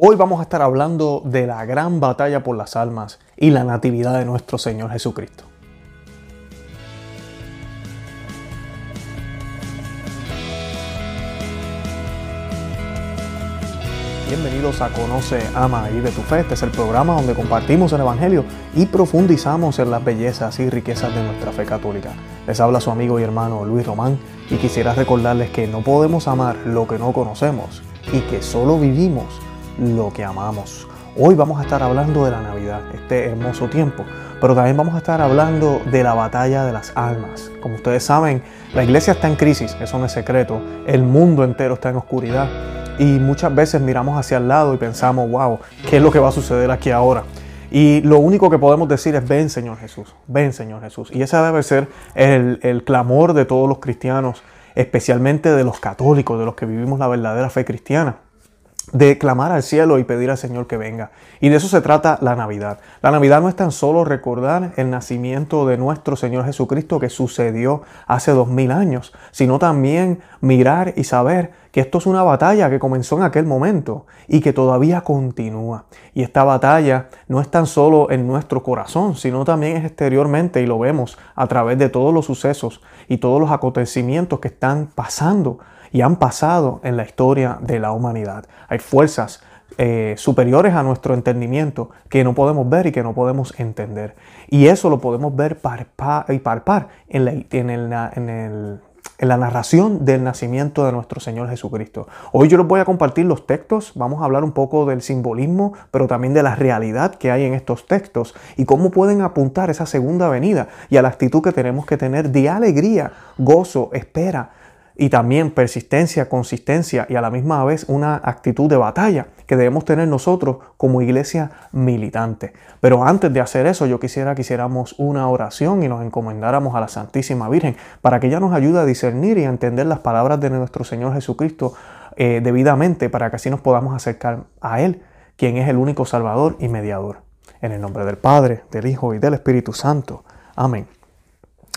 Hoy 0.00 0.14
vamos 0.14 0.38
a 0.38 0.44
estar 0.44 0.62
hablando 0.62 1.22
de 1.24 1.48
la 1.48 1.64
gran 1.64 1.98
batalla 1.98 2.44
por 2.44 2.56
las 2.56 2.76
almas 2.76 3.18
y 3.36 3.50
la 3.50 3.64
natividad 3.64 4.16
de 4.16 4.24
nuestro 4.24 4.56
Señor 4.56 4.92
Jesucristo. 4.92 5.42
Bienvenidos 14.28 14.80
a 14.82 14.90
Conoce, 14.90 15.40
Ama 15.56 15.88
y 15.90 15.94
Vive 15.94 16.12
tu 16.12 16.20
Fe. 16.20 16.40
Este 16.40 16.54
es 16.54 16.62
el 16.62 16.70
programa 16.70 17.14
donde 17.14 17.34
compartimos 17.34 17.92
el 17.92 18.02
Evangelio 18.02 18.44
y 18.76 18.86
profundizamos 18.86 19.80
en 19.80 19.90
las 19.90 20.04
bellezas 20.04 20.60
y 20.60 20.70
riquezas 20.70 21.12
de 21.12 21.24
nuestra 21.24 21.50
fe 21.50 21.64
católica. 21.64 22.12
Les 22.46 22.60
habla 22.60 22.80
su 22.80 22.92
amigo 22.92 23.18
y 23.18 23.24
hermano 23.24 23.64
Luis 23.64 23.84
Román 23.84 24.16
y 24.48 24.58
quisiera 24.58 24.94
recordarles 24.94 25.50
que 25.50 25.66
no 25.66 25.80
podemos 25.80 26.28
amar 26.28 26.54
lo 26.66 26.86
que 26.86 27.00
no 27.00 27.12
conocemos 27.12 27.82
y 28.12 28.20
que 28.20 28.42
solo 28.42 28.78
vivimos 28.78 29.47
lo 29.78 30.12
que 30.12 30.24
amamos. 30.24 30.88
Hoy 31.16 31.34
vamos 31.34 31.58
a 31.58 31.62
estar 31.62 31.82
hablando 31.82 32.24
de 32.24 32.30
la 32.30 32.40
Navidad, 32.40 32.80
este 32.94 33.26
hermoso 33.26 33.68
tiempo, 33.68 34.04
pero 34.40 34.54
también 34.54 34.76
vamos 34.76 34.94
a 34.94 34.98
estar 34.98 35.20
hablando 35.20 35.80
de 35.90 36.02
la 36.02 36.14
batalla 36.14 36.64
de 36.64 36.72
las 36.72 36.92
almas. 36.94 37.50
Como 37.60 37.76
ustedes 37.76 38.04
saben, 38.04 38.42
la 38.74 38.84
iglesia 38.84 39.14
está 39.14 39.28
en 39.28 39.36
crisis, 39.36 39.76
eso 39.80 39.98
no 39.98 40.06
es 40.06 40.12
secreto, 40.12 40.60
el 40.86 41.02
mundo 41.02 41.44
entero 41.44 41.74
está 41.74 41.90
en 41.90 41.96
oscuridad 41.96 42.48
y 42.98 43.04
muchas 43.04 43.54
veces 43.54 43.80
miramos 43.80 44.18
hacia 44.18 44.38
el 44.38 44.48
lado 44.48 44.74
y 44.74 44.76
pensamos, 44.76 45.30
wow, 45.30 45.58
¿qué 45.88 45.96
es 45.96 46.02
lo 46.02 46.10
que 46.10 46.18
va 46.18 46.28
a 46.28 46.32
suceder 46.32 46.70
aquí 46.70 46.90
ahora? 46.90 47.24
Y 47.70 48.00
lo 48.02 48.18
único 48.18 48.48
que 48.50 48.58
podemos 48.58 48.88
decir 48.88 49.14
es, 49.14 49.26
ven 49.26 49.50
Señor 49.50 49.78
Jesús, 49.78 50.14
ven 50.26 50.52
Señor 50.52 50.82
Jesús. 50.82 51.10
Y 51.12 51.22
ese 51.22 51.36
debe 51.36 51.62
ser 51.62 51.88
el, 52.14 52.58
el 52.62 52.82
clamor 52.82 53.34
de 53.34 53.44
todos 53.44 53.68
los 53.68 53.78
cristianos, 53.78 54.42
especialmente 54.74 55.52
de 55.52 55.64
los 55.64 55.78
católicos, 55.78 56.38
de 56.38 56.46
los 56.46 56.54
que 56.54 56.64
vivimos 56.64 56.98
la 56.98 57.08
verdadera 57.08 57.50
fe 57.50 57.64
cristiana 57.64 58.16
de 58.92 59.18
clamar 59.18 59.52
al 59.52 59.62
cielo 59.62 59.98
y 59.98 60.04
pedir 60.04 60.30
al 60.30 60.38
Señor 60.38 60.66
que 60.66 60.76
venga. 60.76 61.10
Y 61.40 61.48
de 61.48 61.56
eso 61.56 61.68
se 61.68 61.80
trata 61.80 62.18
la 62.20 62.36
Navidad. 62.36 62.78
La 63.02 63.10
Navidad 63.10 63.40
no 63.40 63.48
es 63.48 63.56
tan 63.56 63.70
solo 63.70 64.04
recordar 64.04 64.72
el 64.76 64.90
nacimiento 64.90 65.66
de 65.66 65.76
nuestro 65.76 66.16
Señor 66.16 66.44
Jesucristo 66.44 66.98
que 66.98 67.10
sucedió 67.10 67.82
hace 68.06 68.32
dos 68.32 68.48
mil 68.48 68.70
años, 68.70 69.12
sino 69.30 69.58
también 69.58 70.20
mirar 70.40 70.94
y 70.96 71.04
saber 71.04 71.52
que 71.72 71.80
esto 71.80 71.98
es 71.98 72.06
una 72.06 72.22
batalla 72.22 72.70
que 72.70 72.78
comenzó 72.78 73.16
en 73.18 73.24
aquel 73.24 73.44
momento 73.44 74.06
y 74.26 74.40
que 74.40 74.52
todavía 74.52 75.02
continúa. 75.02 75.84
Y 76.14 76.22
esta 76.22 76.44
batalla 76.44 77.08
no 77.28 77.40
es 77.40 77.50
tan 77.50 77.66
solo 77.66 78.10
en 78.10 78.26
nuestro 78.26 78.62
corazón, 78.62 79.16
sino 79.16 79.44
también 79.44 79.76
es 79.76 79.84
exteriormente 79.84 80.62
y 80.62 80.66
lo 80.66 80.78
vemos 80.78 81.18
a 81.34 81.46
través 81.46 81.78
de 81.78 81.88
todos 81.88 82.12
los 82.14 82.24
sucesos 82.26 82.80
y 83.08 83.18
todos 83.18 83.40
los 83.40 83.50
acontecimientos 83.50 84.40
que 84.40 84.48
están 84.48 84.88
pasando 84.94 85.58
y 85.92 86.00
han 86.00 86.16
pasado 86.16 86.80
en 86.82 86.96
la 86.96 87.04
historia 87.04 87.58
de 87.60 87.78
la 87.78 87.92
humanidad. 87.92 88.44
Hay 88.68 88.78
fuerzas 88.78 89.42
eh, 89.80 90.14
superiores 90.16 90.74
a 90.74 90.82
nuestro 90.82 91.14
entendimiento 91.14 91.90
que 92.08 92.24
no 92.24 92.34
podemos 92.34 92.68
ver 92.68 92.86
y 92.86 92.92
que 92.92 93.04
no 93.04 93.14
podemos 93.14 93.54
entender. 93.60 94.16
Y 94.48 94.66
eso 94.66 94.90
lo 94.90 94.98
podemos 94.98 95.36
ver 95.36 95.60
y 96.28 96.38
parpar 96.40 96.88
en 97.08 97.24
la, 97.24 97.30
en, 97.30 97.70
en, 97.70 98.80
la 99.20 99.36
narración 99.36 100.04
del 100.04 100.24
nacimiento 100.24 100.84
de 100.84 100.90
nuestro 100.90 101.20
Señor 101.20 101.48
Jesucristo. 101.48 102.08
Hoy 102.32 102.48
yo 102.48 102.58
les 102.58 102.66
voy 102.66 102.80
a 102.80 102.84
compartir 102.84 103.26
los 103.26 103.46
textos, 103.46 103.92
vamos 103.94 104.20
a 104.20 104.24
hablar 104.24 104.42
un 104.42 104.50
poco 104.50 104.84
del 104.84 105.00
simbolismo, 105.00 105.74
pero 105.92 106.08
también 106.08 106.34
de 106.34 106.42
la 106.42 106.56
realidad 106.56 107.14
que 107.14 107.30
hay 107.30 107.44
en 107.44 107.54
estos 107.54 107.86
textos 107.86 108.34
y 108.56 108.64
cómo 108.64 108.90
pueden 108.90 109.22
apuntar 109.22 109.70
esa 109.70 109.86
segunda 109.86 110.28
venida 110.28 110.68
y 110.88 110.96
a 110.96 111.02
la 111.02 111.08
actitud 111.08 111.40
que 111.40 111.52
tenemos 111.52 111.86
que 111.86 111.96
tener 111.96 112.30
de 112.30 112.48
alegría, 112.48 113.12
gozo, 113.38 113.90
espera 113.92 114.57
y 115.00 115.10
también 115.10 115.52
persistencia, 115.52 116.28
consistencia 116.28 117.06
y 117.08 117.14
a 117.14 117.20
la 117.20 117.30
misma 117.30 117.64
vez 117.64 117.84
una 117.88 118.16
actitud 118.16 118.68
de 118.68 118.76
batalla 118.76 119.28
que 119.46 119.56
debemos 119.56 119.84
tener 119.84 120.08
nosotros 120.08 120.56
como 120.76 121.00
iglesia 121.00 121.52
militante. 121.70 122.52
Pero 122.80 123.04
antes 123.04 123.32
de 123.32 123.40
hacer 123.40 123.66
eso, 123.66 123.86
yo 123.86 124.00
quisiera 124.00 124.34
que 124.34 124.42
hiciéramos 124.42 124.96
una 124.98 125.28
oración 125.28 125.84
y 125.84 125.88
nos 125.88 126.04
encomendáramos 126.04 126.74
a 126.74 126.80
la 126.80 126.88
Santísima 126.88 127.48
Virgen 127.48 127.76
para 128.02 128.18
que 128.18 128.26
ella 128.26 128.40
nos 128.40 128.52
ayude 128.52 128.80
a 128.80 128.84
discernir 128.84 129.38
y 129.38 129.44
a 129.44 129.48
entender 129.48 129.86
las 129.86 130.00
palabras 130.00 130.40
de 130.40 130.50
nuestro 130.50 130.84
Señor 130.84 131.14
Jesucristo 131.14 131.74
eh, 132.16 132.40
debidamente 132.42 133.08
para 133.08 133.30
que 133.30 133.36
así 133.36 133.50
nos 133.50 133.60
podamos 133.60 133.94
acercar 133.94 134.46
a 134.60 134.80
Él, 134.80 135.00
quien 135.36 135.56
es 135.58 135.68
el 135.68 135.76
único 135.76 136.06
Salvador 136.06 136.56
y 136.58 136.66
mediador. 136.66 137.22
En 137.62 137.70
el 137.70 137.80
nombre 137.80 138.04
del 138.04 138.18
Padre, 138.18 138.64
del 138.72 138.88
Hijo 138.88 139.14
y 139.14 139.20
del 139.20 139.34
Espíritu 139.34 139.72
Santo. 139.72 140.24
Amén. 140.56 140.97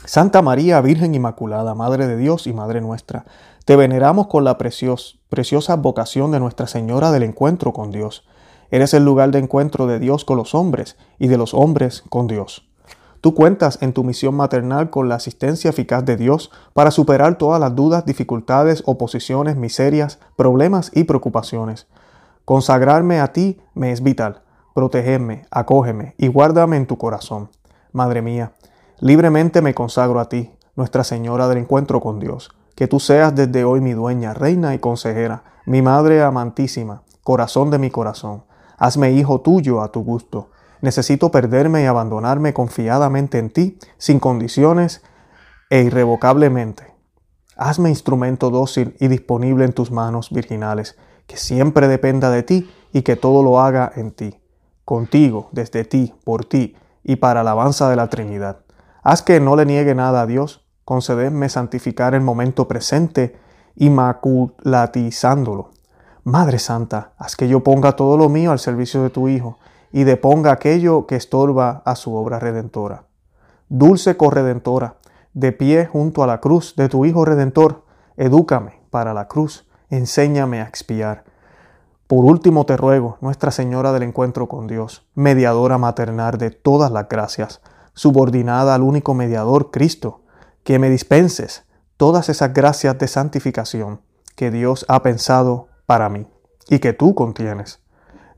Santa 0.05 0.41
María, 0.41 0.81
Virgen 0.81 1.13
Inmaculada, 1.13 1.75
Madre 1.75 2.07
de 2.07 2.17
Dios 2.17 2.47
y 2.47 2.53
Madre 2.53 2.81
nuestra, 2.81 3.25
te 3.65 3.75
veneramos 3.75 4.27
con 4.27 4.43
la 4.43 4.57
preciosa 4.57 5.75
vocación 5.75 6.31
de 6.31 6.39
Nuestra 6.39 6.65
Señora 6.65 7.11
del 7.11 7.21
encuentro 7.21 7.71
con 7.71 7.91
Dios. 7.91 8.25
Eres 8.71 8.95
el 8.95 9.05
lugar 9.05 9.29
de 9.29 9.37
encuentro 9.37 9.85
de 9.85 9.99
Dios 9.99 10.25
con 10.25 10.37
los 10.37 10.55
hombres 10.55 10.97
y 11.19 11.27
de 11.27 11.37
los 11.37 11.53
hombres 11.53 12.03
con 12.09 12.25
Dios. 12.25 12.67
Tú 13.21 13.35
cuentas 13.35 13.77
en 13.81 13.93
tu 13.93 14.03
misión 14.03 14.33
maternal 14.33 14.89
con 14.89 15.07
la 15.07 15.15
asistencia 15.15 15.69
eficaz 15.69 16.03
de 16.03 16.17
Dios 16.17 16.49
para 16.73 16.89
superar 16.89 17.37
todas 17.37 17.61
las 17.61 17.75
dudas, 17.75 18.03
dificultades, 18.03 18.81
oposiciones, 18.87 19.55
miserias, 19.55 20.17
problemas 20.35 20.89
y 20.95 21.03
preocupaciones. 21.03 21.85
Consagrarme 22.43 23.19
a 23.19 23.33
ti 23.33 23.61
me 23.75 23.91
es 23.91 24.01
vital. 24.01 24.41
Protegerme, 24.73 25.45
acógeme 25.51 26.15
y 26.17 26.27
guárdame 26.27 26.77
en 26.77 26.87
tu 26.87 26.97
corazón. 26.97 27.49
Madre 27.91 28.23
mía, 28.23 28.53
Libremente 29.03 29.63
me 29.63 29.73
consagro 29.73 30.19
a 30.19 30.29
ti, 30.29 30.51
Nuestra 30.75 31.03
Señora 31.03 31.47
del 31.47 31.57
encuentro 31.57 31.99
con 31.99 32.19
Dios. 32.19 32.51
Que 32.75 32.87
tú 32.87 32.99
seas 32.99 33.33
desde 33.33 33.63
hoy 33.63 33.81
mi 33.81 33.93
dueña, 33.93 34.35
reina 34.35 34.75
y 34.75 34.79
consejera, 34.79 35.43
mi 35.65 35.81
madre 35.81 36.21
amantísima, 36.21 37.01
corazón 37.23 37.71
de 37.71 37.79
mi 37.79 37.89
corazón. 37.89 38.43
Hazme 38.77 39.11
hijo 39.11 39.41
tuyo 39.41 39.81
a 39.81 39.91
tu 39.91 40.03
gusto. 40.03 40.51
Necesito 40.81 41.31
perderme 41.31 41.81
y 41.81 41.85
abandonarme 41.87 42.53
confiadamente 42.53 43.39
en 43.39 43.49
ti, 43.49 43.79
sin 43.97 44.19
condiciones 44.19 45.01
e 45.71 45.81
irrevocablemente. 45.81 46.93
Hazme 47.57 47.89
instrumento 47.89 48.51
dócil 48.51 48.95
y 48.99 49.07
disponible 49.07 49.65
en 49.65 49.73
tus 49.73 49.89
manos 49.89 50.29
virginales, 50.29 50.95
que 51.25 51.37
siempre 51.37 51.87
dependa 51.87 52.29
de 52.29 52.43
ti 52.43 52.69
y 52.93 53.01
que 53.01 53.15
todo 53.15 53.41
lo 53.41 53.61
haga 53.61 53.91
en 53.95 54.11
ti, 54.11 54.39
contigo, 54.85 55.49
desde 55.53 55.85
ti, 55.85 56.13
por 56.23 56.45
ti 56.45 56.75
y 57.03 57.15
para 57.15 57.41
alabanza 57.41 57.89
de 57.89 57.95
la 57.95 58.07
Trinidad. 58.07 58.59
Haz 59.03 59.23
que 59.23 59.39
no 59.39 59.55
le 59.55 59.65
niegue 59.65 59.95
nada 59.95 60.21
a 60.21 60.25
Dios, 60.27 60.63
concededme 60.85 61.49
santificar 61.49 62.13
el 62.13 62.21
momento 62.21 62.67
presente, 62.67 63.35
inmaculatizándolo. 63.75 65.71
Madre 66.23 66.59
Santa, 66.59 67.13
haz 67.17 67.35
que 67.35 67.47
yo 67.47 67.63
ponga 67.63 67.95
todo 67.95 68.15
lo 68.15 68.29
mío 68.29 68.51
al 68.51 68.59
servicio 68.59 69.01
de 69.01 69.09
tu 69.09 69.27
Hijo 69.27 69.57
y 69.91 70.03
deponga 70.03 70.51
aquello 70.51 71.07
que 71.07 71.15
estorba 71.15 71.81
a 71.83 71.95
su 71.95 72.13
obra 72.13 72.37
redentora. 72.37 73.05
Dulce 73.69 74.17
corredentora, 74.17 74.97
de 75.33 75.51
pie 75.51 75.87
junto 75.87 76.23
a 76.23 76.27
la 76.27 76.39
cruz 76.39 76.75
de 76.75 76.89
tu 76.89 77.05
Hijo 77.05 77.25
Redentor, 77.25 77.85
edúcame 78.17 78.81
para 78.91 79.13
la 79.13 79.27
cruz, 79.27 79.67
enséñame 79.89 80.61
a 80.61 80.65
expiar. 80.65 81.23
Por 82.05 82.25
último 82.25 82.65
te 82.65 82.77
ruego, 82.77 83.17
Nuestra 83.21 83.49
Señora 83.49 83.93
del 83.93 84.03
Encuentro 84.03 84.47
con 84.47 84.67
Dios, 84.67 85.07
mediadora 85.15 85.77
maternal 85.77 86.37
de 86.37 86.51
todas 86.51 86.91
las 86.91 87.07
gracias, 87.07 87.61
subordinada 88.01 88.73
al 88.73 88.81
único 88.81 89.13
mediador, 89.13 89.69
Cristo, 89.69 90.21
que 90.63 90.79
me 90.79 90.89
dispenses 90.89 91.65
todas 91.97 92.29
esas 92.29 92.51
gracias 92.51 92.97
de 92.97 93.07
santificación 93.07 94.01
que 94.35 94.49
Dios 94.49 94.87
ha 94.89 95.03
pensado 95.03 95.67
para 95.85 96.09
mí 96.09 96.25
y 96.67 96.79
que 96.79 96.93
tú 96.93 97.13
contienes. 97.13 97.83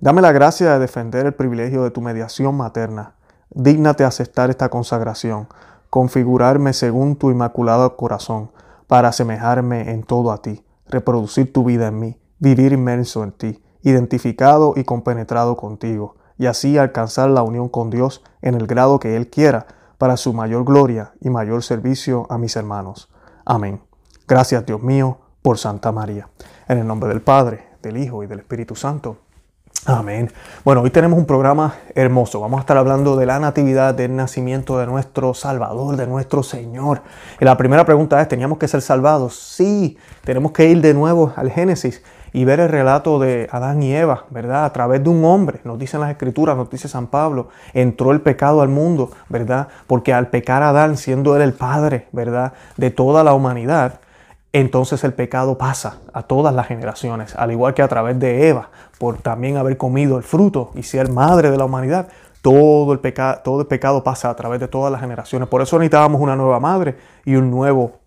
Dame 0.02 0.22
la 0.22 0.34
gracia 0.34 0.74
de 0.74 0.80
defender 0.80 1.28
el 1.28 1.34
privilegio 1.34 1.86
de 1.86 1.92
tu 1.92 2.02
mediación 2.02 2.58
materna. 2.58 3.16
Dígnate 3.52 4.04
aceptar 4.04 4.50
esta 4.50 4.68
consagración, 4.68 5.48
configurarme 5.90 6.74
según 6.74 7.16
tu 7.16 7.32
inmaculado 7.32 7.96
corazón, 7.96 8.52
para 8.88 9.08
asemejarme 9.08 9.92
en 9.92 10.04
todo 10.04 10.34
a 10.34 10.42
ti, 10.42 10.66
reproducir 10.88 11.54
tu 11.54 11.64
vida 11.64 11.88
en 11.88 12.00
mí, 12.02 12.22
vivir 12.38 12.74
inmerso 12.74 13.24
en 13.24 13.32
ti, 13.32 13.64
identificado 13.82 14.74
y 14.76 14.84
compenetrado 14.84 15.56
contigo, 15.56 16.18
y 16.38 16.48
así 16.48 16.78
alcanzar 16.78 17.30
la 17.30 17.44
unión 17.44 17.70
con 17.70 17.90
Dios 17.90 18.24
en 18.42 18.56
el 18.56 18.68
grado 18.68 19.00
que 19.00 19.16
Él 19.16 19.30
quiera, 19.30 19.68
para 19.98 20.18
su 20.18 20.34
mayor 20.34 20.66
gloria 20.66 21.14
y 21.22 21.30
mayor 21.30 21.64
servicio 21.64 22.28
a 22.30 22.38
mis 22.38 22.56
hermanos. 22.56 23.10
Amén. 23.46 23.82
Gracias 24.28 24.66
Dios 24.66 24.82
mío 24.82 25.20
por 25.42 25.58
Santa 25.58 25.92
María. 25.92 26.28
En 26.68 26.78
el 26.78 26.88
nombre 26.88 27.10
del 27.10 27.22
Padre, 27.22 27.68
del 27.82 27.98
Hijo 27.98 28.24
y 28.24 28.28
del 28.28 28.40
Espíritu 28.40 28.76
Santo. 28.76 29.18
Amén. 29.86 30.32
Bueno, 30.64 30.82
hoy 30.82 30.90
tenemos 30.92 31.20
un 31.20 31.26
programa 31.26 31.76
hermoso. 31.94 32.40
Vamos 32.40 32.58
a 32.58 32.62
estar 32.62 32.78
hablando 32.78 33.18
de 33.18 33.26
la 33.26 33.40
natividad, 33.40 33.94
del 33.94 34.16
nacimiento 34.16 34.78
de 34.78 34.88
nuestro 34.88 35.34
Salvador, 35.34 35.98
de 35.98 36.08
nuestro 36.08 36.42
Señor. 36.42 37.02
Y 37.40 37.44
la 37.44 37.58
primera 37.58 37.86
pregunta 37.86 38.22
es, 38.22 38.30
¿teníamos 38.30 38.58
que 38.58 38.70
ser 38.70 38.82
salvados? 38.82 39.38
Sí, 39.38 39.98
tenemos 40.24 40.54
que 40.54 40.70
ir 40.70 40.82
de 40.82 40.94
nuevo 40.94 41.34
al 41.36 41.52
Génesis 41.52 42.02
y 42.34 42.46
ver 42.46 42.60
el 42.60 42.70
relato 42.70 43.20
de 43.20 43.48
Adán 43.52 43.82
y 43.84 43.96
Eva, 43.96 44.26
¿verdad? 44.32 44.66
A 44.66 44.74
través 44.74 45.04
de 45.04 45.10
un 45.10 45.24
hombre, 45.24 45.62
nos 45.64 45.78
dicen 45.78 46.02
las 46.02 46.10
escrituras, 46.10 46.58
nos 46.58 46.70
dice 46.70 46.88
San 46.88 47.08
Pablo, 47.08 47.50
entró 47.74 48.12
el 48.12 48.22
pecado 48.22 48.62
al 48.62 48.70
mundo, 48.70 49.12
¿verdad? 49.30 49.68
Porque 49.86 50.14
al 50.14 50.28
pecar 50.28 50.64
Adán, 50.64 50.98
siendo 50.98 51.36
él 51.36 51.44
el 51.44 51.54
padre, 51.54 52.08
¿verdad? 52.12 52.54
De 52.76 52.90
toda 52.90 53.24
la 53.24 53.36
humanidad, 53.36 54.00
entonces 54.52 55.04
el 55.04 55.14
pecado 55.14 55.58
pasa 55.58 55.98
a 56.12 56.24
todas 56.24 56.54
las 56.54 56.68
generaciones, 56.68 57.36
al 57.36 57.52
igual 57.52 57.74
que 57.74 57.82
a 57.82 57.88
través 57.88 58.20
de 58.20 58.50
Eva, 58.50 58.70
por 58.98 59.18
también 59.18 59.58
haber 59.58 59.78
comido 59.78 60.18
el 60.18 60.24
fruto 60.24 60.72
y 60.76 60.84
ser 60.84 61.10
madre 61.10 61.52
de 61.52 61.58
la 61.58 61.66
humanidad. 61.66 62.08
Todo 62.42 62.92
el, 62.92 63.00
pecado, 63.00 63.40
todo 63.44 63.62
el 63.62 63.68
pecado 63.68 64.04
pasa 64.04 64.30
a 64.30 64.36
través 64.36 64.60
de 64.60 64.68
todas 64.68 64.92
las 64.92 65.00
generaciones. 65.00 65.48
Por 65.48 65.62
eso 65.62 65.80
necesitábamos 65.80 66.20
una 66.20 66.36
nueva 66.36 66.60
madre 66.60 66.98
y 67.24 67.36
un 67.36 67.50
nuevo 67.50 68.03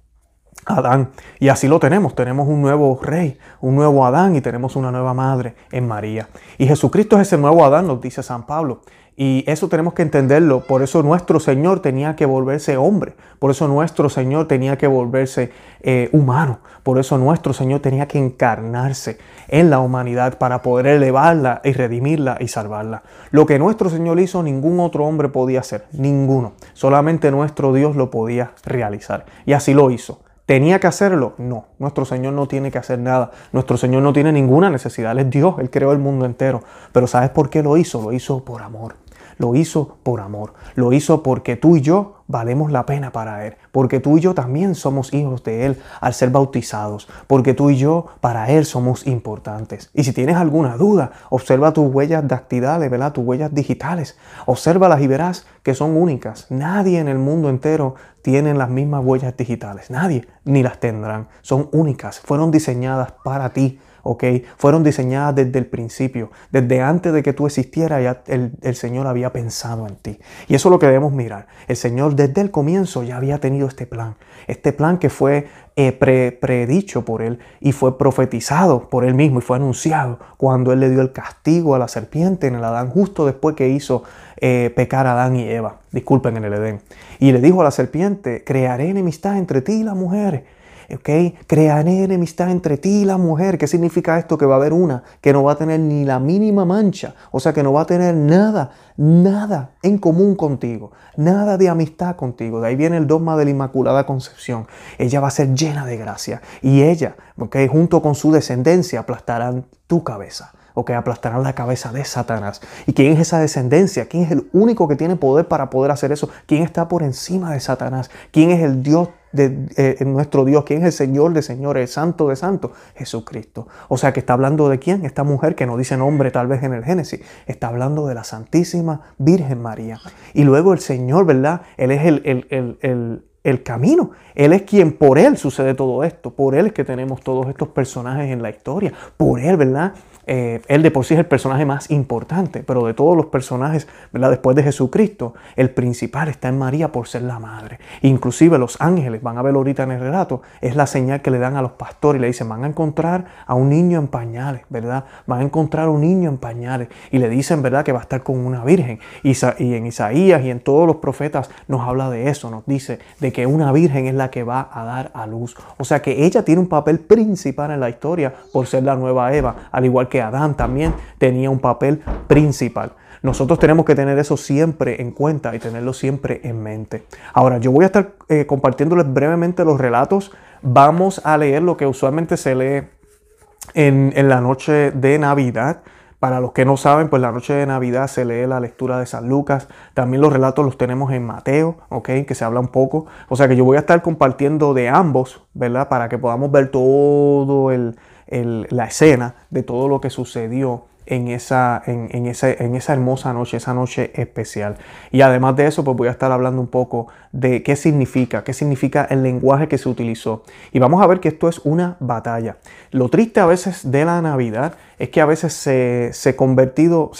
Adán. 0.64 1.10
Y 1.38 1.48
así 1.48 1.68
lo 1.68 1.78
tenemos. 1.78 2.14
Tenemos 2.14 2.48
un 2.48 2.60
nuevo 2.60 2.98
rey, 3.02 3.38
un 3.60 3.76
nuevo 3.76 4.04
Adán 4.04 4.34
y 4.36 4.40
tenemos 4.40 4.76
una 4.76 4.90
nueva 4.90 5.14
madre 5.14 5.54
en 5.70 5.86
María. 5.86 6.28
Y 6.58 6.66
Jesucristo 6.66 7.16
es 7.16 7.28
ese 7.28 7.38
nuevo 7.38 7.64
Adán, 7.64 7.86
nos 7.86 8.00
dice 8.00 8.22
San 8.22 8.46
Pablo. 8.46 8.80
Y 9.18 9.44
eso 9.46 9.68
tenemos 9.68 9.94
que 9.94 10.02
entenderlo. 10.02 10.60
Por 10.60 10.82
eso 10.82 11.02
nuestro 11.02 11.40
Señor 11.40 11.80
tenía 11.80 12.16
que 12.16 12.26
volverse 12.26 12.76
hombre. 12.76 13.14
Por 13.38 13.50
eso 13.50 13.66
nuestro 13.66 14.10
Señor 14.10 14.46
tenía 14.46 14.76
que 14.76 14.86
volverse 14.86 15.52
eh, 15.80 16.10
humano. 16.12 16.58
Por 16.82 16.98
eso 16.98 17.16
nuestro 17.16 17.54
Señor 17.54 17.80
tenía 17.80 18.06
que 18.06 18.18
encarnarse 18.18 19.16
en 19.48 19.70
la 19.70 19.78
humanidad 19.78 20.36
para 20.36 20.60
poder 20.60 20.86
elevarla 20.86 21.62
y 21.64 21.72
redimirla 21.72 22.36
y 22.40 22.48
salvarla. 22.48 23.04
Lo 23.30 23.46
que 23.46 23.58
nuestro 23.58 23.88
Señor 23.88 24.20
hizo, 24.20 24.42
ningún 24.42 24.80
otro 24.80 25.06
hombre 25.06 25.30
podía 25.30 25.60
hacer. 25.60 25.86
Ninguno. 25.92 26.52
Solamente 26.74 27.30
nuestro 27.30 27.72
Dios 27.72 27.96
lo 27.96 28.10
podía 28.10 28.52
realizar. 28.64 29.24
Y 29.46 29.54
así 29.54 29.72
lo 29.72 29.90
hizo. 29.90 30.20
¿Tenía 30.46 30.78
que 30.78 30.86
hacerlo? 30.86 31.34
No, 31.38 31.66
nuestro 31.80 32.04
Señor 32.04 32.32
no 32.32 32.46
tiene 32.46 32.70
que 32.70 32.78
hacer 32.78 33.00
nada. 33.00 33.32
Nuestro 33.52 33.76
Señor 33.76 34.02
no 34.02 34.12
tiene 34.12 34.32
ninguna 34.32 34.70
necesidad. 34.70 35.10
Él 35.10 35.18
es 35.18 35.30
Dios, 35.30 35.56
Él 35.58 35.70
creó 35.70 35.90
el 35.90 35.98
mundo 35.98 36.24
entero. 36.24 36.62
Pero 36.92 37.08
¿sabes 37.08 37.30
por 37.30 37.50
qué 37.50 37.64
lo 37.64 37.76
hizo? 37.76 38.00
Lo 38.00 38.12
hizo 38.12 38.44
por 38.44 38.62
amor 38.62 39.05
lo 39.38 39.54
hizo 39.54 39.98
por 40.02 40.20
amor, 40.20 40.54
lo 40.74 40.92
hizo 40.92 41.22
porque 41.22 41.56
tú 41.56 41.76
y 41.76 41.80
yo 41.80 42.16
valemos 42.28 42.72
la 42.72 42.86
pena 42.86 43.12
para 43.12 43.46
Él, 43.46 43.56
porque 43.72 44.00
tú 44.00 44.18
y 44.18 44.20
yo 44.20 44.34
también 44.34 44.74
somos 44.74 45.12
hijos 45.14 45.44
de 45.44 45.66
Él 45.66 45.78
al 46.00 46.14
ser 46.14 46.30
bautizados, 46.30 47.08
porque 47.26 47.54
tú 47.54 47.70
y 47.70 47.76
yo 47.76 48.06
para 48.20 48.50
Él 48.50 48.64
somos 48.64 49.06
importantes. 49.06 49.90
Y 49.94 50.04
si 50.04 50.12
tienes 50.12 50.36
alguna 50.36 50.76
duda, 50.76 51.12
observa 51.30 51.72
tus 51.72 51.92
huellas 51.92 52.26
dactilares, 52.26 52.90
¿verdad? 52.90 53.12
Tus 53.12 53.24
huellas 53.24 53.54
digitales, 53.54 54.18
obsérvalas 54.46 55.00
y 55.00 55.06
verás 55.06 55.46
que 55.62 55.74
son 55.74 55.96
únicas. 55.96 56.46
Nadie 56.50 56.98
en 56.98 57.08
el 57.08 57.18
mundo 57.18 57.48
entero 57.48 57.94
tiene 58.22 58.54
las 58.54 58.70
mismas 58.70 59.04
huellas 59.04 59.36
digitales, 59.36 59.90
nadie, 59.90 60.26
ni 60.44 60.62
las 60.62 60.80
tendrán. 60.80 61.28
Son 61.42 61.68
únicas, 61.72 62.20
fueron 62.20 62.50
diseñadas 62.50 63.12
para 63.22 63.50
ti 63.50 63.78
¿ok? 64.06 64.24
Fueron 64.56 64.84
diseñadas 64.84 65.34
desde 65.34 65.58
el 65.58 65.66
principio, 65.66 66.30
desde 66.50 66.80
antes 66.80 67.12
de 67.12 67.22
que 67.22 67.32
tú 67.32 67.46
existieras, 67.46 68.02
ya 68.02 68.22
el, 68.26 68.74
Señor 68.74 69.06
había 69.06 69.32
pensado 69.32 69.86
en 69.86 69.96
ti. 69.96 70.18
Y 70.48 70.54
eso 70.54 70.68
es 70.68 70.70
lo 70.70 70.78
que 70.78 70.86
debemos 70.86 71.12
mirar. 71.12 71.46
El 71.66 71.76
Señor 71.76 72.14
desde 72.14 72.40
el 72.40 72.50
comienzo 72.50 73.02
ya 73.02 73.16
había 73.16 73.38
tenido 73.38 73.66
este 73.66 73.86
plan, 73.86 74.14
este 74.46 74.72
plan 74.72 74.98
que 74.98 75.10
fue 75.10 75.48
eh, 75.76 75.92
predicho 75.92 77.04
por 77.04 77.20
Él 77.20 77.38
y 77.60 77.72
fue 77.72 77.98
profetizado 77.98 78.88
por 78.88 79.04
Él 79.04 79.14
mismo 79.14 79.40
y 79.40 79.42
fue 79.42 79.56
anunciado 79.56 80.18
cuando 80.36 80.72
Él 80.72 80.80
le 80.80 80.90
dio 80.90 81.00
el 81.00 81.12
castigo 81.12 81.74
a 81.74 81.78
la 81.78 81.88
serpiente 81.88 82.46
en 82.46 82.54
el 82.54 82.64
Adán, 82.64 82.90
justo 82.90 83.26
después 83.26 83.56
que 83.56 83.68
hizo 83.68 84.04
eh, 84.38 84.72
pecar 84.76 85.06
a 85.06 85.12
Adán 85.12 85.36
y 85.36 85.48
Eva, 85.48 85.76
disculpen 85.92 86.36
en 86.36 86.44
el 86.44 86.54
Edén. 86.54 86.80
Y 87.18 87.32
le 87.32 87.40
dijo 87.40 87.60
a 87.60 87.64
la 87.64 87.70
serpiente, 87.70 88.44
crearé 88.44 88.88
enemistad 88.88 89.36
entre 89.38 89.62
ti 89.62 89.72
y 89.72 89.82
la 89.82 89.94
mujer 89.94 90.55
¿ok? 90.94 91.34
Crearé 91.46 92.04
enemistad 92.04 92.50
entre 92.50 92.78
ti 92.78 93.02
y 93.02 93.04
la 93.04 93.16
mujer. 93.16 93.58
¿Qué 93.58 93.66
significa 93.66 94.18
esto? 94.18 94.38
Que 94.38 94.46
va 94.46 94.54
a 94.54 94.58
haber 94.58 94.72
una 94.72 95.02
que 95.20 95.32
no 95.32 95.42
va 95.42 95.52
a 95.52 95.56
tener 95.56 95.80
ni 95.80 96.04
la 96.04 96.18
mínima 96.18 96.64
mancha, 96.64 97.14
o 97.30 97.40
sea, 97.40 97.52
que 97.52 97.62
no 97.62 97.72
va 97.72 97.82
a 97.82 97.86
tener 97.86 98.14
nada, 98.14 98.70
nada 98.96 99.70
en 99.82 99.98
común 99.98 100.36
contigo, 100.36 100.92
nada 101.16 101.56
de 101.56 101.68
amistad 101.68 102.16
contigo. 102.16 102.60
De 102.60 102.68
ahí 102.68 102.76
viene 102.76 102.96
el 102.96 103.06
dogma 103.06 103.36
de 103.36 103.44
la 103.44 103.50
Inmaculada 103.50 104.06
Concepción. 104.06 104.66
Ella 104.98 105.20
va 105.20 105.28
a 105.28 105.32
ser 105.32 105.54
llena 105.54 105.86
de 105.86 105.96
gracia 105.96 106.42
y 106.62 106.82
ella, 106.82 107.16
¿ok? 107.38 107.56
Junto 107.70 108.02
con 108.02 108.14
su 108.14 108.32
descendencia 108.32 109.00
aplastarán 109.00 109.66
tu 109.86 110.02
cabeza 110.04 110.55
o 110.78 110.84
que 110.84 110.92
aplastarán 110.92 111.42
la 111.42 111.54
cabeza 111.54 111.90
de 111.90 112.04
Satanás. 112.04 112.60
¿Y 112.86 112.92
quién 112.92 113.14
es 113.14 113.20
esa 113.20 113.40
descendencia? 113.40 114.08
¿Quién 114.08 114.24
es 114.24 114.30
el 114.30 114.46
único 114.52 114.86
que 114.86 114.94
tiene 114.94 115.16
poder 115.16 115.48
para 115.48 115.70
poder 115.70 115.90
hacer 115.90 116.12
eso? 116.12 116.28
¿Quién 116.44 116.62
está 116.62 116.86
por 116.86 117.02
encima 117.02 117.52
de 117.52 117.60
Satanás? 117.60 118.10
¿Quién 118.30 118.50
es 118.50 118.62
el 118.62 118.82
Dios 118.82 119.08
de 119.32 119.68
eh, 119.78 120.04
nuestro 120.04 120.44
Dios? 120.44 120.64
¿Quién 120.64 120.80
es 120.80 120.84
el 120.84 120.92
Señor 120.92 121.32
de 121.32 121.40
señores, 121.40 121.80
el 121.80 121.88
Santo 121.88 122.28
de 122.28 122.36
Santos? 122.36 122.72
Jesucristo. 122.94 123.66
O 123.88 123.96
sea 123.96 124.12
que 124.12 124.20
está 124.20 124.34
hablando 124.34 124.68
de 124.68 124.78
quién? 124.78 125.06
Esta 125.06 125.24
mujer 125.24 125.54
que 125.54 125.64
no 125.64 125.78
dice 125.78 125.96
nombre 125.96 126.30
tal 126.30 126.46
vez 126.46 126.62
en 126.62 126.74
el 126.74 126.84
Génesis. 126.84 127.22
Está 127.46 127.68
hablando 127.68 128.06
de 128.06 128.14
la 128.14 128.24
Santísima 128.24 129.00
Virgen 129.16 129.62
María. 129.62 129.98
Y 130.34 130.44
luego 130.44 130.74
el 130.74 130.80
Señor, 130.80 131.24
¿verdad? 131.24 131.62
Él 131.78 131.90
es 131.90 132.04
el, 132.04 132.20
el, 132.50 132.78
el 132.82 133.24
el 133.46 133.62
camino. 133.62 134.10
Él 134.34 134.52
es 134.52 134.62
quien 134.62 134.92
por 134.92 135.20
Él 135.20 135.36
sucede 135.36 135.74
todo 135.74 136.02
esto. 136.02 136.32
Por 136.32 136.56
Él 136.56 136.66
es 136.66 136.72
que 136.72 136.84
tenemos 136.84 137.20
todos 137.20 137.46
estos 137.46 137.68
personajes 137.68 138.32
en 138.32 138.42
la 138.42 138.50
historia. 138.50 138.92
Por 139.16 139.38
Él, 139.38 139.56
¿verdad? 139.56 139.92
Eh, 140.26 140.60
él 140.66 140.82
de 140.82 140.90
por 140.90 141.04
sí 141.04 141.14
es 141.14 141.20
el 141.20 141.26
personaje 141.26 141.64
más 141.64 141.90
importante, 141.90 142.64
pero 142.66 142.84
de 142.84 142.94
todos 142.94 143.16
los 143.16 143.26
personajes, 143.26 143.86
¿verdad? 144.12 144.30
después 144.30 144.56
de 144.56 144.62
Jesucristo, 144.62 145.34
el 145.54 145.70
principal 145.70 146.28
está 146.28 146.48
en 146.48 146.58
María 146.58 146.90
por 146.90 147.06
ser 147.06 147.22
la 147.22 147.38
madre. 147.38 147.78
Inclusive 148.02 148.58
los 148.58 148.80
ángeles, 148.80 149.22
van 149.22 149.38
a 149.38 149.42
ver 149.42 149.54
ahorita 149.54 149.84
en 149.84 149.92
el 149.92 150.00
relato, 150.00 150.42
es 150.60 150.74
la 150.74 150.86
señal 150.86 151.22
que 151.22 151.30
le 151.30 151.38
dan 151.38 151.56
a 151.56 151.62
los 151.62 151.72
pastores 151.72 152.18
y 152.18 152.22
le 152.22 152.26
dicen, 152.26 152.48
van 152.48 152.64
a 152.64 152.66
encontrar 152.66 153.26
a 153.46 153.54
un 153.54 153.68
niño 153.68 153.98
en 154.00 154.08
pañales, 154.08 154.62
¿verdad? 154.68 155.04
Van 155.26 155.40
a 155.40 155.42
encontrar 155.44 155.86
a 155.86 155.90
un 155.90 156.00
niño 156.00 156.28
en 156.28 156.38
pañales 156.38 156.88
y 157.10 157.18
le 157.18 157.28
dicen, 157.28 157.62
¿verdad? 157.62 157.84
Que 157.84 157.92
va 157.92 158.00
a 158.00 158.02
estar 158.02 158.22
con 158.22 158.44
una 158.44 158.64
virgen. 158.64 158.98
Y 159.22 159.34
en 159.74 159.86
Isaías 159.86 160.42
y 160.44 160.50
en 160.50 160.60
todos 160.60 160.86
los 160.86 160.96
profetas 160.96 161.50
nos 161.68 161.82
habla 161.82 162.10
de 162.10 162.28
eso, 162.28 162.50
nos 162.50 162.66
dice 162.66 162.98
de 163.20 163.32
que 163.32 163.46
una 163.46 163.70
virgen 163.72 164.06
es 164.06 164.14
la 164.14 164.30
que 164.30 164.42
va 164.42 164.68
a 164.72 164.84
dar 164.84 165.10
a 165.14 165.26
luz. 165.26 165.56
O 165.78 165.84
sea 165.84 166.02
que 166.02 166.24
ella 166.24 166.44
tiene 166.44 166.60
un 166.60 166.68
papel 166.68 166.98
principal 166.98 167.70
en 167.70 167.80
la 167.80 167.88
historia 167.88 168.34
por 168.52 168.66
ser 168.66 168.82
la 168.82 168.96
nueva 168.96 169.34
Eva, 169.34 169.68
al 169.70 169.84
igual 169.84 170.08
que 170.08 170.15
Adán 170.22 170.56
también 170.56 170.94
tenía 171.18 171.50
un 171.50 171.60
papel 171.60 172.02
principal. 172.26 172.92
Nosotros 173.22 173.58
tenemos 173.58 173.84
que 173.84 173.94
tener 173.94 174.18
eso 174.18 174.36
siempre 174.36 175.02
en 175.02 175.10
cuenta 175.10 175.54
y 175.54 175.58
tenerlo 175.58 175.92
siempre 175.92 176.40
en 176.44 176.62
mente. 176.62 177.06
Ahora, 177.32 177.58
yo 177.58 177.72
voy 177.72 177.84
a 177.84 177.86
estar 177.86 178.12
eh, 178.28 178.46
compartiéndoles 178.46 179.12
brevemente 179.12 179.64
los 179.64 179.80
relatos. 179.80 180.32
Vamos 180.62 181.20
a 181.24 181.36
leer 181.36 181.62
lo 181.62 181.76
que 181.76 181.86
usualmente 181.86 182.36
se 182.36 182.54
lee 182.54 182.88
en, 183.74 184.28
la 184.28 184.40
noche 184.40 184.90
de 184.92 185.18
Navidad. 185.18 185.82
Para 186.20 186.40
los 186.40 186.52
que 186.52 186.64
no 186.64 186.76
saben, 186.76 187.08
pues 187.08 187.20
la 187.20 187.30
noche 187.30 187.52
de 187.52 187.66
Navidad 187.66 188.06
se 188.06 188.24
lee 188.24 188.46
la 188.46 188.58
lectura 188.58 188.98
de 188.98 189.06
San 189.06 189.28
Lucas. 189.28 189.68
También 189.92 190.22
los 190.22 190.32
relatos 190.32 190.64
los 190.64 190.78
tenemos 190.78 191.12
en 191.12 191.26
Mateo, 191.26 191.78
¿ok? 191.88 192.08
Que 192.26 192.34
se 192.34 192.44
habla 192.44 192.60
un 192.60 192.68
poco. 192.68 193.06
O 193.28 193.36
sea 193.36 193.48
que 193.48 193.56
yo 193.56 193.64
voy 193.64 193.76
a 193.76 193.80
estar 193.80 194.00
compartiendo 194.02 194.72
de 194.72 194.88
ambos, 194.88 195.42
¿verdad? 195.52 195.88
Para 195.88 196.08
que 196.08 196.16
podamos 196.16 196.50
ver 196.50 196.70
todo 196.70 197.70
el, 197.70 197.96
la 198.28 198.86
escena 198.86 199.34
de 199.50 199.62
todo 199.62 199.88
lo 199.88 200.00
que 200.00 200.10
sucedió 200.10 200.84
en 201.06 201.28
esa, 201.28 201.82
en, 201.86 202.08
en, 202.10 202.26
en, 202.26 202.74
esa 202.74 202.92
hermosa 202.92 203.32
noche, 203.32 203.56
esa 203.56 203.72
noche 203.72 204.10
especial. 204.14 204.76
Y 205.12 205.20
además 205.20 205.56
de 205.56 205.66
eso, 205.66 205.84
pues 205.84 205.96
voy 205.96 206.08
a 206.08 206.10
estar 206.10 206.32
hablando 206.32 206.60
un 206.60 206.66
poco 206.66 207.06
de 207.32 207.62
qué 207.62 207.76
significa, 207.76 208.42
qué 208.42 208.52
significa 208.52 209.06
el 209.08 209.22
lenguaje 209.22 209.68
que 209.68 209.78
se 209.78 209.88
utilizó. 209.88 210.42
Y 210.72 210.80
vamos 210.80 211.02
a 211.02 211.06
ver 211.06 211.20
que 211.20 211.28
esto 211.28 211.48
es 211.48 211.60
una 211.64 211.96
batalla. 212.00 212.56
Lo 212.90 213.08
triste 213.08 213.40
a 213.40 213.46
veces 213.46 213.90
de 213.90 214.04
la 214.04 214.20
Navidad 214.20 214.74
es 214.98 215.10
que 215.10 215.20
a 215.20 215.26
veces 215.26 215.52
se, 215.52 216.10
se 216.12 216.30
ha 216.30 216.36
convertido 216.36 217.10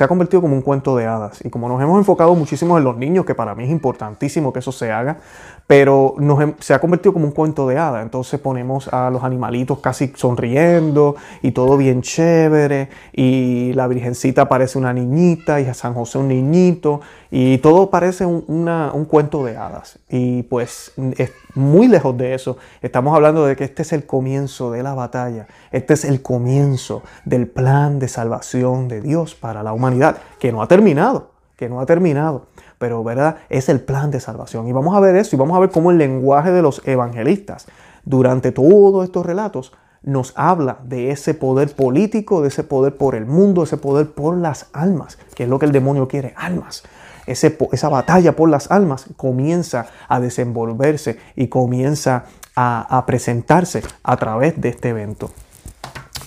como 0.40 0.54
un 0.54 0.62
cuento 0.62 0.96
de 0.96 1.06
hadas. 1.06 1.44
Y 1.44 1.50
como 1.50 1.68
nos 1.68 1.80
hemos 1.80 1.98
enfocado 1.98 2.34
muchísimo 2.34 2.76
en 2.78 2.84
los 2.84 2.96
niños, 2.96 3.24
que 3.24 3.34
para 3.34 3.54
mí 3.54 3.64
es 3.64 3.70
importantísimo 3.70 4.52
que 4.52 4.58
eso 4.58 4.72
se 4.72 4.90
haga, 4.90 5.18
pero 5.66 6.14
se 6.60 6.74
ha 6.74 6.80
convertido 6.80 7.12
como 7.12 7.26
un 7.26 7.32
cuento 7.32 7.66
de 7.66 7.76
hadas. 7.76 8.02
Entonces 8.02 8.38
ponemos 8.38 8.88
a 8.92 9.10
los 9.10 9.24
animalitos 9.24 9.80
casi 9.80 10.12
sonriendo 10.14 11.16
y 11.42 11.50
todo 11.50 11.76
bien 11.76 12.02
chévere, 12.02 12.88
y 13.12 13.72
la 13.74 13.88
Virgencita 13.88 14.48
parece 14.48 14.78
una 14.78 14.92
niñita 14.92 15.60
y 15.60 15.66
a 15.66 15.74
San 15.74 15.94
José 15.94 16.18
un 16.18 16.28
niñito, 16.28 17.00
y 17.30 17.58
todo 17.58 17.90
parece 17.90 18.24
un, 18.24 18.44
un 18.48 19.04
cuento 19.06 19.44
de 19.44 19.56
hadas. 19.56 19.98
Y 20.08 20.44
pues 20.44 20.92
es 21.16 21.32
muy 21.54 21.88
lejos 21.88 22.16
de 22.16 22.34
eso. 22.34 22.58
Estamos 22.80 23.14
hablando 23.14 23.44
de 23.44 23.56
que 23.56 23.64
este 23.64 23.82
es 23.82 23.92
el 23.92 24.06
comienzo 24.06 24.70
de 24.70 24.82
la 24.82 24.94
batalla, 24.94 25.48
este 25.72 25.94
es 25.94 26.04
el 26.04 26.22
comienzo 26.22 27.02
del 27.24 27.48
plan 27.48 27.98
de 27.98 28.08
salvación 28.08 28.86
de 28.86 29.00
Dios 29.00 29.34
para 29.34 29.62
la 29.64 29.72
humanidad, 29.72 30.18
que 30.38 30.52
no 30.52 30.62
ha 30.62 30.68
terminado, 30.68 31.30
que 31.56 31.68
no 31.68 31.80
ha 31.80 31.86
terminado 31.86 32.46
pero 32.78 33.02
¿verdad? 33.02 33.36
Es 33.48 33.68
el 33.68 33.80
plan 33.80 34.10
de 34.10 34.20
salvación. 34.20 34.68
Y 34.68 34.72
vamos 34.72 34.96
a 34.96 35.00
ver 35.00 35.16
eso 35.16 35.36
y 35.36 35.38
vamos 35.38 35.56
a 35.56 35.60
ver 35.60 35.70
cómo 35.70 35.90
el 35.90 35.98
lenguaje 35.98 36.52
de 36.52 36.62
los 36.62 36.82
evangelistas 36.86 37.66
durante 38.04 38.52
todos 38.52 39.04
estos 39.04 39.26
relatos 39.26 39.72
nos 40.02 40.32
habla 40.36 40.78
de 40.84 41.10
ese 41.10 41.34
poder 41.34 41.74
político, 41.74 42.40
de 42.40 42.48
ese 42.48 42.62
poder 42.62 42.94
por 42.94 43.14
el 43.16 43.26
mundo, 43.26 43.64
ese 43.64 43.76
poder 43.76 44.12
por 44.12 44.36
las 44.36 44.68
almas, 44.72 45.18
que 45.34 45.42
es 45.42 45.48
lo 45.48 45.58
que 45.58 45.66
el 45.66 45.72
demonio 45.72 46.06
quiere, 46.06 46.32
almas. 46.36 46.84
esa 47.26 47.88
batalla 47.88 48.36
por 48.36 48.48
las 48.48 48.70
almas 48.70 49.06
comienza 49.16 49.86
a 50.08 50.20
desenvolverse 50.20 51.18
y 51.34 51.48
comienza 51.48 52.26
a, 52.54 53.04
presentarse 53.06 53.82
a 54.04 54.16
través 54.16 54.60
de 54.60 54.68
este 54.68 54.90
evento. 54.90 55.30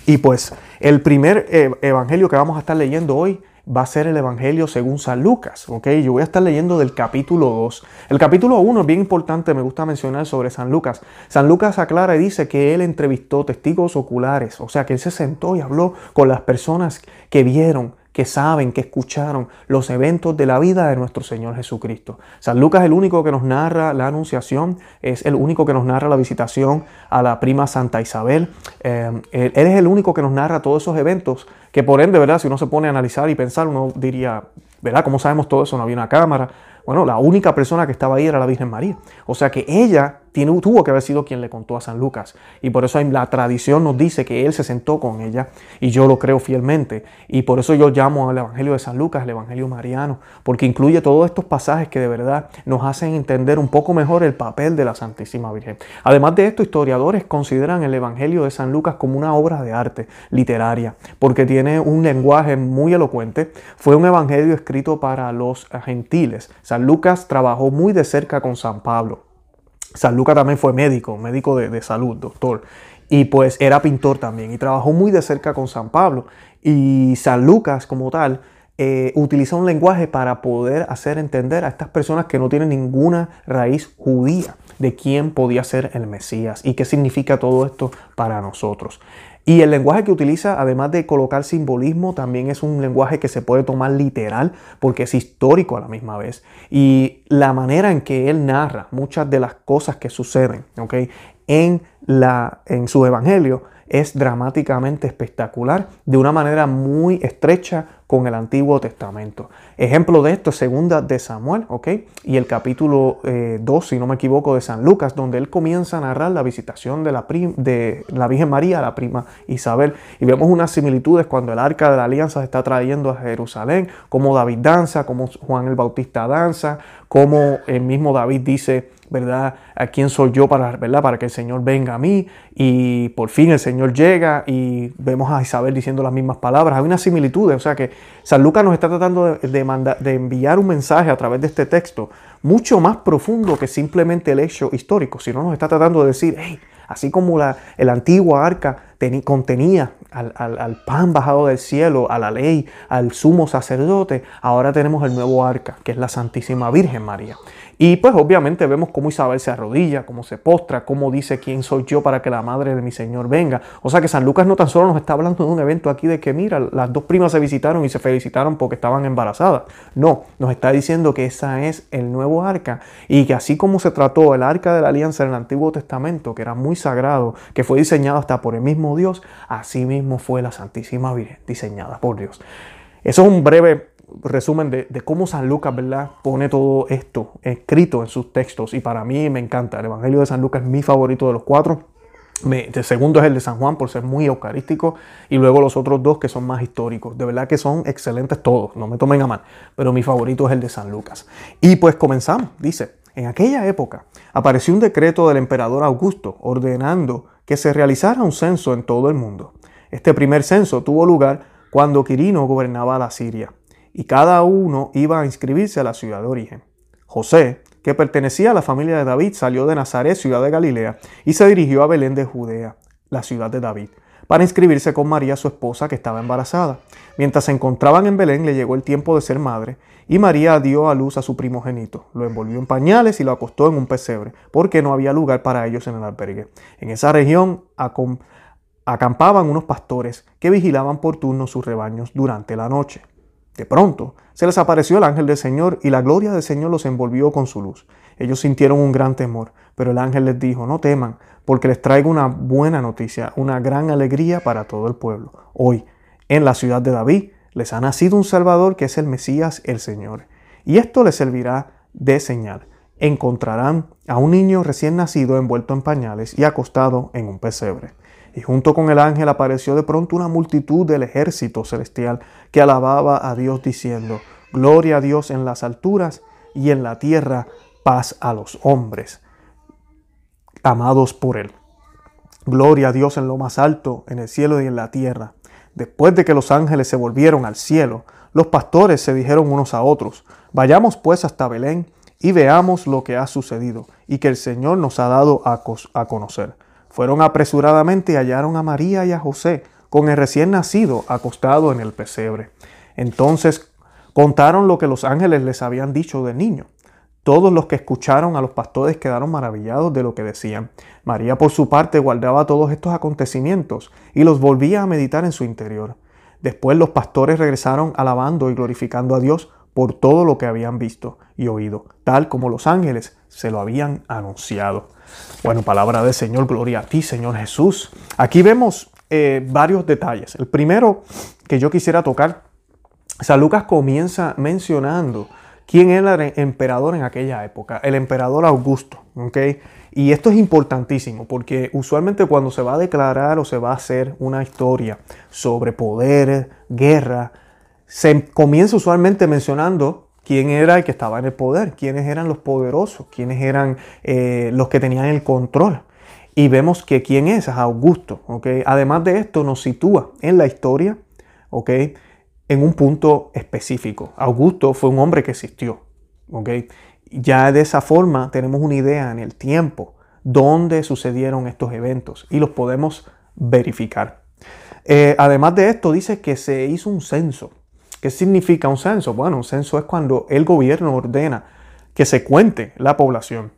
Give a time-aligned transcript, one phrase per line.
[0.05, 3.41] Y pues el primer evangelio que vamos a estar leyendo hoy
[3.75, 5.67] va a ser el Evangelio según San Lucas.
[5.69, 5.87] ¿ok?
[6.03, 7.83] Yo voy a estar leyendo del capítulo 2.
[8.09, 11.01] El capítulo 1 es bien importante, me gusta mencionar sobre San Lucas.
[11.27, 15.11] San Lucas aclara y dice que él entrevistó testigos oculares, o sea, que él se
[15.11, 20.45] sentó y habló con las personas que vieron que saben, que escucharon los eventos de
[20.45, 22.19] la vida de nuestro Señor Jesucristo.
[22.39, 25.85] San Lucas es el único que nos narra la anunciación, es el único que nos
[25.85, 28.49] narra la visitación a la prima Santa Isabel.
[28.81, 32.39] Eh, él es el único que nos narra todos esos eventos que por ende, ¿verdad?
[32.39, 34.43] Si uno se pone a analizar y pensar, uno diría,
[34.81, 35.05] ¿verdad?
[35.05, 35.77] ¿Cómo sabemos todo eso?
[35.77, 36.49] No había una cámara,
[36.85, 38.97] bueno, la única persona que estaba ahí era la Virgen María.
[39.27, 40.21] O sea que ella
[40.61, 42.35] tuvo que haber sido quien le contó a San Lucas.
[42.61, 45.49] Y por eso la tradición nos dice que él se sentó con ella.
[45.79, 47.03] Y yo lo creo fielmente.
[47.27, 50.19] Y por eso yo llamo al Evangelio de San Lucas el Evangelio mariano.
[50.43, 54.33] Porque incluye todos estos pasajes que de verdad nos hacen entender un poco mejor el
[54.33, 55.77] papel de la Santísima Virgen.
[56.03, 60.07] Además de esto, historiadores consideran el Evangelio de San Lucas como una obra de arte
[60.29, 60.95] literaria.
[61.19, 63.51] Porque tiene un lenguaje muy elocuente.
[63.77, 66.51] Fue un Evangelio escrito para los gentiles.
[66.61, 69.28] San Lucas trabajó muy de cerca con San Pablo.
[69.93, 72.61] San Lucas también fue médico, médico de, salud, doctor.
[73.09, 76.27] Y pues era pintor también y trabajó muy de cerca con San Pablo.
[76.61, 78.41] Y San Lucas como tal
[78.77, 83.41] eh, utiliza un lenguaje para poder hacer entender a estas personas que no tienen ninguna
[83.47, 89.01] raíz judía de quién podía ser el Mesías y qué significa todo esto para nosotros.
[89.49, 93.41] Y el lenguaje que utiliza, además de colocar simbolismo, también es un lenguaje que se
[93.41, 96.43] puede tomar literal porque es histórico a la misma vez.
[96.69, 100.65] Y la manera en que él narra muchas de las cosas que suceden
[101.47, 108.33] en, la, en su evangelio es dramáticamente espectacular, de una manera muy estrecha con el
[108.33, 109.51] Antiguo Testamento.
[109.77, 111.89] Ejemplo de esto es segunda de Samuel, ¿ok?
[112.23, 115.99] Y el capítulo 2, eh, si no me equivoco, de San Lucas, donde él comienza
[115.99, 119.93] a narrar la visitación de la, de la Virgen María, la prima Isabel.
[120.19, 123.89] Y vemos unas similitudes cuando el arca de la alianza se está trayendo a Jerusalén,
[124.09, 129.55] como David danza, como Juan el Bautista danza, como el mismo David dice, ¿verdad?
[129.75, 131.01] ¿A quién soy yo para, ¿verdad?
[131.01, 132.27] para que el Señor venga a mí?
[132.55, 136.77] Y por fin el Señor llega y vemos a Isabel diciendo las mismas palabras.
[136.77, 137.91] Hay una similitud, o sea que
[138.23, 142.09] San Lucas nos está tratando de, de enviar un mensaje a través de este texto
[142.41, 146.59] mucho más profundo que simplemente el hecho histórico, sino nos está tratando de decir, hey,
[146.87, 148.77] así como la, el antigua arca
[149.23, 155.03] contenía al, al, pan bajado del cielo, a la ley, al sumo sacerdote, ahora tenemos
[155.05, 157.37] el nuevo arca, que es la Santísima Virgen María.
[157.81, 161.85] Y pues obviamente vemos cómo Isabel se arrodilla, cómo se postra, cómo dice quién soy
[161.85, 163.61] yo para que la madre de mi Señor venga.
[163.81, 166.05] O sea que San Lucas no tan solo nos está hablando de un evento aquí
[166.05, 169.61] de que mira, las dos primas se visitaron y se felicitaron porque estaban embarazadas.
[169.95, 173.91] No, nos está diciendo que esa es el nuevo arca y que así como se
[173.91, 177.63] trató el arca de la alianza en el Antiguo Testamento, que era muy sagrado, que
[177.63, 182.17] fue diseñado hasta por el mismo Dios, así mismo fue la Santísima Virgen diseñada por
[182.17, 182.41] Dios.
[183.05, 183.87] Eso es un breve
[184.23, 186.11] resumen de, cómo San Lucas, ¿verdad?
[186.23, 189.79] Pone todo esto escrito en sus textos y para mí me encanta.
[189.79, 191.83] El Evangelio de San Lucas es mi favorito de los cuatro.
[192.51, 194.95] el segundo es el de San Juan por ser muy eucarístico
[195.29, 197.17] y luego los otros dos que son más históricos.
[197.17, 199.41] De verdad que son excelentes todos, no me tomen a mal,
[199.75, 201.27] pero mi favorito es el de San Lucas.
[201.61, 207.57] Y pues comenzamos, dice, en aquella época apareció un decreto del emperador Augusto ordenando que
[207.57, 209.53] se realizara un censo en todo el mundo.
[209.91, 213.53] Este primer censo tuvo lugar cuando Quirino gobernaba la Siria
[213.93, 216.63] y cada uno iba a inscribirse a la ciudad de origen.
[217.05, 221.33] José, que pertenecía a la familia de David, salió de Nazaret, ciudad de Galilea, y
[221.33, 222.75] se dirigió a Belén de Judea,
[223.09, 223.89] la ciudad de David,
[224.27, 226.79] para inscribirse con María, su esposa, que estaba embarazada.
[227.17, 229.77] Mientras se encontraban en Belén, le llegó el tiempo de ser madre,
[230.07, 233.67] y María dio a luz a su primogénito, lo envolvió en pañales y lo acostó
[233.67, 236.47] en un pesebre, porque no había lugar para ellos en el albergue.
[236.79, 237.63] En esa región
[238.85, 243.01] acampaban unos pastores que vigilaban por turno sus rebaños durante la noche.
[243.59, 246.85] De pronto se les apareció el ángel del Señor y la gloria del Señor los
[246.85, 247.85] envolvió con su luz.
[248.17, 252.09] Ellos sintieron un gran temor, pero el ángel les dijo, no teman, porque les traigo
[252.09, 255.33] una buena noticia, una gran alegría para todo el pueblo.
[255.53, 255.83] Hoy,
[256.29, 259.81] en la ciudad de David, les ha nacido un Salvador que es el Mesías, el
[259.81, 260.27] Señor.
[260.63, 262.65] Y esto les servirá de señal.
[262.97, 267.91] Encontrarán a un niño recién nacido envuelto en pañales y acostado en un pesebre
[268.35, 272.19] y junto con el ángel apareció de pronto una multitud del ejército celestial
[272.51, 274.19] que alababa a Dios diciendo,
[274.51, 276.21] Gloria a Dios en las alturas
[276.55, 277.47] y en la tierra
[277.83, 279.21] paz a los hombres,
[280.63, 281.51] amados por Él.
[282.45, 285.33] Gloria a Dios en lo más alto, en el cielo y en la tierra.
[285.75, 289.81] Después de que los ángeles se volvieron al cielo, los pastores se dijeron unos a
[289.81, 294.77] otros, Vayamos pues hasta Belén y veamos lo que ha sucedido y que el Señor
[294.77, 295.63] nos ha dado a,
[296.07, 296.55] conocer.
[296.89, 301.79] Fueron apresuradamente y hallaron a María y a José con el recién nacido acostado en
[301.79, 302.49] el pesebre.
[302.95, 303.71] Entonces
[304.13, 306.65] contaron lo que los ángeles les habían dicho del niño.
[307.23, 310.71] Todos los que escucharon a los pastores quedaron maravillados de lo que decían.
[311.03, 315.43] María por su parte guardaba todos estos acontecimientos y los volvía a meditar en su
[315.43, 315.95] interior.
[316.41, 321.19] Después los pastores regresaron alabando y glorificando a Dios por todo lo que habían visto
[321.37, 324.89] y oído, tal como los ángeles se lo habían anunciado.
[325.43, 327.91] Bueno, palabra del Señor, gloria a ti, Señor Jesús.
[328.17, 330.35] Aquí vemos eh, varios detalles.
[330.35, 331.03] El primero
[331.47, 332.43] que yo quisiera tocar,
[333.21, 335.29] San Lucas comienza mencionando
[335.65, 339.03] quién era el emperador en aquella época, el emperador Augusto.
[339.91, 343.75] Y esto es importantísimo porque usualmente cuando se va a declarar o se va a
[343.75, 347.31] hacer una historia sobre poder, guerra,
[347.85, 352.37] se comienza usualmente mencionando quién era el que estaba en el poder, quiénes eran los
[352.37, 355.81] poderosos, quiénes eran eh, los que tenían el control.
[356.35, 358.21] Y vemos que quién es, es Augusto.
[358.27, 358.61] ¿okay?
[358.63, 360.99] Además de esto, nos sitúa en la historia
[361.49, 361.95] ¿okay?
[362.47, 364.13] en un punto específico.
[364.17, 365.79] Augusto fue un hombre que existió.
[366.31, 366.67] ¿okay?
[367.09, 372.37] Ya de esa forma tenemos una idea en el tiempo dónde sucedieron estos eventos y
[372.37, 374.25] los podemos verificar.
[374.85, 377.49] Eh, además de esto, dice que se hizo un censo.
[378.01, 379.13] ¿Qué significa un censo?
[379.13, 381.45] Bueno, un censo es cuando el gobierno ordena
[381.93, 383.51] que se cuente la población.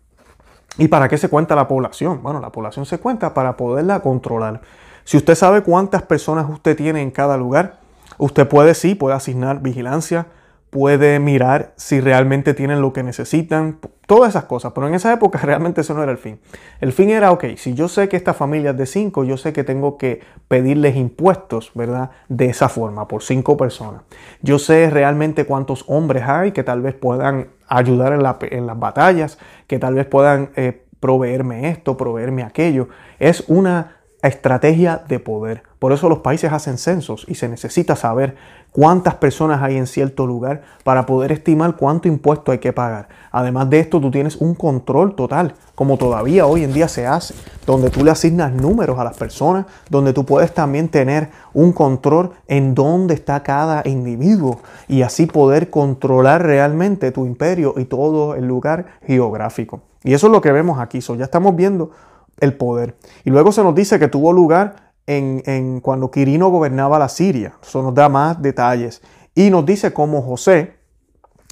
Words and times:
¿Y 0.77 0.87
para 0.87 1.09
qué 1.09 1.17
se 1.17 1.29
cuenta 1.29 1.55
la 1.55 1.67
población? 1.67 2.23
Bueno, 2.23 2.39
la 2.39 2.51
población 2.51 2.85
se 2.85 2.99
cuenta 2.99 3.33
para 3.33 3.57
poderla 3.57 3.99
controlar. 3.99 4.61
Si 5.03 5.17
usted 5.17 5.35
sabe 5.35 5.61
cuántas 5.63 6.03
personas 6.03 6.49
usted 6.49 6.75
tiene 6.75 7.01
en 7.01 7.11
cada 7.11 7.37
lugar, 7.37 7.81
Usted 8.21 8.47
puede, 8.47 8.75
sí, 8.75 8.93
puede 8.93 9.15
asignar 9.15 9.63
vigilancia, 9.63 10.27
puede 10.71 11.19
mirar 11.19 11.73
si 11.75 11.99
realmente 11.99 12.53
tienen 12.53 12.81
lo 12.81 12.93
que 12.93 13.03
necesitan, 13.03 13.77
todas 14.07 14.29
esas 14.29 14.45
cosas, 14.45 14.71
pero 14.73 14.87
en 14.87 14.95
esa 14.95 15.13
época 15.13 15.37
realmente 15.43 15.81
eso 15.81 15.93
no 15.93 16.01
era 16.01 16.11
el 16.11 16.17
fin. 16.17 16.39
El 16.79 16.93
fin 16.93 17.09
era, 17.09 17.31
ok, 17.31 17.43
si 17.57 17.73
yo 17.75 17.87
sé 17.87 18.09
que 18.09 18.17
esta 18.17 18.33
familia 18.33 18.71
es 18.71 18.77
de 18.77 18.85
cinco, 18.85 19.25
yo 19.25 19.37
sé 19.37 19.51
que 19.53 19.65
tengo 19.65 19.97
que 19.97 20.21
pedirles 20.47 20.95
impuestos, 20.95 21.71
¿verdad? 21.75 22.11
De 22.29 22.45
esa 22.45 22.69
forma, 22.69 23.07
por 23.07 23.21
cinco 23.21 23.57
personas. 23.57 24.01
Yo 24.41 24.59
sé 24.59 24.89
realmente 24.89 25.45
cuántos 25.45 25.83
hombres 25.87 26.23
hay 26.25 26.53
que 26.53 26.63
tal 26.63 26.81
vez 26.81 26.95
puedan 26.95 27.49
ayudar 27.67 28.13
en, 28.13 28.67
las 28.67 28.79
batallas, 28.79 29.37
que 29.67 29.77
tal 29.77 29.95
vez 29.95 30.05
puedan 30.05 30.51
eh, 30.55 30.85
proveerme 31.01 31.69
esto, 31.69 31.97
proveerme 31.97 32.43
aquello. 32.43 32.87
Es 33.19 33.43
una 33.47 33.97
estrategia 34.21 35.03
de 35.07 35.19
poder. 35.19 35.63
Por 35.79 35.91
eso 35.91 36.07
los 36.07 36.19
países 36.19 36.53
hacen 36.53 36.77
censos 36.77 37.25
y 37.27 37.35
se 37.35 37.49
necesita 37.49 37.95
saber 37.95 38.35
cuántas 38.71 39.15
personas 39.15 39.61
hay 39.61 39.77
en 39.77 39.87
cierto 39.87 40.25
lugar 40.25 40.61
para 40.83 41.05
poder 41.05 41.31
estimar 41.31 41.75
cuánto 41.75 42.07
impuesto 42.07 42.51
hay 42.51 42.59
que 42.59 42.73
pagar. 42.73 43.09
Además 43.31 43.69
de 43.69 43.79
esto, 43.79 43.99
tú 43.99 44.11
tienes 44.11 44.37
un 44.37 44.55
control 44.55 45.15
total, 45.15 45.55
como 45.75 45.97
todavía 45.97 46.45
hoy 46.45 46.63
en 46.63 46.73
día 46.73 46.87
se 46.87 47.05
hace, 47.05 47.33
donde 47.65 47.89
tú 47.89 48.03
le 48.03 48.11
asignas 48.11 48.53
números 48.53 48.97
a 48.99 49.03
las 49.03 49.17
personas, 49.17 49.65
donde 49.89 50.13
tú 50.13 50.25
puedes 50.25 50.53
también 50.53 50.89
tener 50.89 51.29
un 51.53 51.73
control 51.73 52.31
en 52.47 52.73
dónde 52.73 53.13
está 53.13 53.43
cada 53.43 53.83
individuo 53.85 54.59
y 54.87 55.01
así 55.01 55.25
poder 55.25 55.69
controlar 55.69 56.43
realmente 56.43 57.11
tu 57.11 57.25
imperio 57.25 57.73
y 57.77 57.85
todo 57.85 58.35
el 58.35 58.47
lugar 58.47 58.85
geográfico. 59.05 59.81
Y 60.03 60.13
eso 60.13 60.27
es 60.27 60.33
lo 60.33 60.41
que 60.41 60.51
vemos 60.51 60.79
aquí. 60.79 60.99
ya 60.99 61.25
estamos 61.25 61.55
viendo 61.55 61.91
el 62.39 62.53
poder. 62.55 62.95
Y 63.23 63.29
luego 63.29 63.51
se 63.51 63.63
nos 63.63 63.75
dice 63.75 63.99
que 63.99 64.07
tuvo 64.07 64.33
lugar 64.33 64.90
en, 65.17 65.81
cuando 65.81 66.11
Quirino 66.11 66.49
gobernaba 66.49 66.99
la 66.99 67.09
Siria. 67.09 67.53
Eso 67.61 67.81
nos 67.81 67.93
da 67.93 68.09
más 68.09 68.41
detalles. 68.41 69.01
Y 69.35 69.49
nos 69.49 69.65
dice 69.65 69.93
cómo 69.93 70.21
José, 70.21 70.75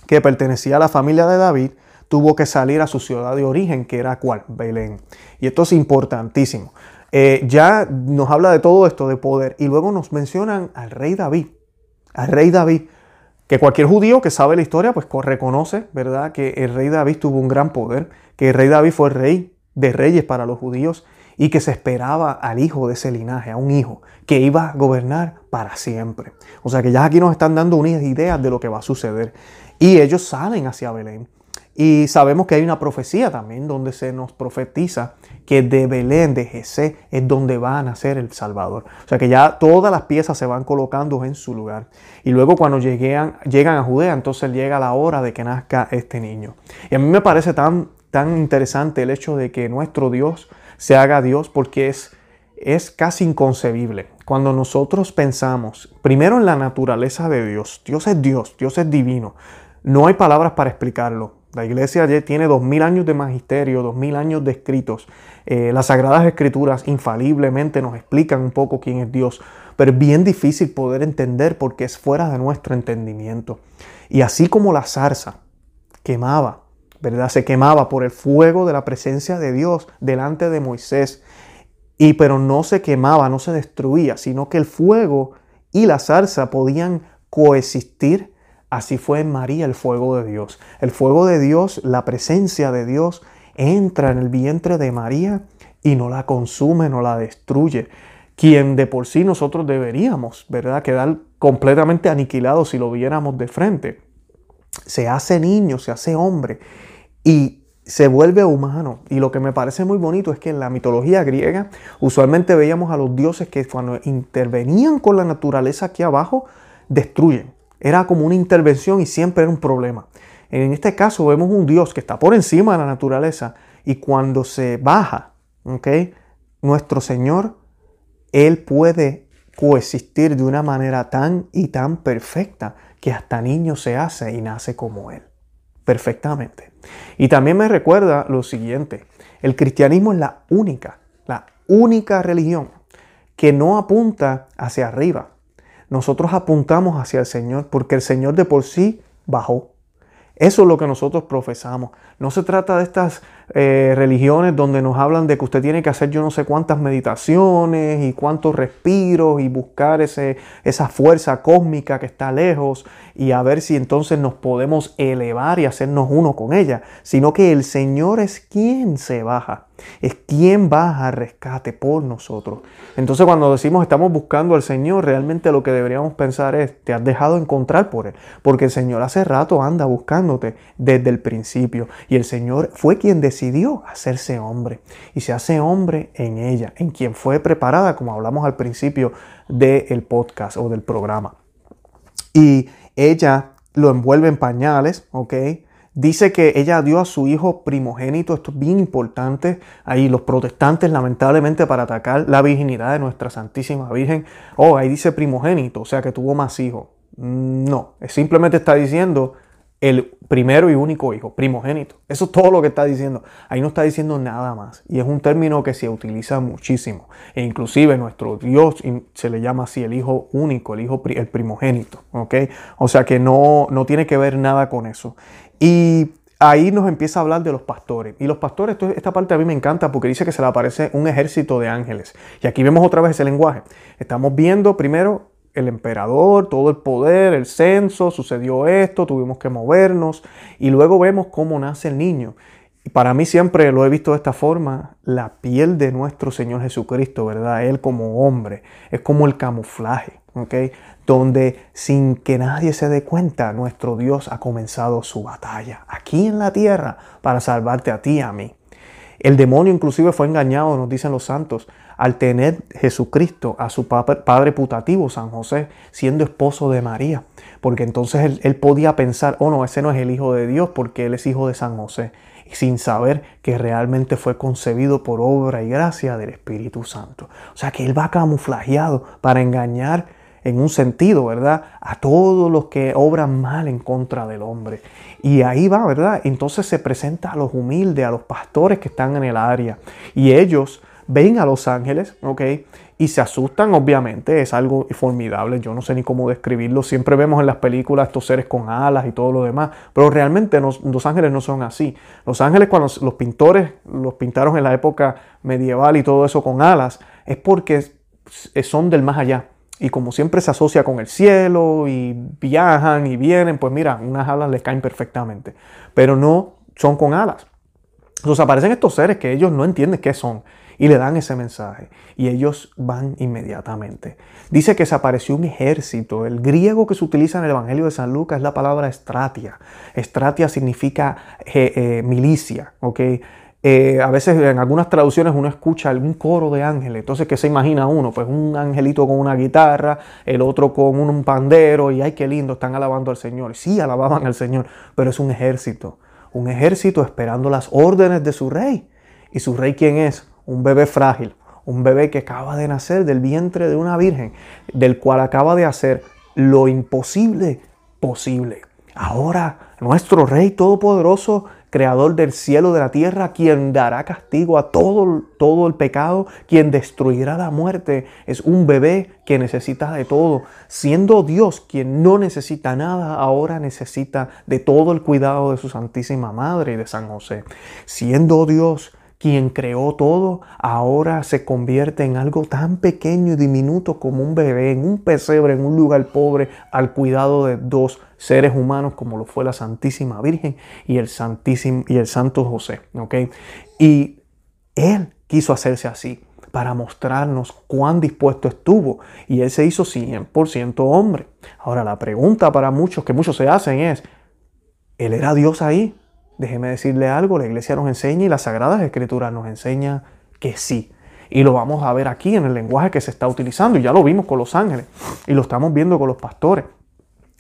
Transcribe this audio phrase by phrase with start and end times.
[0.08, 1.72] que pertenecía a la familia de David,
[2.08, 4.43] tuvo que salir a su ciudad de origen, que era cuál?
[4.48, 5.02] Belén.
[5.39, 6.74] Y esto es importantísimo.
[7.12, 11.15] Eh, ya nos habla de todo esto de poder y luego nos mencionan al rey
[11.15, 11.48] David.
[12.13, 12.84] Al rey David,
[13.48, 16.32] que cualquier judío que sabe la historia, pues reconoce, ¿verdad?
[16.32, 19.91] Que el rey David tuvo un gran poder, que el rey David fue rey de
[19.91, 21.06] reyes para los judíos
[21.39, 24.73] y que se esperaba al hijo de ese linaje, a un hijo que iba a
[24.73, 26.34] gobernar para siempre.
[26.63, 28.82] O sea que ya aquí nos están dando unas ideas de lo que va a
[28.82, 29.34] suceder.
[29.80, 31.30] Y ellos salen hacia Belén.
[31.75, 35.13] Y sabemos que hay una profecía también donde se nos profetiza
[35.45, 38.84] que de Belén, de Jesé, es donde va a nacer el Salvador.
[39.06, 41.88] O sea que ya todas las piezas se van colocando en su lugar.
[42.25, 46.19] Y luego cuando llegan, llegan a Judea, entonces llega la hora de que nazca este
[46.19, 46.56] niño.
[46.91, 50.49] Y a mí me parece tan tan interesante el hecho de que nuestro Dios
[50.80, 52.15] se haga Dios porque es,
[52.58, 54.08] es casi inconcebible.
[54.26, 59.36] Cuando nosotros pensamos primero en la naturaleza de Dios, Dios es Dios, Dios es divino,
[59.84, 61.36] no hay palabras para explicarlo.
[61.54, 65.08] La iglesia ya tiene dos mil años de magisterio, dos mil años de escritos.
[65.46, 69.42] Eh, las sagradas escrituras infaliblemente nos explican un poco quién es Dios,
[69.76, 73.60] pero es bien difícil poder entender porque es fuera de nuestro entendimiento.
[74.10, 75.39] Y así como la zarza
[76.04, 76.68] quemaba
[77.01, 77.29] ¿verdad?
[77.29, 81.23] Se quemaba por el fuego de la presencia de Dios delante de Moisés.
[81.97, 85.31] Y pero no se quemaba, no se destruía, sino que el fuego
[85.71, 88.33] y la zarza podían coexistir.
[88.69, 90.59] Así fue en María el fuego de Dios.
[90.79, 93.21] El fuego de Dios, la presencia de Dios,
[93.55, 95.41] entra en el vientre de María
[95.81, 97.89] y no la consume, no la destruye.
[98.35, 104.01] Quien de por sí nosotros deberíamos, ¿verdad?, quedar completamente aniquilados si lo viéramos de frente.
[104.85, 106.59] Se hace niño, se hace hombre
[107.30, 109.02] y se vuelve humano.
[109.08, 112.92] Y lo que me parece muy bonito es que en la mitología griega usualmente veíamos
[112.92, 116.46] a los dioses que cuando intervenían con la naturaleza aquí abajo,
[116.88, 117.54] destruyen.
[117.80, 120.08] Era como una intervención y siempre era un problema.
[120.50, 123.54] En este caso vemos un dios que está por encima de la naturaleza
[123.86, 125.34] y cuando se baja,
[126.63, 127.58] nuestro Señor,
[128.32, 134.34] Él puede coexistir de una manera tan y tan perfecta que hasta niño se hace
[134.34, 135.29] y nace como Él
[135.89, 136.71] perfectamente.
[137.17, 139.08] Y también me recuerda lo siguiente,
[139.41, 142.69] el cristianismo es la única, la única religión
[143.36, 145.30] que no apunta hacia arriba,
[145.89, 149.71] nosotros apuntamos hacia el Señor porque el Señor de por sí bajó.
[150.36, 151.89] Eso es lo que nosotros profesamos.
[152.19, 155.89] No se trata de estas eh, religiones donde nos hablan de que usted tiene que
[155.89, 161.99] hacer yo no sé cuántas meditaciones y cuántos respiros y buscar ese, esa fuerza cósmica
[161.99, 162.85] que está lejos
[163.15, 167.51] y a ver si entonces nos podemos elevar y hacernos uno con ella, sino que
[167.51, 169.65] el Señor es quien se baja,
[170.01, 172.59] es quien baja al rescate por nosotros.
[172.95, 177.03] Entonces cuando decimos estamos buscando al Señor, realmente lo que deberíamos pensar es, te has
[177.03, 182.15] dejado encontrar por Él, porque el Señor hace rato anda buscándote desde el principio y
[182.15, 184.82] el Señor fue quien decidió hacerse hombre
[185.15, 189.13] y se hace hombre en ella, en quien fue preparada, como hablamos al principio
[189.47, 191.36] del podcast o del programa.
[192.34, 195.34] Y ella lo envuelve en pañales, ¿ok?
[195.93, 200.91] Dice que ella dio a su hijo primogénito, esto es bien importante, ahí los protestantes
[200.91, 204.25] lamentablemente para atacar la virginidad de nuestra Santísima Virgen,
[204.58, 206.88] oh, ahí dice primogénito, o sea que tuvo más hijos.
[207.15, 209.34] No, simplemente está diciendo
[209.82, 211.96] el primero y único hijo, primogénito.
[212.08, 213.24] Eso es todo lo que está diciendo.
[213.48, 214.84] Ahí no está diciendo nada más.
[214.88, 217.10] Y es un término que se utiliza muchísimo.
[217.34, 222.04] E inclusive nuestro Dios se le llama así el hijo único, el hijo el primogénito.
[222.12, 222.36] ¿ok?
[222.78, 225.15] O sea que no, no tiene que ver nada con eso.
[225.60, 228.15] Y ahí nos empieza a hablar de los pastores.
[228.20, 230.89] Y los pastores, esta parte a mí me encanta porque dice que se le aparece
[230.94, 232.13] un ejército de ángeles.
[232.42, 233.62] Y aquí vemos otra vez ese lenguaje.
[233.98, 240.23] Estamos viendo primero el emperador, todo el poder, el censo, sucedió esto, tuvimos que movernos
[240.59, 242.35] y luego vemos cómo nace el niño.
[242.83, 246.62] Y para mí siempre lo he visto de esta forma, la piel de nuestro Señor
[246.62, 247.65] Jesucristo, ¿verdad?
[247.65, 250.55] Él como hombre, es como el camuflaje, ¿ok?
[251.05, 256.39] Donde sin que nadie se dé cuenta, nuestro Dios ha comenzado su batalla aquí en
[256.39, 258.55] la tierra para salvarte a ti y a mí.
[259.19, 261.67] El demonio inclusive fue engañado, nos dicen los santos,
[261.99, 267.23] al tener Jesucristo a su padre putativo, San José, siendo esposo de María.
[267.59, 271.07] Porque entonces él, podía pensar, oh no, ese no es el Hijo de Dios porque
[271.07, 272.13] él es hijo de San José.
[272.53, 277.27] sin saber que realmente fue concebido por obra y gracia del Espíritu Santo.
[277.53, 280.05] O sea que él va camuflajeado para engañar
[280.45, 281.65] en un sentido, ¿verdad?
[281.81, 284.81] A todos los que obran mal en contra del hombre.
[285.21, 286.21] Y ahí va, ¿verdad?
[286.23, 289.77] Entonces se presenta a los humildes, a los pastores que están en el área.
[290.15, 290.81] Y ellos
[291.12, 292.41] ven a los ángeles, ¿ok?
[293.00, 297.39] Y se asustan, obviamente, es algo formidable, yo no sé ni cómo describirlo, siempre vemos
[297.39, 301.32] en las películas estos seres con alas y todo lo demás, pero realmente los ángeles
[301.32, 301.95] no son así.
[302.28, 306.62] Los ángeles cuando los pintores los pintaron en la época medieval y todo eso con
[306.62, 307.84] alas, es porque
[308.62, 309.48] son del más allá.
[309.80, 314.30] Y como siempre se asocia con el cielo y viajan y vienen, pues mira, unas
[314.30, 315.56] alas les caen perfectamente.
[315.95, 317.48] Pero no son con alas.
[318.17, 320.43] Entonces aparecen estos seres que ellos no entienden qué son
[320.80, 324.18] y le dan ese mensaje y ellos van inmediatamente.
[324.50, 326.26] Dice que se apareció un ejército.
[326.26, 329.60] El griego que se utiliza en el Evangelio de San Lucas es la palabra estratia.
[329.94, 333.00] Estratia significa eh, eh, milicia, ¿ok?
[333.62, 337.02] Eh, a veces en algunas traducciones uno escucha algún coro de ángeles.
[337.02, 338.13] Entonces, ¿qué se imagina uno?
[338.13, 342.54] Pues un angelito con una guitarra, el otro con un pandero y ay, qué lindo,
[342.54, 343.56] están alabando al Señor.
[343.56, 344.65] Sí, alababan al Señor,
[344.96, 346.00] pero es un ejército.
[346.32, 348.88] Un ejército esperando las órdenes de su rey.
[349.32, 350.26] ¿Y su rey quién es?
[350.49, 351.35] Un bebé frágil,
[351.65, 354.33] un bebé que acaba de nacer del vientre de una virgen,
[354.73, 357.62] del cual acaba de hacer lo imposible
[357.99, 358.63] posible.
[358.95, 364.71] Ahora, nuestro Rey Todopoderoso, Creador del cielo y de la tierra, quien dará castigo a
[364.71, 370.41] todo, todo el pecado, quien destruirá la muerte, es un bebé que necesita de todo.
[370.67, 376.31] Siendo Dios quien no necesita nada, ahora necesita de todo el cuidado de su Santísima
[376.31, 377.43] Madre y de San José.
[377.85, 384.23] Siendo Dios quien creó todo, ahora se convierte en algo tan pequeño y diminuto como
[384.23, 388.93] un bebé, en un pesebre, en un lugar pobre, al cuidado de dos seres humanos
[388.95, 390.55] como lo fue la Santísima Virgen
[390.88, 392.79] y el, Santísimo, y el Santo José.
[392.93, 393.29] ¿okay?
[393.77, 394.23] Y
[394.75, 401.27] Él quiso hacerse así para mostrarnos cuán dispuesto estuvo y Él se hizo 100% hombre.
[401.60, 404.01] Ahora la pregunta para muchos, que muchos se hacen es,
[404.97, 405.93] ¿Él era Dios ahí?
[406.39, 410.04] Déjeme decirle algo, la iglesia nos enseña y las sagradas escrituras nos enseña
[410.39, 410.89] que sí.
[411.30, 413.78] Y lo vamos a ver aquí en el lenguaje que se está utilizando.
[413.78, 414.86] Y ya lo vimos con los ángeles
[415.28, 416.63] y lo estamos viendo con los pastores.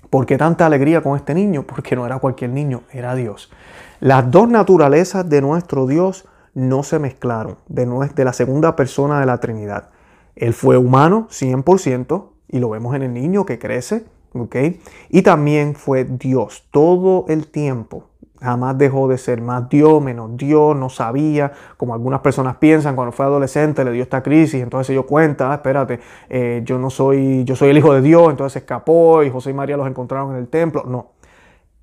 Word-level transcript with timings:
¿Por 0.09 0.25
qué 0.25 0.37
tanta 0.37 0.65
alegría 0.65 0.99
con 1.01 1.15
este 1.15 1.33
niño? 1.33 1.63
Porque 1.63 1.95
no 1.95 2.05
era 2.05 2.19
cualquier 2.19 2.49
niño, 2.49 2.81
era 2.91 3.15
Dios. 3.15 3.49
Las 4.01 4.29
dos 4.29 4.49
naturalezas 4.49 5.29
de 5.29 5.39
nuestro 5.39 5.87
Dios 5.87 6.27
no 6.53 6.83
se 6.83 6.99
mezclaron, 6.99 7.57
de, 7.69 7.85
de 8.13 8.25
la 8.25 8.33
segunda 8.33 8.75
persona 8.75 9.21
de 9.21 9.25
la 9.25 9.37
Trinidad. 9.37 9.91
Él 10.35 10.53
fue 10.53 10.75
humano 10.75 11.29
100% 11.29 12.31
y 12.49 12.59
lo 12.59 12.69
vemos 12.69 12.97
en 12.97 13.03
el 13.03 13.13
niño 13.13 13.45
que 13.45 13.59
crece, 13.59 14.03
¿ok? 14.33 14.57
Y 15.09 15.21
también 15.21 15.75
fue 15.75 16.03
Dios 16.03 16.67
todo 16.69 17.23
el 17.29 17.47
tiempo 17.47 18.08
Jamás 18.41 18.77
dejó 18.77 19.07
de 19.07 19.17
ser 19.17 19.41
más 19.41 19.67
Dios, 19.69 20.01
menos 20.01 20.37
Dios, 20.37 20.75
no 20.75 20.89
sabía, 20.89 21.51
como 21.77 21.93
algunas 21.93 22.21
personas 22.21 22.55
piensan, 22.57 22.95
cuando 22.95 23.11
fue 23.11 23.25
adolescente 23.25 23.83
le 23.83 23.91
dio 23.91 24.03
esta 24.03 24.23
crisis, 24.23 24.61
entonces 24.61 24.87
se 24.87 24.93
dio 24.93 25.05
cuenta, 25.05 25.51
ah, 25.51 25.55
espérate, 25.55 25.99
eh, 26.29 26.61
yo 26.63 26.77
no 26.77 26.89
soy, 26.89 27.43
yo 27.43 27.55
soy 27.55 27.69
el 27.69 27.77
hijo 27.77 27.93
de 27.93 28.01
Dios, 28.01 28.29
entonces 28.29 28.61
escapó 28.61 29.23
y 29.23 29.29
José 29.29 29.49
y 29.49 29.53
María 29.53 29.75
los 29.75 29.87
encontraron 29.87 30.31
en 30.31 30.37
el 30.37 30.47
templo. 30.47 30.83
No, 30.85 31.11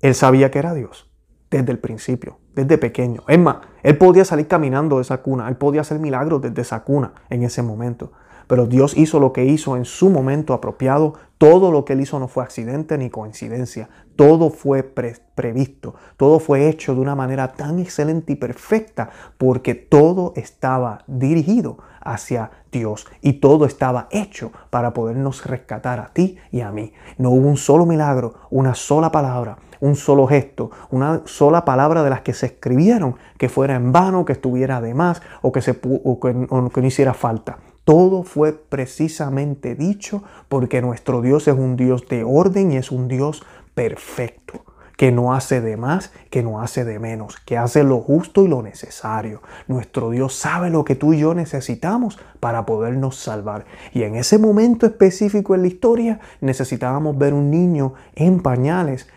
él 0.01 0.15
sabía 0.15 0.49
que 0.49 0.59
era 0.59 0.73
Dios 0.73 1.09
desde 1.49 1.71
el 1.71 1.79
principio, 1.79 2.39
desde 2.53 2.77
pequeño. 2.77 3.23
Es 3.27 3.39
más, 3.39 3.57
él 3.83 3.97
podía 3.97 4.25
salir 4.25 4.47
caminando 4.47 4.97
de 4.97 5.03
esa 5.03 5.21
cuna, 5.21 5.47
él 5.47 5.55
podía 5.55 5.81
hacer 5.81 5.99
milagros 5.99 6.41
desde 6.41 6.61
esa 6.61 6.83
cuna 6.83 7.13
en 7.29 7.43
ese 7.43 7.61
momento. 7.61 8.11
Pero 8.47 8.65
Dios 8.65 8.97
hizo 8.97 9.19
lo 9.19 9.33
que 9.33 9.45
hizo 9.45 9.77
en 9.77 9.85
su 9.85 10.09
momento 10.09 10.53
apropiado. 10.53 11.13
Todo 11.37 11.71
lo 11.71 11.85
que 11.85 11.93
él 11.93 12.01
hizo 12.01 12.17
no 12.19 12.27
fue 12.27 12.43
accidente 12.43 12.97
ni 12.97 13.09
coincidencia. 13.09 13.89
Todo 14.15 14.49
fue 14.49 14.83
previsto. 14.83 15.95
Todo 16.15 16.39
fue 16.39 16.69
hecho 16.69 16.95
de 16.95 17.01
una 17.01 17.15
manera 17.15 17.53
tan 17.53 17.79
excelente 17.79 18.33
y 18.33 18.35
perfecta 18.35 19.09
porque 19.37 19.75
todo 19.75 20.33
estaba 20.35 21.03
dirigido 21.07 21.77
hacia 22.01 22.51
Dios 22.71 23.05
y 23.21 23.33
todo 23.33 23.65
estaba 23.65 24.07
hecho 24.11 24.51
para 24.69 24.93
podernos 24.93 25.45
rescatar 25.45 25.99
a 25.99 26.13
ti 26.13 26.37
y 26.51 26.61
a 26.61 26.71
mí. 26.71 26.93
No 27.17 27.31
hubo 27.31 27.47
un 27.47 27.57
solo 27.57 27.85
milagro, 27.85 28.33
una 28.49 28.75
sola 28.75 29.11
palabra, 29.11 29.57
un 29.81 29.95
solo 29.95 30.25
gesto, 30.25 30.71
una 30.89 31.21
sola 31.25 31.65
palabra 31.65 32.03
de 32.03 32.09
las 32.09 32.21
que 32.21 32.33
se 32.33 32.47
escribieron 32.47 33.15
que 33.37 33.49
fuera 33.49 33.75
en 33.75 33.91
vano, 33.91 34.25
que 34.25 34.33
estuviera 34.33 34.79
de 34.81 34.93
más 34.93 35.21
o 35.41 35.51
que, 35.51 35.61
se, 35.61 35.77
o 35.83 36.19
que 36.19 36.33
no 36.81 36.87
hiciera 36.87 37.13
falta. 37.13 37.57
Todo 37.87 38.23
fue 38.23 38.51
precisamente 38.51 39.73
dicho 39.73 40.21
porque 40.49 40.81
nuestro 40.81 41.21
Dios 41.21 41.47
es 41.47 41.55
un 41.55 41.77
Dios 41.77 42.05
de 42.09 42.25
orden 42.25 42.73
y 42.73 42.75
es 42.75 42.91
un 42.91 43.07
Dios 43.07 43.43
perfecto, 43.75 44.65
que 44.97 45.13
no 45.13 45.33
hace 45.33 45.61
de 45.61 45.77
más, 45.77 46.11
que 46.29 46.43
no 46.43 46.59
hace 46.59 46.83
de 46.83 46.99
menos, 46.99 47.37
que 47.45 47.57
hace 47.57 47.85
lo 47.85 48.01
justo 48.01 48.43
y 48.43 48.49
lo 48.49 48.61
necesario. 48.61 49.41
Nuestro 49.69 50.09
Dios 50.09 50.35
sabe 50.35 50.69
lo 50.69 50.83
que 50.83 50.95
tú 50.95 51.13
y 51.13 51.19
yo 51.19 51.33
necesitamos 51.33 52.19
para 52.41 52.65
podernos 52.65 53.15
salvar. 53.15 53.63
Y 53.93 54.03
en 54.03 54.15
ese 54.15 54.37
momento 54.37 54.85
específico 54.85 55.55
en 55.55 55.61
la 55.61 55.67
historia 55.67 56.19
necesitábamos 56.41 57.17
ver 57.17 57.33
un 57.33 57.49
niño 57.49 57.93
en 58.15 58.41
pañales 58.41 59.07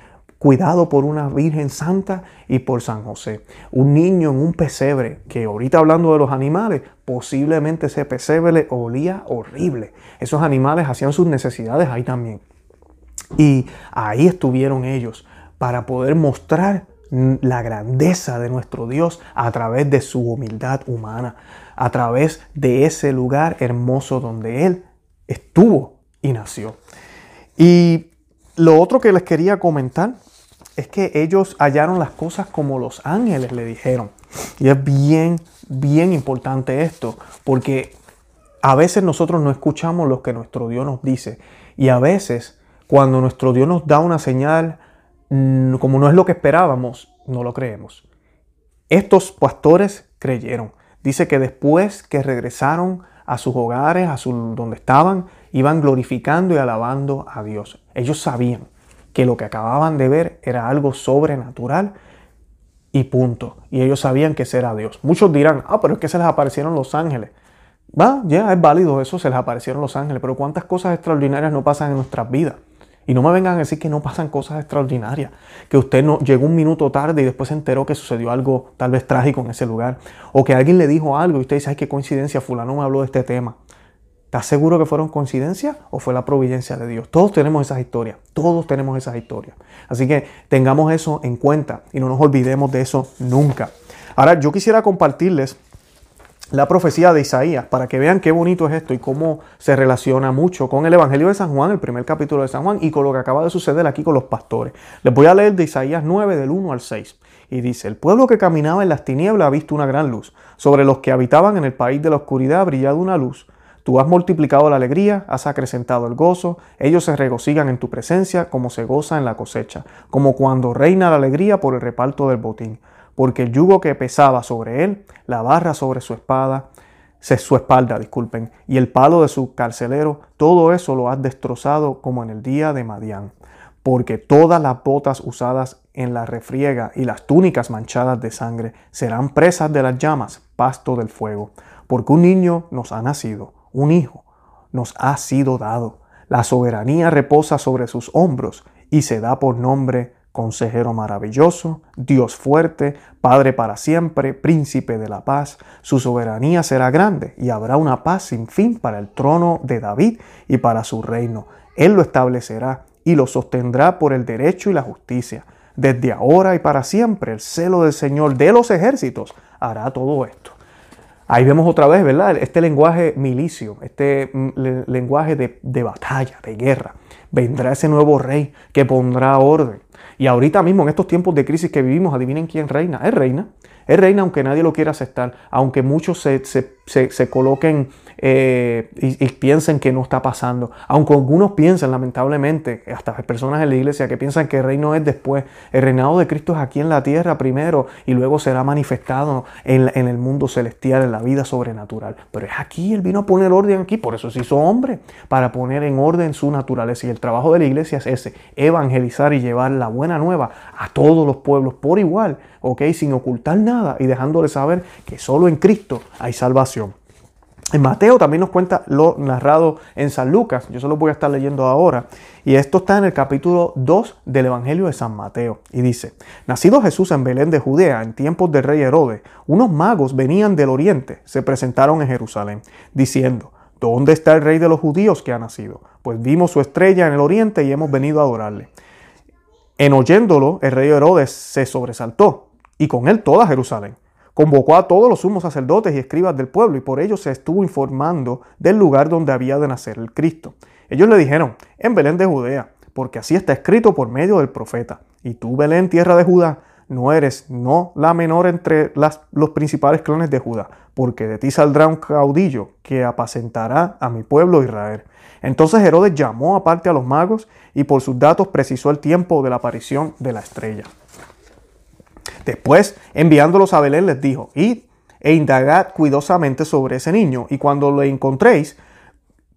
cuidado 0.40 0.88
por 0.88 1.04
una 1.04 1.28
Virgen 1.28 1.68
Santa 1.68 2.22
y 2.48 2.60
por 2.60 2.80
San 2.80 3.04
José. 3.04 3.42
Un 3.70 3.92
niño 3.92 4.30
en 4.30 4.38
un 4.38 4.54
pesebre, 4.54 5.20
que 5.28 5.44
ahorita 5.44 5.78
hablando 5.78 6.14
de 6.14 6.18
los 6.18 6.32
animales, 6.32 6.80
posiblemente 7.04 7.88
ese 7.88 8.06
pesebre 8.06 8.66
olía 8.70 9.22
horrible. 9.26 9.92
Esos 10.18 10.40
animales 10.40 10.88
hacían 10.88 11.12
sus 11.12 11.26
necesidades 11.26 11.90
ahí 11.90 12.04
también. 12.04 12.40
Y 13.36 13.66
ahí 13.92 14.26
estuvieron 14.26 14.86
ellos 14.86 15.26
para 15.58 15.84
poder 15.84 16.14
mostrar 16.14 16.86
la 17.10 17.60
grandeza 17.60 18.38
de 18.38 18.48
nuestro 18.48 18.86
Dios 18.86 19.20
a 19.34 19.52
través 19.52 19.90
de 19.90 20.00
su 20.00 20.22
humildad 20.22 20.80
humana, 20.86 21.36
a 21.76 21.90
través 21.90 22.40
de 22.54 22.86
ese 22.86 23.12
lugar 23.12 23.58
hermoso 23.60 24.20
donde 24.20 24.64
Él 24.64 24.84
estuvo 25.26 26.00
y 26.22 26.32
nació. 26.32 26.76
Y 27.58 28.06
lo 28.56 28.80
otro 28.80 29.00
que 29.00 29.12
les 29.12 29.22
quería 29.22 29.58
comentar 29.58 30.14
es 30.80 30.88
que 30.88 31.12
ellos 31.14 31.56
hallaron 31.58 31.98
las 31.98 32.10
cosas 32.10 32.46
como 32.46 32.78
los 32.78 33.04
ángeles 33.04 33.52
le 33.52 33.66
dijeron. 33.66 34.10
Y 34.58 34.68
es 34.68 34.82
bien, 34.82 35.36
bien 35.68 36.12
importante 36.14 36.82
esto, 36.82 37.18
porque 37.44 37.94
a 38.62 38.74
veces 38.74 39.02
nosotros 39.02 39.42
no 39.42 39.50
escuchamos 39.50 40.08
lo 40.08 40.22
que 40.22 40.32
nuestro 40.32 40.68
Dios 40.68 40.86
nos 40.86 41.02
dice. 41.02 41.38
Y 41.76 41.90
a 41.90 41.98
veces, 41.98 42.58
cuando 42.86 43.20
nuestro 43.20 43.52
Dios 43.52 43.68
nos 43.68 43.86
da 43.86 43.98
una 43.98 44.18
señal, 44.18 44.78
mm, 45.28 45.74
como 45.74 45.98
no 45.98 46.08
es 46.08 46.14
lo 46.14 46.24
que 46.24 46.32
esperábamos, 46.32 47.14
no 47.26 47.44
lo 47.44 47.52
creemos. 47.52 48.08
Estos 48.88 49.32
pastores 49.32 50.08
creyeron. 50.18 50.72
Dice 51.02 51.28
que 51.28 51.38
después 51.38 52.02
que 52.02 52.22
regresaron 52.22 53.02
a 53.26 53.36
sus 53.36 53.54
hogares, 53.54 54.08
a 54.08 54.16
su, 54.16 54.32
donde 54.56 54.76
estaban, 54.76 55.26
iban 55.52 55.82
glorificando 55.82 56.54
y 56.54 56.58
alabando 56.58 57.26
a 57.28 57.42
Dios. 57.42 57.84
Ellos 57.94 58.20
sabían 58.20 58.68
que 59.12 59.26
lo 59.26 59.36
que 59.36 59.44
acababan 59.44 59.98
de 59.98 60.08
ver 60.08 60.40
era 60.42 60.68
algo 60.68 60.92
sobrenatural 60.94 61.94
y 62.92 63.04
punto. 63.04 63.56
Y 63.70 63.82
ellos 63.82 64.00
sabían 64.00 64.34
que 64.34 64.44
ese 64.44 64.58
era 64.58 64.74
Dios. 64.74 64.98
Muchos 65.02 65.32
dirán, 65.32 65.62
ah, 65.66 65.80
pero 65.80 65.94
es 65.94 66.00
que 66.00 66.08
se 66.08 66.18
les 66.18 66.26
aparecieron 66.26 66.74
los 66.74 66.94
ángeles. 66.94 67.30
Va, 67.98 68.22
ya 68.26 68.52
es 68.52 68.60
válido 68.60 69.00
eso, 69.00 69.18
se 69.18 69.28
les 69.28 69.38
aparecieron 69.38 69.82
los 69.82 69.96
ángeles, 69.96 70.20
pero 70.20 70.36
¿cuántas 70.36 70.64
cosas 70.64 70.94
extraordinarias 70.94 71.52
no 71.52 71.64
pasan 71.64 71.90
en 71.90 71.96
nuestras 71.96 72.30
vidas? 72.30 72.54
Y 73.06 73.14
no 73.14 73.22
me 73.22 73.32
vengan 73.32 73.56
a 73.56 73.58
decir 73.58 73.80
que 73.80 73.88
no 73.88 74.00
pasan 74.00 74.28
cosas 74.28 74.60
extraordinarias, 74.60 75.32
que 75.68 75.76
usted 75.76 76.04
no 76.04 76.20
llegó 76.20 76.46
un 76.46 76.54
minuto 76.54 76.92
tarde 76.92 77.22
y 77.22 77.24
después 77.24 77.48
se 77.48 77.54
enteró 77.54 77.84
que 77.84 77.96
sucedió 77.96 78.30
algo 78.30 78.72
tal 78.76 78.92
vez 78.92 79.04
trágico 79.06 79.40
en 79.40 79.50
ese 79.50 79.66
lugar, 79.66 79.98
o 80.32 80.44
que 80.44 80.54
alguien 80.54 80.78
le 80.78 80.86
dijo 80.86 81.18
algo 81.18 81.38
y 81.38 81.40
usted 81.40 81.56
dice, 81.56 81.70
ay, 81.70 81.76
qué 81.76 81.88
coincidencia, 81.88 82.40
fulano 82.40 82.76
me 82.76 82.82
habló 82.82 83.00
de 83.00 83.06
este 83.06 83.24
tema. 83.24 83.56
¿Estás 84.30 84.46
seguro 84.46 84.78
que 84.78 84.86
fueron 84.86 85.08
coincidencias 85.08 85.76
o 85.90 85.98
fue 85.98 86.14
la 86.14 86.24
providencia 86.24 86.76
de 86.76 86.86
Dios? 86.86 87.08
Todos 87.08 87.32
tenemos 87.32 87.66
esas 87.66 87.80
historias, 87.80 88.16
todos 88.32 88.64
tenemos 88.64 88.96
esas 88.96 89.16
historias. 89.16 89.56
Así 89.88 90.06
que 90.06 90.24
tengamos 90.46 90.92
eso 90.92 91.20
en 91.24 91.36
cuenta 91.36 91.80
y 91.92 91.98
no 91.98 92.08
nos 92.08 92.20
olvidemos 92.20 92.70
de 92.70 92.80
eso 92.80 93.08
nunca. 93.18 93.70
Ahora, 94.14 94.38
yo 94.38 94.52
quisiera 94.52 94.82
compartirles 94.82 95.56
la 96.52 96.68
profecía 96.68 97.12
de 97.12 97.22
Isaías 97.22 97.64
para 97.64 97.88
que 97.88 97.98
vean 97.98 98.20
qué 98.20 98.30
bonito 98.30 98.68
es 98.68 98.74
esto 98.74 98.94
y 98.94 98.98
cómo 98.98 99.40
se 99.58 99.74
relaciona 99.74 100.30
mucho 100.30 100.68
con 100.68 100.86
el 100.86 100.94
Evangelio 100.94 101.26
de 101.26 101.34
San 101.34 101.52
Juan, 101.52 101.72
el 101.72 101.80
primer 101.80 102.04
capítulo 102.04 102.42
de 102.42 102.48
San 102.48 102.62
Juan, 102.62 102.78
y 102.80 102.92
con 102.92 103.02
lo 103.02 103.12
que 103.12 103.18
acaba 103.18 103.42
de 103.42 103.50
suceder 103.50 103.84
aquí 103.88 104.04
con 104.04 104.14
los 104.14 104.24
pastores. 104.24 104.72
Les 105.02 105.12
voy 105.12 105.26
a 105.26 105.34
leer 105.34 105.56
de 105.56 105.64
Isaías 105.64 106.04
9 106.04 106.36
del 106.36 106.50
1 106.50 106.70
al 106.70 106.80
6. 106.80 107.18
Y 107.50 107.62
dice, 107.62 107.88
el 107.88 107.96
pueblo 107.96 108.28
que 108.28 108.38
caminaba 108.38 108.84
en 108.84 108.90
las 108.90 109.04
tinieblas 109.04 109.48
ha 109.48 109.50
visto 109.50 109.74
una 109.74 109.86
gran 109.86 110.08
luz. 110.08 110.32
Sobre 110.56 110.84
los 110.84 110.98
que 110.98 111.10
habitaban 111.10 111.56
en 111.56 111.64
el 111.64 111.72
país 111.72 112.00
de 112.00 112.10
la 112.10 112.16
oscuridad 112.16 112.60
ha 112.60 112.64
brillado 112.64 112.96
una 112.96 113.16
luz. 113.16 113.48
Tú 113.82 113.98
has 113.98 114.06
multiplicado 114.06 114.68
la 114.68 114.76
alegría, 114.76 115.24
has 115.28 115.46
acrecentado 115.46 116.06
el 116.06 116.14
gozo, 116.14 116.58
ellos 116.78 117.04
se 117.04 117.16
regocijan 117.16 117.68
en 117.68 117.78
tu 117.78 117.88
presencia 117.88 118.50
como 118.50 118.68
se 118.68 118.84
goza 118.84 119.16
en 119.16 119.24
la 119.24 119.36
cosecha, 119.36 119.84
como 120.10 120.34
cuando 120.34 120.74
reina 120.74 121.08
la 121.10 121.16
alegría 121.16 121.60
por 121.60 121.74
el 121.74 121.80
reparto 121.80 122.28
del 122.28 122.36
botín, 122.36 122.78
porque 123.14 123.42
el 123.42 123.52
yugo 123.52 123.80
que 123.80 123.94
pesaba 123.94 124.42
sobre 124.42 124.84
él, 124.84 125.04
la 125.26 125.40
barra 125.40 125.72
sobre 125.72 126.02
su 126.02 126.12
espada, 126.12 126.66
su 127.20 127.56
espalda, 127.56 127.98
disculpen, 127.98 128.50
y 128.66 128.76
el 128.76 128.88
palo 128.88 129.22
de 129.22 129.28
su 129.28 129.54
carcelero, 129.54 130.20
todo 130.36 130.72
eso 130.74 130.94
lo 130.94 131.08
has 131.08 131.20
destrozado 131.22 132.02
como 132.02 132.22
en 132.22 132.30
el 132.30 132.42
día 132.42 132.74
de 132.74 132.84
Madián, 132.84 133.32
porque 133.82 134.18
todas 134.18 134.60
las 134.60 134.84
botas 134.84 135.20
usadas 135.20 135.80
en 135.94 136.12
la 136.12 136.26
refriega 136.26 136.92
y 136.94 137.04
las 137.04 137.26
túnicas 137.26 137.70
manchadas 137.70 138.20
de 138.20 138.30
sangre 138.30 138.74
serán 138.90 139.30
presas 139.30 139.72
de 139.72 139.82
las 139.82 139.96
llamas, 139.96 140.42
pasto 140.56 140.96
del 140.96 141.08
fuego, 141.08 141.50
porque 141.86 142.12
un 142.12 142.22
niño 142.22 142.64
nos 142.70 142.92
ha 142.92 143.00
nacido 143.00 143.59
un 143.72 143.90
hijo 143.90 144.24
nos 144.72 144.94
ha 144.98 145.16
sido 145.16 145.58
dado. 145.58 145.98
La 146.28 146.44
soberanía 146.44 147.10
reposa 147.10 147.58
sobre 147.58 147.86
sus 147.86 148.10
hombros 148.14 148.64
y 148.90 149.02
se 149.02 149.20
da 149.20 149.38
por 149.38 149.56
nombre 149.56 150.14
Consejero 150.32 150.92
maravilloso, 150.92 151.82
Dios 151.96 152.36
fuerte, 152.36 152.94
Padre 153.20 153.52
para 153.52 153.76
siempre, 153.76 154.32
Príncipe 154.32 154.96
de 154.96 155.08
la 155.08 155.24
paz. 155.24 155.58
Su 155.82 155.98
soberanía 155.98 156.62
será 156.62 156.92
grande 156.92 157.34
y 157.36 157.50
habrá 157.50 157.76
una 157.76 158.04
paz 158.04 158.24
sin 158.24 158.46
fin 158.46 158.78
para 158.78 159.00
el 159.00 159.08
trono 159.08 159.60
de 159.64 159.80
David 159.80 160.20
y 160.46 160.58
para 160.58 160.84
su 160.84 161.02
reino. 161.02 161.48
Él 161.76 161.94
lo 161.94 162.02
establecerá 162.02 162.84
y 163.02 163.16
lo 163.16 163.26
sostendrá 163.26 163.98
por 163.98 164.12
el 164.12 164.24
derecho 164.24 164.70
y 164.70 164.72
la 164.72 164.82
justicia. 164.82 165.46
Desde 165.74 166.12
ahora 166.12 166.54
y 166.54 166.60
para 166.60 166.84
siempre 166.84 167.32
el 167.32 167.40
celo 167.40 167.82
del 167.82 167.92
Señor 167.92 168.36
de 168.36 168.52
los 168.52 168.70
ejércitos 168.70 169.34
hará 169.58 169.90
todo 169.90 170.24
esto. 170.26 170.52
Ahí 171.32 171.44
vemos 171.44 171.64
otra 171.68 171.86
vez, 171.86 172.02
¿verdad? 172.02 172.36
Este 172.38 172.60
lenguaje 172.60 173.14
milicio, 173.16 173.76
este 173.82 174.30
mm, 174.32 174.90
lenguaje 174.90 175.36
de, 175.36 175.82
batalla, 175.84 176.40
de 176.42 176.56
guerra. 176.56 176.96
Vendrá 177.30 177.70
ese 177.70 177.88
nuevo 177.88 178.18
rey 178.18 178.52
que 178.72 178.84
pondrá 178.84 179.38
orden. 179.38 179.80
Y 180.18 180.26
ahorita 180.26 180.64
mismo, 180.64 180.82
en 180.82 180.88
estos 180.88 181.06
tiempos 181.06 181.36
de 181.36 181.44
crisis 181.44 181.70
que 181.70 181.82
vivimos, 181.82 182.12
adivinen 182.14 182.48
quién 182.48 182.66
reina. 182.66 183.00
Es 183.04 183.14
reina. 183.14 183.46
Es 183.86 184.00
reina 184.00 184.22
aunque 184.22 184.42
nadie 184.42 184.64
lo 184.64 184.72
quiera 184.72 184.90
aceptar, 184.90 185.34
aunque 185.52 185.82
muchos 185.82 186.18
se, 186.18 187.30
coloquen 187.30 187.90
eh, 188.22 188.90
y, 188.96 189.28
piensen 189.30 189.80
que 189.80 189.92
no 189.92 190.02
está 190.02 190.20
pasando. 190.20 190.70
Aunque 190.88 191.14
algunos 191.14 191.52
piensen, 191.52 191.90
lamentablemente, 191.90 192.82
hasta 192.94 193.16
personas 193.16 193.62
en 193.62 193.70
la 193.70 193.76
iglesia 193.76 194.08
que 194.08 194.18
piensan 194.18 194.46
que 194.46 194.58
el 194.58 194.64
reino 194.64 194.94
es 194.94 195.04
después. 195.04 195.44
El 195.72 195.82
reinado 195.82 196.18
de 196.18 196.26
Cristo 196.26 196.52
es 196.52 196.58
aquí 196.58 196.80
en 196.80 196.90
la 196.90 197.02
tierra 197.02 197.38
primero 197.38 197.86
y 198.04 198.12
luego 198.12 198.38
será 198.38 198.62
manifestado 198.62 199.44
en, 199.64 199.90
en 199.94 200.06
el 200.06 200.18
mundo 200.18 200.48
celestial, 200.48 201.02
en 201.02 201.12
la 201.12 201.20
vida 201.20 201.46
sobrenatural. 201.46 202.16
Pero 202.30 202.46
es 202.46 202.52
aquí, 202.58 202.92
Él 202.92 203.00
vino 203.00 203.20
a 203.20 203.26
poner 203.26 203.52
orden 203.52 203.80
aquí, 203.80 203.96
por 203.96 204.14
eso 204.14 204.30
se 204.30 204.40
hizo 204.40 204.56
hombre, 204.56 204.98
para 205.28 205.50
poner 205.50 205.82
en 205.82 205.98
orden 205.98 206.34
su 206.34 206.50
naturaleza. 206.50 207.06
Y 207.06 207.10
el 207.10 207.20
trabajo 207.20 207.54
de 207.54 207.60
la 207.60 207.64
iglesia 207.64 207.98
es 207.98 208.06
ese, 208.06 208.34
evangelizar 208.56 209.32
y 209.32 209.40
llevar 209.40 209.70
la 209.70 209.88
buena 209.88 210.18
nueva 210.18 210.50
a 210.76 210.88
todos 210.90 211.26
los 211.26 211.36
pueblos 211.36 211.74
por 211.74 211.98
igual, 211.98 212.38
¿ok? 212.60 212.82
Sin 212.92 213.14
ocultar 213.14 213.56
nada 213.56 213.96
y 213.98 214.06
dejándole 214.06 214.48
saber 214.48 214.84
que 215.06 215.18
solo 215.18 215.48
en 215.48 215.56
Cristo 215.56 216.02
hay 216.18 216.34
salvación. 216.34 216.99
En 217.72 217.82
Mateo 217.82 218.18
también 218.18 218.40
nos 218.40 218.50
cuenta 218.50 218.82
lo 218.88 219.14
narrado 219.16 219.76
en 219.94 220.10
San 220.10 220.32
Lucas, 220.32 220.66
yo 220.70 220.80
se 220.80 220.88
lo 220.88 220.96
voy 220.96 221.10
a 221.10 221.12
estar 221.12 221.30
leyendo 221.30 221.66
ahora, 221.66 222.06
y 222.44 222.56
esto 222.56 222.78
está 222.78 222.98
en 222.98 223.04
el 223.04 223.12
capítulo 223.12 223.74
2 223.76 224.16
del 224.24 224.46
Evangelio 224.46 224.86
de 224.86 224.92
San 224.92 225.14
Mateo, 225.14 225.60
y 225.70 225.80
dice, 225.80 226.14
Nacido 226.48 226.82
Jesús 226.82 227.12
en 227.12 227.22
Belén 227.22 227.48
de 227.50 227.60
Judea 227.60 228.02
en 228.02 228.14
tiempos 228.14 228.50
del 228.50 228.64
rey 228.64 228.80
Herodes, 228.80 229.22
unos 229.46 229.70
magos 229.70 230.16
venían 230.16 230.56
del 230.56 230.68
oriente, 230.68 231.20
se 231.24 231.42
presentaron 231.42 232.02
en 232.02 232.08
Jerusalén, 232.08 232.62
diciendo, 232.92 233.52
¿dónde 233.78 234.14
está 234.14 234.32
el 234.32 234.42
rey 234.42 234.58
de 234.58 234.68
los 234.68 234.80
judíos 234.80 235.22
que 235.22 235.32
ha 235.32 235.38
nacido? 235.38 235.80
Pues 236.02 236.20
vimos 236.20 236.50
su 236.50 236.60
estrella 236.60 237.06
en 237.06 237.12
el 237.12 237.20
oriente 237.20 237.62
y 237.62 237.70
hemos 237.70 237.88
venido 237.88 238.18
a 238.18 238.24
adorarle. 238.24 238.68
En 239.78 239.92
oyéndolo, 239.92 240.58
el 240.62 240.72
rey 240.72 240.88
Herodes 240.88 241.30
se 241.30 241.66
sobresaltó, 241.66 242.48
y 242.78 242.88
con 242.88 243.06
él 243.06 243.22
toda 243.22 243.46
Jerusalén 243.46 243.94
Convocó 244.40 244.74
a 244.74 244.88
todos 244.88 245.10
los 245.10 245.20
sumos 245.20 245.42
sacerdotes 245.42 245.94
y 245.94 245.98
escribas 245.98 246.34
del 246.34 246.48
pueblo 246.48 246.78
y 246.78 246.80
por 246.80 246.98
ello 246.98 247.18
se 247.18 247.30
estuvo 247.30 247.62
informando 247.62 248.40
del 248.58 248.78
lugar 248.78 249.10
donde 249.10 249.34
había 249.34 249.58
de 249.58 249.68
nacer 249.68 249.98
el 249.98 250.14
Cristo. 250.14 250.54
Ellos 250.88 251.10
le 251.10 251.18
dijeron, 251.18 251.56
en 251.76 251.94
Belén 251.94 252.16
de 252.16 252.24
Judea, 252.24 252.70
porque 252.94 253.18
así 253.18 253.34
está 253.34 253.52
escrito 253.52 253.94
por 253.94 254.08
medio 254.08 254.38
del 254.38 254.48
profeta. 254.48 255.02
Y 255.22 255.34
tú, 255.34 255.58
Belén, 255.58 255.90
tierra 255.90 256.16
de 256.16 256.24
Judá, 256.24 256.60
no 256.88 257.12
eres 257.12 257.50
no 257.50 257.92
la 257.96 258.14
menor 258.14 258.46
entre 258.46 258.94
los 258.94 259.50
principales 259.50 260.00
clones 260.00 260.30
de 260.30 260.38
Judá, 260.38 260.70
porque 260.94 261.26
de 261.26 261.36
ti 261.36 261.50
saldrá 261.50 261.86
un 261.86 261.96
caudillo 261.96 262.70
que 262.82 263.04
apacentará 263.04 263.98
a 264.00 264.08
mi 264.08 264.22
pueblo 264.22 264.64
Israel. 264.64 265.02
Entonces 265.42 265.82
Herodes 265.82 266.14
llamó 266.14 266.56
aparte 266.56 266.88
a 266.88 266.94
los 266.94 267.04
magos 267.04 267.46
y 267.74 267.84
por 267.84 268.00
sus 268.00 268.18
datos 268.18 268.48
precisó 268.48 268.88
el 268.88 269.00
tiempo 269.00 269.42
de 269.42 269.50
la 269.50 269.56
aparición 269.56 270.14
de 270.18 270.32
la 270.32 270.40
estrella. 270.40 270.84
Después, 272.50 272.96
enviándolos 273.14 273.72
a 273.74 273.80
Belén, 273.80 274.06
les 274.06 274.20
dijo, 274.20 274.50
id 274.56 274.78
e 275.20 275.34
indagad 275.34 275.92
cuidadosamente 275.94 276.64
sobre 276.64 276.96
ese 276.96 277.12
niño, 277.12 277.46
y 277.48 277.58
cuando 277.58 277.92
lo 277.92 278.02
encontréis, 278.02 278.76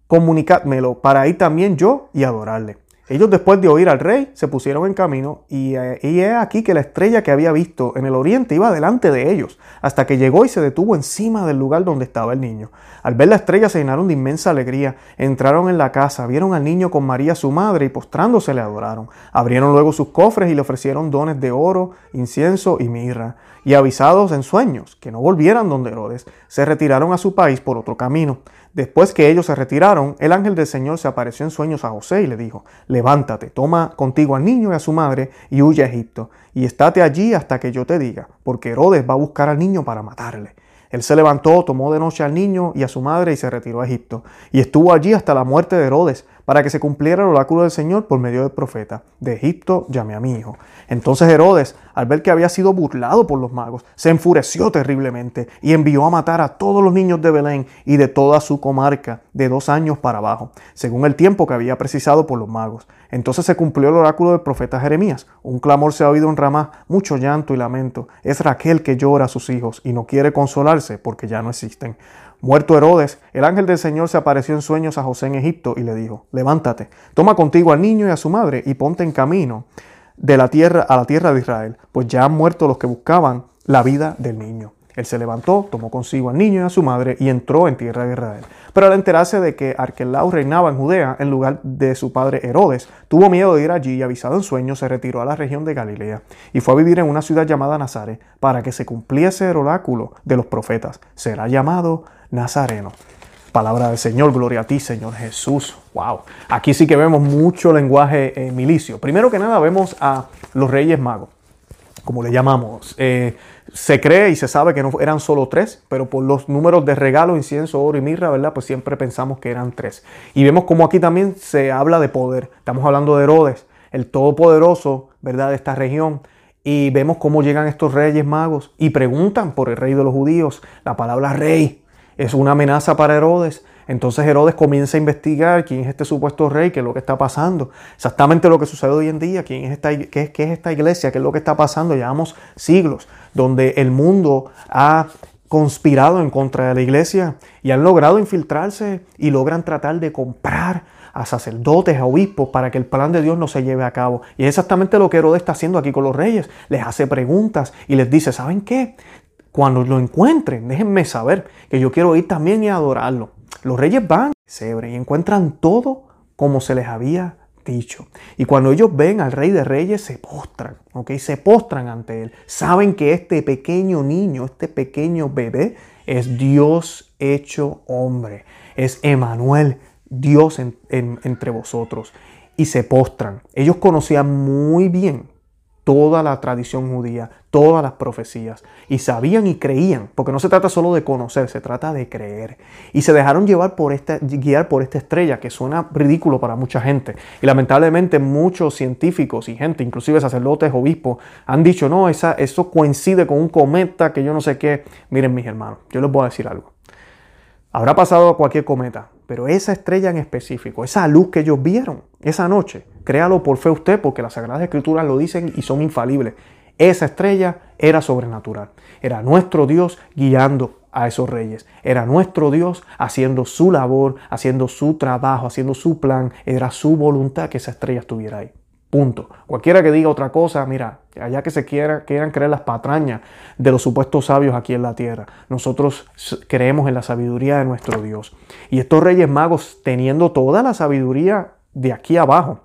comunicádmelo 0.06 1.00
para 1.00 1.26
ir 1.26 1.36
también 1.36 1.76
yo 1.76 2.08
y 2.12 2.22
adorarle. 2.22 2.76
Ellos 3.06 3.28
después 3.28 3.60
de 3.60 3.68
oír 3.68 3.90
al 3.90 3.98
rey 3.98 4.30
se 4.32 4.48
pusieron 4.48 4.86
en 4.86 4.94
camino 4.94 5.42
y, 5.50 5.74
eh, 5.76 5.98
y 6.02 6.20
he 6.20 6.34
aquí 6.34 6.62
que 6.62 6.72
la 6.72 6.80
estrella 6.80 7.22
que 7.22 7.30
había 7.30 7.52
visto 7.52 7.92
en 7.96 8.06
el 8.06 8.14
oriente 8.14 8.54
iba 8.54 8.72
delante 8.72 9.10
de 9.10 9.30
ellos, 9.30 9.58
hasta 9.82 10.06
que 10.06 10.16
llegó 10.16 10.46
y 10.46 10.48
se 10.48 10.62
detuvo 10.62 10.94
encima 10.94 11.46
del 11.46 11.58
lugar 11.58 11.84
donde 11.84 12.06
estaba 12.06 12.32
el 12.32 12.40
niño. 12.40 12.70
Al 13.04 13.14
ver 13.16 13.28
la 13.28 13.36
estrella 13.36 13.68
se 13.68 13.78
llenaron 13.78 14.08
de 14.08 14.14
inmensa 14.14 14.48
alegría, 14.48 14.96
entraron 15.18 15.68
en 15.68 15.76
la 15.76 15.92
casa, 15.92 16.26
vieron 16.26 16.54
al 16.54 16.64
niño 16.64 16.90
con 16.90 17.04
María 17.04 17.34
su 17.34 17.50
madre 17.50 17.84
y 17.84 17.88
postrándose 17.90 18.54
le 18.54 18.62
adoraron. 18.62 19.10
Abrieron 19.30 19.72
luego 19.72 19.92
sus 19.92 20.08
cofres 20.08 20.50
y 20.50 20.54
le 20.54 20.62
ofrecieron 20.62 21.10
dones 21.10 21.38
de 21.38 21.50
oro, 21.50 21.90
incienso 22.14 22.78
y 22.80 22.88
mirra. 22.88 23.36
Y 23.62 23.74
avisados 23.74 24.32
en 24.32 24.42
sueños 24.42 24.96
que 24.96 25.12
no 25.12 25.20
volvieran 25.20 25.68
donde 25.68 25.90
Herodes, 25.90 26.26
se 26.48 26.64
retiraron 26.64 27.12
a 27.12 27.18
su 27.18 27.34
país 27.34 27.60
por 27.60 27.76
otro 27.76 27.98
camino. 27.98 28.38
Después 28.74 29.14
que 29.14 29.30
ellos 29.30 29.46
se 29.46 29.54
retiraron, 29.54 30.16
el 30.18 30.32
ángel 30.32 30.56
del 30.56 30.66
Señor 30.66 30.98
se 30.98 31.06
apareció 31.06 31.46
en 31.46 31.52
sueños 31.52 31.84
a 31.84 31.90
José 31.90 32.22
y 32.22 32.26
le 32.26 32.36
dijo, 32.36 32.64
levántate, 32.88 33.46
toma 33.46 33.92
contigo 33.94 34.34
al 34.34 34.44
niño 34.44 34.72
y 34.72 34.74
a 34.74 34.80
su 34.80 34.92
madre 34.92 35.30
y 35.48 35.62
huye 35.62 35.84
a 35.84 35.86
Egipto, 35.86 36.30
y 36.54 36.64
estate 36.64 37.00
allí 37.00 37.34
hasta 37.34 37.60
que 37.60 37.70
yo 37.70 37.86
te 37.86 38.00
diga, 38.00 38.26
porque 38.42 38.70
Herodes 38.70 39.08
va 39.08 39.14
a 39.14 39.16
buscar 39.16 39.48
al 39.48 39.60
niño 39.60 39.84
para 39.84 40.02
matarle. 40.02 40.56
Él 40.90 41.04
se 41.04 41.14
levantó, 41.14 41.64
tomó 41.64 41.92
de 41.92 42.00
noche 42.00 42.24
al 42.24 42.34
niño 42.34 42.72
y 42.74 42.82
a 42.82 42.88
su 42.88 43.00
madre 43.00 43.32
y 43.32 43.36
se 43.36 43.48
retiró 43.48 43.80
a 43.80 43.86
Egipto, 43.86 44.24
y 44.50 44.58
estuvo 44.58 44.92
allí 44.92 45.12
hasta 45.12 45.34
la 45.34 45.44
muerte 45.44 45.76
de 45.76 45.86
Herodes, 45.86 46.26
para 46.44 46.62
que 46.62 46.70
se 46.70 46.80
cumpliera 46.80 47.22
el 47.22 47.30
oráculo 47.30 47.62
del 47.62 47.70
Señor 47.70 48.06
por 48.06 48.18
medio 48.18 48.42
del 48.42 48.50
profeta. 48.50 49.02
De 49.20 49.34
Egipto 49.34 49.86
llamé 49.88 50.14
a 50.14 50.20
mi 50.20 50.32
hijo. 50.32 50.56
Entonces 50.88 51.28
Herodes, 51.28 51.76
al 51.94 52.06
ver 52.06 52.22
que 52.22 52.30
había 52.30 52.48
sido 52.48 52.72
burlado 52.72 53.26
por 53.26 53.38
los 53.38 53.52
magos, 53.52 53.84
se 53.94 54.10
enfureció 54.10 54.70
terriblemente 54.70 55.48
y 55.62 55.72
envió 55.72 56.04
a 56.04 56.10
matar 56.10 56.40
a 56.40 56.56
todos 56.58 56.82
los 56.82 56.92
niños 56.92 57.22
de 57.22 57.30
Belén 57.30 57.66
y 57.84 57.96
de 57.96 58.08
toda 58.08 58.40
su 58.40 58.60
comarca, 58.60 59.22
de 59.32 59.48
dos 59.48 59.68
años 59.68 59.98
para 59.98 60.18
abajo, 60.18 60.50
según 60.74 61.06
el 61.06 61.14
tiempo 61.14 61.46
que 61.46 61.54
había 61.54 61.78
precisado 61.78 62.26
por 62.26 62.38
los 62.38 62.48
magos. 62.48 62.86
Entonces 63.10 63.46
se 63.46 63.54
cumplió 63.54 63.90
el 63.90 63.94
oráculo 63.94 64.32
del 64.32 64.40
profeta 64.40 64.80
Jeremías. 64.80 65.26
Un 65.42 65.60
clamor 65.60 65.92
se 65.92 66.02
ha 66.02 66.10
oído 66.10 66.28
en 66.28 66.36
Ramá, 66.36 66.84
mucho 66.88 67.16
llanto 67.16 67.54
y 67.54 67.56
lamento. 67.56 68.08
Es 68.24 68.40
Raquel 68.40 68.82
que 68.82 68.96
llora 68.96 69.26
a 69.26 69.28
sus 69.28 69.50
hijos 69.50 69.80
y 69.84 69.92
no 69.92 70.04
quiere 70.04 70.32
consolarse 70.32 70.98
porque 70.98 71.28
ya 71.28 71.40
no 71.40 71.50
existen. 71.50 71.96
Muerto 72.44 72.76
Herodes, 72.76 73.18
el 73.32 73.42
ángel 73.42 73.64
del 73.64 73.78
Señor 73.78 74.10
se 74.10 74.18
apareció 74.18 74.54
en 74.54 74.60
sueños 74.60 74.98
a 74.98 75.02
José 75.02 75.28
en 75.28 75.34
Egipto 75.34 75.72
y 75.78 75.80
le 75.80 75.94
dijo, 75.94 76.26
levántate, 76.30 76.90
toma 77.14 77.36
contigo 77.36 77.72
al 77.72 77.80
niño 77.80 78.06
y 78.06 78.10
a 78.10 78.18
su 78.18 78.28
madre 78.28 78.62
y 78.66 78.74
ponte 78.74 79.02
en 79.02 79.12
camino 79.12 79.64
de 80.18 80.36
la 80.36 80.48
tierra 80.48 80.82
a 80.82 80.94
la 80.96 81.06
tierra 81.06 81.32
de 81.32 81.40
Israel, 81.40 81.78
pues 81.90 82.06
ya 82.06 82.22
han 82.26 82.32
muerto 82.32 82.68
los 82.68 82.76
que 82.76 82.86
buscaban 82.86 83.44
la 83.64 83.82
vida 83.82 84.14
del 84.18 84.38
niño. 84.38 84.74
Él 84.94 85.06
se 85.06 85.18
levantó, 85.18 85.66
tomó 85.70 85.90
consigo 85.90 86.28
al 86.28 86.36
niño 86.36 86.60
y 86.60 86.64
a 86.64 86.68
su 86.68 86.82
madre 86.82 87.16
y 87.18 87.30
entró 87.30 87.66
en 87.66 87.76
tierra 87.76 88.04
de 88.04 88.12
Israel. 88.12 88.44
Pero 88.74 88.88
al 88.88 88.92
enterarse 88.92 89.40
de 89.40 89.56
que 89.56 89.74
Arquelau 89.76 90.30
reinaba 90.30 90.68
en 90.68 90.76
Judea 90.76 91.16
en 91.18 91.30
lugar 91.30 91.60
de 91.62 91.94
su 91.94 92.12
padre 92.12 92.40
Herodes, 92.44 92.88
tuvo 93.08 93.30
miedo 93.30 93.54
de 93.54 93.64
ir 93.64 93.70
allí 93.70 93.94
y 93.94 94.02
avisado 94.02 94.36
en 94.36 94.42
sueños 94.42 94.78
se 94.80 94.88
retiró 94.88 95.20
a 95.20 95.24
la 95.24 95.34
región 95.34 95.64
de 95.64 95.74
Galilea 95.74 96.22
y 96.52 96.60
fue 96.60 96.74
a 96.74 96.76
vivir 96.76 96.98
en 96.98 97.08
una 97.08 97.22
ciudad 97.22 97.46
llamada 97.46 97.78
Nazaret 97.78 98.20
para 98.38 98.62
que 98.62 98.70
se 98.70 98.86
cumpliese 98.86 99.50
el 99.50 99.56
oráculo 99.56 100.12
de 100.24 100.36
los 100.36 100.46
profetas. 100.46 101.00
Será 101.14 101.48
llamado 101.48 102.04
Nazareno. 102.34 102.92
Palabra 103.52 103.88
del 103.88 103.98
Señor, 103.98 104.32
gloria 104.32 104.60
a 104.60 104.64
ti, 104.64 104.80
Señor 104.80 105.14
Jesús. 105.14 105.76
Wow. 105.94 106.22
Aquí 106.48 106.74
sí 106.74 106.88
que 106.88 106.96
vemos 106.96 107.22
mucho 107.22 107.72
lenguaje 107.72 108.32
eh, 108.34 108.50
milicio. 108.50 108.98
Primero 108.98 109.30
que 109.30 109.38
nada, 109.38 109.60
vemos 109.60 109.96
a 110.00 110.26
los 110.54 110.68
reyes 110.68 110.98
magos, 110.98 111.28
como 112.04 112.24
le 112.24 112.32
llamamos. 112.32 112.96
Eh, 112.98 113.36
se 113.72 114.00
cree 114.00 114.30
y 114.30 114.36
se 114.36 114.48
sabe 114.48 114.74
que 114.74 114.82
no 114.82 114.90
eran 115.00 115.20
solo 115.20 115.46
tres, 115.46 115.84
pero 115.88 116.10
por 116.10 116.24
los 116.24 116.48
números 116.48 116.84
de 116.84 116.96
regalo, 116.96 117.36
incienso, 117.36 117.80
oro 117.80 117.96
y 117.96 118.00
mirra, 118.00 118.28
¿verdad? 118.30 118.52
Pues 118.52 118.66
siempre 118.66 118.96
pensamos 118.96 119.38
que 119.38 119.52
eran 119.52 119.70
tres. 119.70 120.04
Y 120.34 120.42
vemos 120.42 120.64
como 120.64 120.84
aquí 120.84 120.98
también 120.98 121.36
se 121.36 121.70
habla 121.70 122.00
de 122.00 122.08
poder. 122.08 122.50
Estamos 122.58 122.84
hablando 122.84 123.16
de 123.16 123.22
Herodes, 123.22 123.66
el 123.92 124.10
todopoderoso, 124.10 125.10
¿verdad? 125.22 125.50
De 125.50 125.54
esta 125.54 125.76
región. 125.76 126.22
Y 126.64 126.90
vemos 126.90 127.18
cómo 127.18 127.42
llegan 127.42 127.68
estos 127.68 127.94
reyes 127.94 128.26
magos 128.26 128.72
y 128.78 128.90
preguntan 128.90 129.52
por 129.52 129.68
el 129.68 129.76
rey 129.76 129.94
de 129.94 130.02
los 130.02 130.12
judíos. 130.12 130.60
La 130.84 130.96
palabra 130.96 131.34
rey 131.34 131.83
es 132.16 132.34
una 132.34 132.52
amenaza 132.52 132.96
para 132.96 133.16
Herodes. 133.16 133.64
Entonces 133.86 134.26
Herodes 134.26 134.54
comienza 134.54 134.96
a 134.96 135.00
investigar 135.00 135.64
quién 135.64 135.80
es 135.80 135.88
este 135.88 136.04
supuesto 136.04 136.48
rey, 136.48 136.70
qué 136.70 136.80
es 136.80 136.84
lo 136.84 136.92
que 136.92 136.98
está 136.98 137.18
pasando. 137.18 137.70
Exactamente 137.94 138.48
lo 138.48 138.58
que 138.58 138.66
sucede 138.66 138.90
hoy 138.90 139.08
en 139.08 139.18
día, 139.18 139.42
quién 139.42 139.64
es 139.64 139.72
esta, 139.72 139.96
qué, 139.96 140.32
qué 140.32 140.44
es 140.44 140.50
esta 140.50 140.72
iglesia, 140.72 141.12
qué 141.12 141.18
es 141.18 141.24
lo 141.24 141.32
que 141.32 141.38
está 141.38 141.56
pasando. 141.56 141.94
Llevamos 141.94 142.34
siglos 142.56 143.08
donde 143.34 143.74
el 143.76 143.90
mundo 143.90 144.50
ha 144.68 145.08
conspirado 145.48 146.20
en 146.20 146.30
contra 146.30 146.68
de 146.68 146.74
la 146.74 146.80
iglesia 146.80 147.36
y 147.62 147.70
han 147.70 147.84
logrado 147.84 148.18
infiltrarse 148.18 149.02
y 149.18 149.30
logran 149.30 149.64
tratar 149.64 150.00
de 150.00 150.12
comprar 150.12 150.82
a 151.12 151.24
sacerdotes, 151.26 151.96
a 151.96 152.04
obispos, 152.04 152.48
para 152.48 152.70
que 152.72 152.78
el 152.78 152.86
plan 152.86 153.12
de 153.12 153.22
Dios 153.22 153.38
no 153.38 153.46
se 153.46 153.62
lleve 153.62 153.84
a 153.84 153.92
cabo. 153.92 154.22
Y 154.36 154.42
es 154.42 154.48
exactamente 154.48 154.98
lo 154.98 155.08
que 155.08 155.18
Herodes 155.18 155.42
está 155.42 155.52
haciendo 155.52 155.78
aquí 155.78 155.92
con 155.92 156.02
los 156.02 156.14
reyes. 156.14 156.50
Les 156.68 156.84
hace 156.84 157.06
preguntas 157.06 157.72
y 157.86 157.94
les 157.94 158.10
dice, 158.10 158.32
¿saben 158.32 158.62
qué? 158.62 158.96
Cuando 159.54 159.84
lo 159.84 160.00
encuentren, 160.00 160.66
déjenme 160.66 161.04
saber 161.04 161.46
que 161.70 161.78
yo 161.78 161.92
quiero 161.92 162.16
ir 162.16 162.26
también 162.26 162.64
y 162.64 162.70
adorarlo. 162.70 163.30
Los 163.62 163.78
reyes 163.78 164.04
van 164.04 164.32
a 164.32 164.88
y 164.88 164.94
encuentran 164.96 165.58
todo 165.60 166.08
como 166.34 166.60
se 166.60 166.74
les 166.74 166.88
había 166.88 167.36
dicho. 167.64 168.08
Y 168.36 168.46
cuando 168.46 168.72
ellos 168.72 168.90
ven 168.96 169.20
al 169.20 169.30
rey 169.30 169.52
de 169.52 169.62
reyes, 169.62 170.00
se 170.00 170.18
postran, 170.18 170.78
¿ok? 170.92 171.12
Se 171.18 171.36
postran 171.36 171.86
ante 171.86 172.24
él. 172.24 172.32
Saben 172.46 172.94
que 172.94 173.12
este 173.12 173.44
pequeño 173.44 174.02
niño, 174.02 174.46
este 174.46 174.66
pequeño 174.66 175.30
bebé, 175.30 175.76
es 176.04 176.36
Dios 176.36 177.14
hecho 177.20 177.82
hombre. 177.86 178.46
Es 178.74 178.98
Emanuel, 179.02 179.78
Dios 180.06 180.60
entre 180.88 181.52
vosotros. 181.52 182.12
Y 182.56 182.64
se 182.64 182.82
postran. 182.82 183.42
Ellos 183.54 183.76
conocían 183.76 184.28
muy 184.34 184.88
bien 184.88 185.28
toda 185.84 186.22
la 186.22 186.40
tradición 186.40 186.90
judía, 186.92 187.30
todas 187.50 187.82
las 187.82 187.92
profecías, 187.92 188.64
y 188.88 188.98
sabían 188.98 189.46
y 189.46 189.56
creían, 189.56 190.08
porque 190.14 190.32
no 190.32 190.38
se 190.38 190.48
trata 190.48 190.68
solo 190.68 190.94
de 190.94 191.04
conocer, 191.04 191.48
se 191.48 191.60
trata 191.60 191.92
de 191.92 192.08
creer. 192.08 192.56
Y 192.92 193.02
se 193.02 193.12
dejaron 193.12 193.46
llevar 193.46 193.76
por 193.76 193.92
esta, 193.92 194.18
guiar 194.20 194.68
por 194.68 194.82
esta 194.82 194.98
estrella, 194.98 195.38
que 195.38 195.50
suena 195.50 195.88
ridículo 195.92 196.40
para 196.40 196.56
mucha 196.56 196.80
gente. 196.80 197.14
Y 197.42 197.46
lamentablemente 197.46 198.18
muchos 198.18 198.74
científicos 198.74 199.48
y 199.48 199.56
gente, 199.56 199.84
inclusive 199.84 200.20
sacerdotes, 200.20 200.72
obispos, 200.74 201.18
han 201.46 201.62
dicho, 201.62 201.88
no, 201.88 202.08
esa, 202.08 202.32
eso 202.32 202.70
coincide 202.70 203.26
con 203.26 203.38
un 203.38 203.48
cometa 203.48 204.12
que 204.12 204.24
yo 204.24 204.32
no 204.32 204.40
sé 204.40 204.58
qué. 204.58 204.84
Miren 205.10 205.34
mis 205.34 205.46
hermanos, 205.46 205.78
yo 205.90 206.00
les 206.00 206.10
voy 206.10 206.22
a 206.22 206.24
decir 206.26 206.48
algo. 206.48 206.72
Habrá 207.72 207.94
pasado 207.94 208.36
cualquier 208.36 208.64
cometa, 208.64 209.08
pero 209.26 209.48
esa 209.48 209.72
estrella 209.72 210.10
en 210.10 210.18
específico, 210.18 210.84
esa 210.84 211.06
luz 211.08 211.30
que 211.30 211.40
ellos 211.40 211.62
vieron 211.62 212.02
esa 212.20 212.48
noche, 212.48 212.86
créalo 213.04 213.42
por 213.42 213.56
fe 213.56 213.70
usted, 213.70 214.00
porque 214.00 214.22
las 214.22 214.34
Sagradas 214.34 214.62
Escrituras 214.62 215.06
lo 215.06 215.18
dicen 215.18 215.52
y 215.56 215.62
son 215.62 215.82
infalibles. 215.82 216.34
Esa 216.78 217.06
estrella 217.06 217.58
era 217.78 218.00
sobrenatural. 218.02 218.70
Era 219.00 219.22
nuestro 219.22 219.66
Dios 219.66 219.98
guiando 220.14 220.80
a 220.90 221.06
esos 221.06 221.28
reyes. 221.28 221.66
Era 221.82 222.06
nuestro 222.06 222.50
Dios 222.50 222.82
haciendo 222.98 223.44
su 223.44 223.70
labor, 223.70 224.16
haciendo 224.30 224.68
su 224.68 224.94
trabajo, 224.94 225.46
haciendo 225.46 225.74
su 225.74 226.00
plan. 226.00 226.32
Era 226.46 226.70
su 226.70 226.96
voluntad 226.96 227.48
que 227.48 227.58
esa 227.58 227.70
estrella 227.70 228.00
estuviera 228.00 228.38
ahí. 228.38 228.52
Punto. 228.94 229.28
Cualquiera 229.48 229.82
que 229.82 229.90
diga 229.90 230.08
otra 230.08 230.30
cosa, 230.30 230.64
mira, 230.66 231.00
allá 231.20 231.42
que 231.42 231.50
se 231.50 231.64
quiera, 231.64 232.04
quieran 232.04 232.30
creer 232.30 232.48
las 232.48 232.60
patrañas 232.60 233.22
de 233.58 233.72
los 233.72 233.82
supuestos 233.82 234.26
sabios 234.26 234.54
aquí 234.54 234.72
en 234.72 234.82
la 234.82 234.94
tierra. 234.94 235.26
Nosotros 235.48 236.06
creemos 236.46 236.86
en 236.86 236.94
la 236.94 237.02
sabiduría 237.02 237.58
de 237.58 237.64
nuestro 237.64 238.00
Dios. 238.00 238.36
Y 238.70 238.78
estos 238.78 239.02
reyes 239.02 239.28
magos, 239.28 239.80
teniendo 239.82 240.30
toda 240.30 240.62
la 240.62 240.74
sabiduría 240.74 241.54
de 241.72 241.92
aquí 241.92 242.16
abajo, 242.16 242.60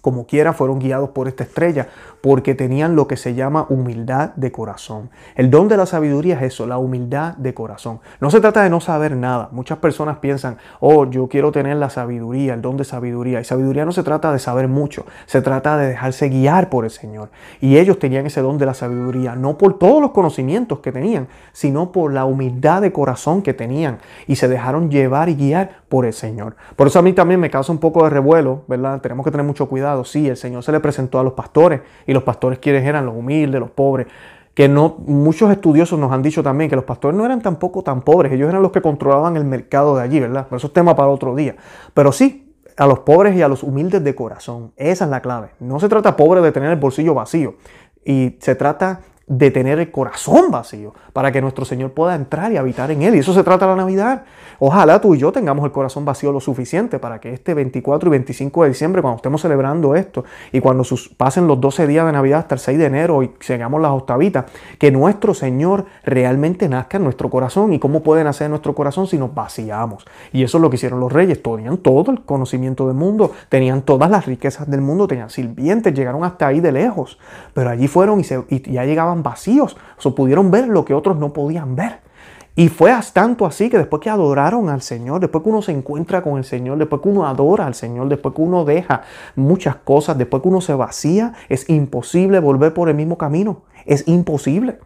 como 0.00 0.26
quiera 0.26 0.52
fueron 0.52 0.78
guiados 0.78 1.10
por 1.10 1.28
esta 1.28 1.44
estrella, 1.44 1.88
porque 2.20 2.54
tenían 2.54 2.96
lo 2.96 3.06
que 3.06 3.16
se 3.16 3.34
llama 3.34 3.66
humildad 3.68 4.34
de 4.34 4.52
corazón. 4.52 5.10
El 5.36 5.50
don 5.50 5.68
de 5.68 5.76
la 5.76 5.86
sabiduría 5.86 6.36
es 6.36 6.42
eso, 6.42 6.66
la 6.66 6.78
humildad 6.78 7.36
de 7.36 7.54
corazón. 7.54 8.00
No 8.20 8.30
se 8.30 8.40
trata 8.40 8.62
de 8.62 8.70
no 8.70 8.80
saber 8.80 9.16
nada. 9.16 9.48
Muchas 9.52 9.78
personas 9.78 10.18
piensan, 10.18 10.58
oh, 10.80 11.08
yo 11.08 11.28
quiero 11.28 11.52
tener 11.52 11.76
la 11.76 11.90
sabiduría, 11.90 12.54
el 12.54 12.62
don 12.62 12.76
de 12.76 12.84
sabiduría. 12.84 13.40
Y 13.40 13.44
sabiduría 13.44 13.84
no 13.84 13.92
se 13.92 14.02
trata 14.02 14.32
de 14.32 14.38
saber 14.38 14.68
mucho, 14.68 15.06
se 15.26 15.42
trata 15.42 15.76
de 15.76 15.88
dejarse 15.88 16.28
guiar 16.28 16.68
por 16.68 16.84
el 16.84 16.90
Señor. 16.90 17.30
Y 17.60 17.78
ellos 17.78 17.98
tenían 17.98 18.26
ese 18.26 18.42
don 18.42 18.58
de 18.58 18.66
la 18.66 18.74
sabiduría, 18.74 19.34
no 19.34 19.58
por 19.58 19.78
todos 19.78 20.00
los 20.00 20.10
conocimientos 20.10 20.80
que 20.80 20.92
tenían, 20.92 21.28
sino 21.52 21.92
por 21.92 22.12
la 22.12 22.24
humildad 22.24 22.82
de 22.82 22.92
corazón 22.92 23.42
que 23.42 23.54
tenían. 23.54 23.98
Y 24.26 24.36
se 24.36 24.48
dejaron 24.48 24.90
llevar 24.90 25.28
y 25.28 25.34
guiar 25.34 25.79
por 25.90 26.06
el 26.06 26.12
Señor. 26.12 26.54
Por 26.76 26.86
eso 26.86 27.00
a 27.00 27.02
mí 27.02 27.12
también 27.12 27.40
me 27.40 27.50
causa 27.50 27.72
un 27.72 27.78
poco 27.78 28.04
de 28.04 28.10
revuelo, 28.10 28.62
¿verdad? 28.68 29.00
Tenemos 29.00 29.24
que 29.24 29.32
tener 29.32 29.44
mucho 29.44 29.68
cuidado. 29.68 30.04
Sí, 30.04 30.28
el 30.28 30.36
Señor 30.36 30.62
se 30.62 30.70
le 30.70 30.78
presentó 30.78 31.18
a 31.18 31.24
los 31.24 31.32
pastores 31.32 31.80
y 32.06 32.14
los 32.14 32.22
pastores 32.22 32.60
quienes 32.60 32.86
eran 32.86 33.04
los 33.04 33.16
humildes, 33.16 33.60
los 33.60 33.72
pobres, 33.72 34.06
que 34.54 34.68
no 34.68 34.98
muchos 35.04 35.50
estudiosos 35.50 35.98
nos 35.98 36.12
han 36.12 36.22
dicho 36.22 36.44
también 36.44 36.70
que 36.70 36.76
los 36.76 36.84
pastores 36.84 37.18
no 37.18 37.26
eran 37.26 37.42
tampoco 37.42 37.82
tan 37.82 38.02
pobres, 38.02 38.32
ellos 38.32 38.48
eran 38.48 38.62
los 38.62 38.70
que 38.70 38.80
controlaban 38.80 39.36
el 39.36 39.44
mercado 39.44 39.96
de 39.96 40.02
allí, 40.02 40.20
¿verdad? 40.20 40.46
Pero 40.48 40.58
eso 40.58 40.68
es 40.68 40.72
tema 40.72 40.94
para 40.94 41.08
otro 41.08 41.34
día. 41.34 41.56
Pero 41.92 42.12
sí, 42.12 42.54
a 42.76 42.86
los 42.86 43.00
pobres 43.00 43.34
y 43.34 43.42
a 43.42 43.48
los 43.48 43.64
humildes 43.64 44.04
de 44.04 44.14
corazón, 44.14 44.72
esa 44.76 45.06
es 45.06 45.10
la 45.10 45.20
clave. 45.20 45.50
No 45.58 45.80
se 45.80 45.88
trata 45.88 46.16
pobre 46.16 46.40
de 46.40 46.52
tener 46.52 46.70
el 46.70 46.78
bolsillo 46.78 47.14
vacío 47.14 47.56
y 48.04 48.38
se 48.40 48.54
trata 48.54 49.00
de 49.30 49.52
tener 49.52 49.78
el 49.78 49.92
corazón 49.92 50.50
vacío 50.50 50.92
para 51.12 51.30
que 51.30 51.40
nuestro 51.40 51.64
Señor 51.64 51.92
pueda 51.92 52.16
entrar 52.16 52.50
y 52.50 52.56
habitar 52.56 52.90
en 52.90 53.02
él. 53.02 53.14
Y 53.14 53.20
eso 53.20 53.32
se 53.32 53.44
trata 53.44 53.64
la 53.64 53.76
Navidad. 53.76 54.24
Ojalá 54.58 55.00
tú 55.00 55.14
y 55.14 55.18
yo 55.18 55.30
tengamos 55.30 55.64
el 55.64 55.70
corazón 55.70 56.04
vacío 56.04 56.32
lo 56.32 56.40
suficiente 56.40 56.98
para 56.98 57.20
que 57.20 57.32
este 57.32 57.54
24 57.54 58.08
y 58.08 58.10
25 58.10 58.64
de 58.64 58.68
diciembre, 58.70 59.02
cuando 59.02 59.18
estemos 59.18 59.40
celebrando 59.40 59.94
esto 59.94 60.24
y 60.50 60.58
cuando 60.58 60.82
pasen 61.16 61.46
los 61.46 61.60
12 61.60 61.86
días 61.86 62.06
de 62.06 62.12
Navidad 62.12 62.40
hasta 62.40 62.56
el 62.56 62.58
6 62.58 62.78
de 62.78 62.86
enero 62.86 63.22
y 63.22 63.30
sigamos 63.38 63.80
las 63.80 63.92
octavitas, 63.92 64.46
que 64.80 64.90
nuestro 64.90 65.32
Señor 65.32 65.84
realmente 66.04 66.68
nazca 66.68 66.96
en 66.96 67.04
nuestro 67.04 67.30
corazón. 67.30 67.72
¿Y 67.72 67.78
cómo 67.78 68.02
puede 68.02 68.24
nacer 68.24 68.50
nuestro 68.50 68.74
corazón 68.74 69.06
si 69.06 69.16
nos 69.16 69.32
vaciamos? 69.32 70.06
Y 70.32 70.42
eso 70.42 70.58
es 70.58 70.62
lo 70.62 70.70
que 70.70 70.74
hicieron 70.74 70.98
los 70.98 71.12
reyes. 71.12 71.40
Tenían 71.40 71.78
todo 71.78 72.10
el 72.10 72.22
conocimiento 72.22 72.88
del 72.88 72.96
mundo, 72.96 73.30
tenían 73.48 73.82
todas 73.82 74.10
las 74.10 74.26
riquezas 74.26 74.68
del 74.68 74.80
mundo, 74.80 75.06
tenían 75.06 75.30
sirvientes, 75.30 75.94
llegaron 75.94 76.24
hasta 76.24 76.48
ahí 76.48 76.58
de 76.58 76.72
lejos. 76.72 77.16
Pero 77.54 77.70
allí 77.70 77.86
fueron 77.86 78.20
y, 78.20 78.24
y 78.48 78.72
ya 78.72 78.84
llegaban 78.84 79.19
vacíos, 79.22 79.76
o 80.02 80.14
pudieron 80.14 80.50
ver 80.50 80.68
lo 80.68 80.84
que 80.84 80.94
otros 80.94 81.16
no 81.16 81.32
podían 81.32 81.76
ver. 81.76 82.00
Y 82.56 82.68
fue 82.68 82.92
tanto 83.12 83.46
así 83.46 83.70
que 83.70 83.78
después 83.78 84.02
que 84.02 84.10
adoraron 84.10 84.68
al 84.68 84.82
Señor, 84.82 85.20
después 85.20 85.44
que 85.44 85.50
uno 85.50 85.62
se 85.62 85.72
encuentra 85.72 86.22
con 86.22 86.36
el 86.36 86.44
Señor, 86.44 86.78
después 86.78 87.00
que 87.00 87.08
uno 87.08 87.26
adora 87.26 87.66
al 87.66 87.74
Señor, 87.74 88.08
después 88.08 88.34
que 88.34 88.42
uno 88.42 88.64
deja 88.64 89.02
muchas 89.36 89.76
cosas, 89.76 90.18
después 90.18 90.42
que 90.42 90.48
uno 90.48 90.60
se 90.60 90.74
vacía, 90.74 91.32
es 91.48 91.70
imposible 91.70 92.40
volver 92.40 92.74
por 92.74 92.88
el 92.88 92.96
mismo 92.96 93.16
camino. 93.16 93.62
Es 93.86 94.06
imposible. 94.06 94.78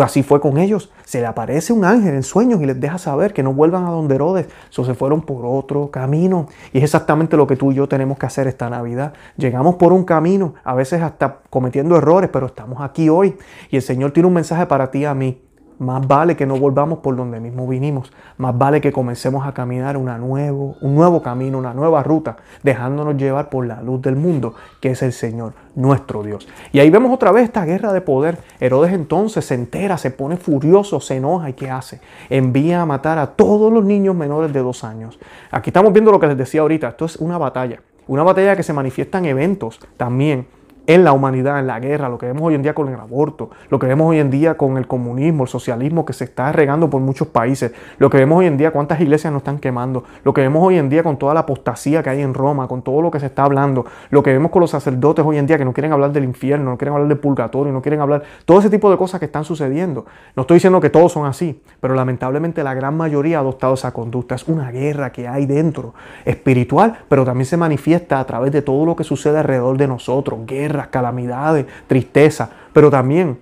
Así 0.00 0.22
fue 0.22 0.40
con 0.40 0.58
ellos. 0.58 0.90
Se 1.04 1.20
le 1.20 1.26
aparece 1.26 1.72
un 1.72 1.84
ángel 1.84 2.14
en 2.14 2.22
sueños 2.22 2.60
y 2.60 2.66
les 2.66 2.80
deja 2.80 2.98
saber 2.98 3.32
que 3.32 3.42
no 3.42 3.52
vuelvan 3.52 3.84
a 3.86 3.90
donde 3.90 4.14
Herodes. 4.14 4.48
So, 4.70 4.84
se 4.84 4.94
fueron 4.94 5.22
por 5.22 5.44
otro 5.44 5.90
camino. 5.90 6.48
Y 6.72 6.78
es 6.78 6.84
exactamente 6.84 7.36
lo 7.36 7.46
que 7.46 7.56
tú 7.56 7.72
y 7.72 7.74
yo 7.74 7.88
tenemos 7.88 8.18
que 8.18 8.26
hacer 8.26 8.46
esta 8.46 8.70
Navidad. 8.70 9.12
Llegamos 9.36 9.76
por 9.76 9.92
un 9.92 10.04
camino, 10.04 10.54
a 10.64 10.74
veces 10.74 11.02
hasta 11.02 11.40
cometiendo 11.50 11.96
errores, 11.96 12.30
pero 12.32 12.46
estamos 12.46 12.80
aquí 12.80 13.08
hoy. 13.08 13.36
Y 13.70 13.76
el 13.76 13.82
Señor 13.82 14.12
tiene 14.12 14.26
un 14.26 14.34
mensaje 14.34 14.66
para 14.66 14.90
ti 14.90 15.00
y 15.00 15.04
a 15.04 15.14
mí. 15.14 15.40
Más 15.82 16.06
vale 16.06 16.36
que 16.36 16.46
no 16.46 16.56
volvamos 16.56 17.00
por 17.00 17.16
donde 17.16 17.40
mismo 17.40 17.66
vinimos. 17.66 18.12
Más 18.36 18.56
vale 18.56 18.80
que 18.80 18.92
comencemos 18.92 19.44
a 19.44 19.52
caminar 19.52 19.96
una 19.96 20.16
nuevo, 20.16 20.76
un 20.80 20.94
nuevo 20.94 21.20
camino, 21.20 21.58
una 21.58 21.74
nueva 21.74 22.04
ruta, 22.04 22.36
dejándonos 22.62 23.16
llevar 23.16 23.50
por 23.50 23.66
la 23.66 23.82
luz 23.82 24.00
del 24.00 24.14
mundo, 24.14 24.54
que 24.80 24.92
es 24.92 25.02
el 25.02 25.12
Señor, 25.12 25.54
nuestro 25.74 26.22
Dios. 26.22 26.46
Y 26.70 26.78
ahí 26.78 26.88
vemos 26.88 27.12
otra 27.12 27.32
vez 27.32 27.42
esta 27.42 27.64
guerra 27.64 27.92
de 27.92 28.00
poder. 28.00 28.38
Herodes 28.60 28.92
entonces 28.92 29.44
se 29.44 29.54
entera, 29.54 29.98
se 29.98 30.12
pone 30.12 30.36
furioso, 30.36 31.00
se 31.00 31.16
enoja 31.16 31.50
y 31.50 31.54
¿qué 31.54 31.68
hace? 31.68 32.00
Envía 32.30 32.82
a 32.82 32.86
matar 32.86 33.18
a 33.18 33.32
todos 33.32 33.72
los 33.72 33.84
niños 33.84 34.14
menores 34.14 34.52
de 34.52 34.60
dos 34.60 34.84
años. 34.84 35.18
Aquí 35.50 35.70
estamos 35.70 35.92
viendo 35.92 36.12
lo 36.12 36.20
que 36.20 36.28
les 36.28 36.38
decía 36.38 36.60
ahorita. 36.60 36.90
Esto 36.90 37.06
es 37.06 37.16
una 37.16 37.38
batalla. 37.38 37.80
Una 38.06 38.22
batalla 38.22 38.54
que 38.54 38.62
se 38.62 38.72
manifiesta 38.72 39.18
en 39.18 39.24
eventos 39.24 39.80
también 39.96 40.46
en 40.86 41.04
la 41.04 41.12
humanidad, 41.12 41.60
en 41.60 41.66
la 41.66 41.78
guerra, 41.78 42.08
lo 42.08 42.18
que 42.18 42.26
vemos 42.26 42.42
hoy 42.42 42.54
en 42.54 42.62
día 42.62 42.74
con 42.74 42.88
el 42.88 42.98
aborto, 42.98 43.50
lo 43.70 43.78
que 43.78 43.86
vemos 43.86 44.10
hoy 44.10 44.18
en 44.18 44.30
día 44.30 44.56
con 44.56 44.76
el 44.76 44.86
comunismo, 44.86 45.44
el 45.44 45.48
socialismo 45.48 46.04
que 46.04 46.12
se 46.12 46.24
está 46.24 46.50
regando 46.50 46.90
por 46.90 47.00
muchos 47.00 47.28
países, 47.28 47.72
lo 47.98 48.10
que 48.10 48.18
vemos 48.18 48.38
hoy 48.38 48.46
en 48.46 48.56
día 48.56 48.72
cuántas 48.72 49.00
iglesias 49.00 49.32
nos 49.32 49.40
están 49.40 49.58
quemando, 49.58 50.04
lo 50.24 50.34
que 50.34 50.40
vemos 50.40 50.62
hoy 50.62 50.78
en 50.78 50.88
día 50.88 51.02
con 51.02 51.16
toda 51.18 51.34
la 51.34 51.40
apostasía 51.40 52.02
que 52.02 52.10
hay 52.10 52.20
en 52.20 52.34
Roma, 52.34 52.66
con 52.66 52.82
todo 52.82 53.00
lo 53.00 53.10
que 53.10 53.20
se 53.20 53.26
está 53.26 53.44
hablando, 53.44 53.86
lo 54.10 54.22
que 54.22 54.32
vemos 54.32 54.50
con 54.50 54.60
los 54.60 54.70
sacerdotes 54.70 55.24
hoy 55.24 55.38
en 55.38 55.46
día 55.46 55.56
que 55.56 55.64
no 55.64 55.72
quieren 55.72 55.92
hablar 55.92 56.12
del 56.12 56.24
infierno, 56.24 56.70
no 56.70 56.78
quieren 56.78 56.94
hablar 56.94 57.08
del 57.08 57.18
purgatorio, 57.18 57.72
no 57.72 57.80
quieren 57.80 58.00
hablar, 58.00 58.22
todo 58.44 58.58
ese 58.58 58.70
tipo 58.70 58.90
de 58.90 58.96
cosas 58.96 59.20
que 59.20 59.26
están 59.26 59.44
sucediendo. 59.44 60.04
No 60.34 60.42
estoy 60.42 60.56
diciendo 60.56 60.80
que 60.80 60.90
todos 60.90 61.12
son 61.12 61.26
así, 61.26 61.62
pero 61.80 61.94
lamentablemente 61.94 62.64
la 62.64 62.74
gran 62.74 62.96
mayoría 62.96 63.38
ha 63.38 63.40
adoptado 63.40 63.74
esa 63.74 63.92
conducta. 63.92 64.34
Es 64.34 64.48
una 64.48 64.70
guerra 64.72 65.12
que 65.12 65.28
hay 65.28 65.46
dentro, 65.46 65.94
espiritual, 66.24 66.98
pero 67.08 67.24
también 67.24 67.46
se 67.46 67.56
manifiesta 67.56 68.18
a 68.18 68.26
través 68.26 68.50
de 68.50 68.62
todo 68.62 68.84
lo 68.84 68.96
que 68.96 69.04
sucede 69.04 69.38
alrededor 69.38 69.76
de 69.76 69.86
nosotros, 69.86 70.40
guerra 70.44 70.71
calamidades, 70.88 71.66
tristeza, 71.86 72.50
pero 72.72 72.90
también 72.90 73.38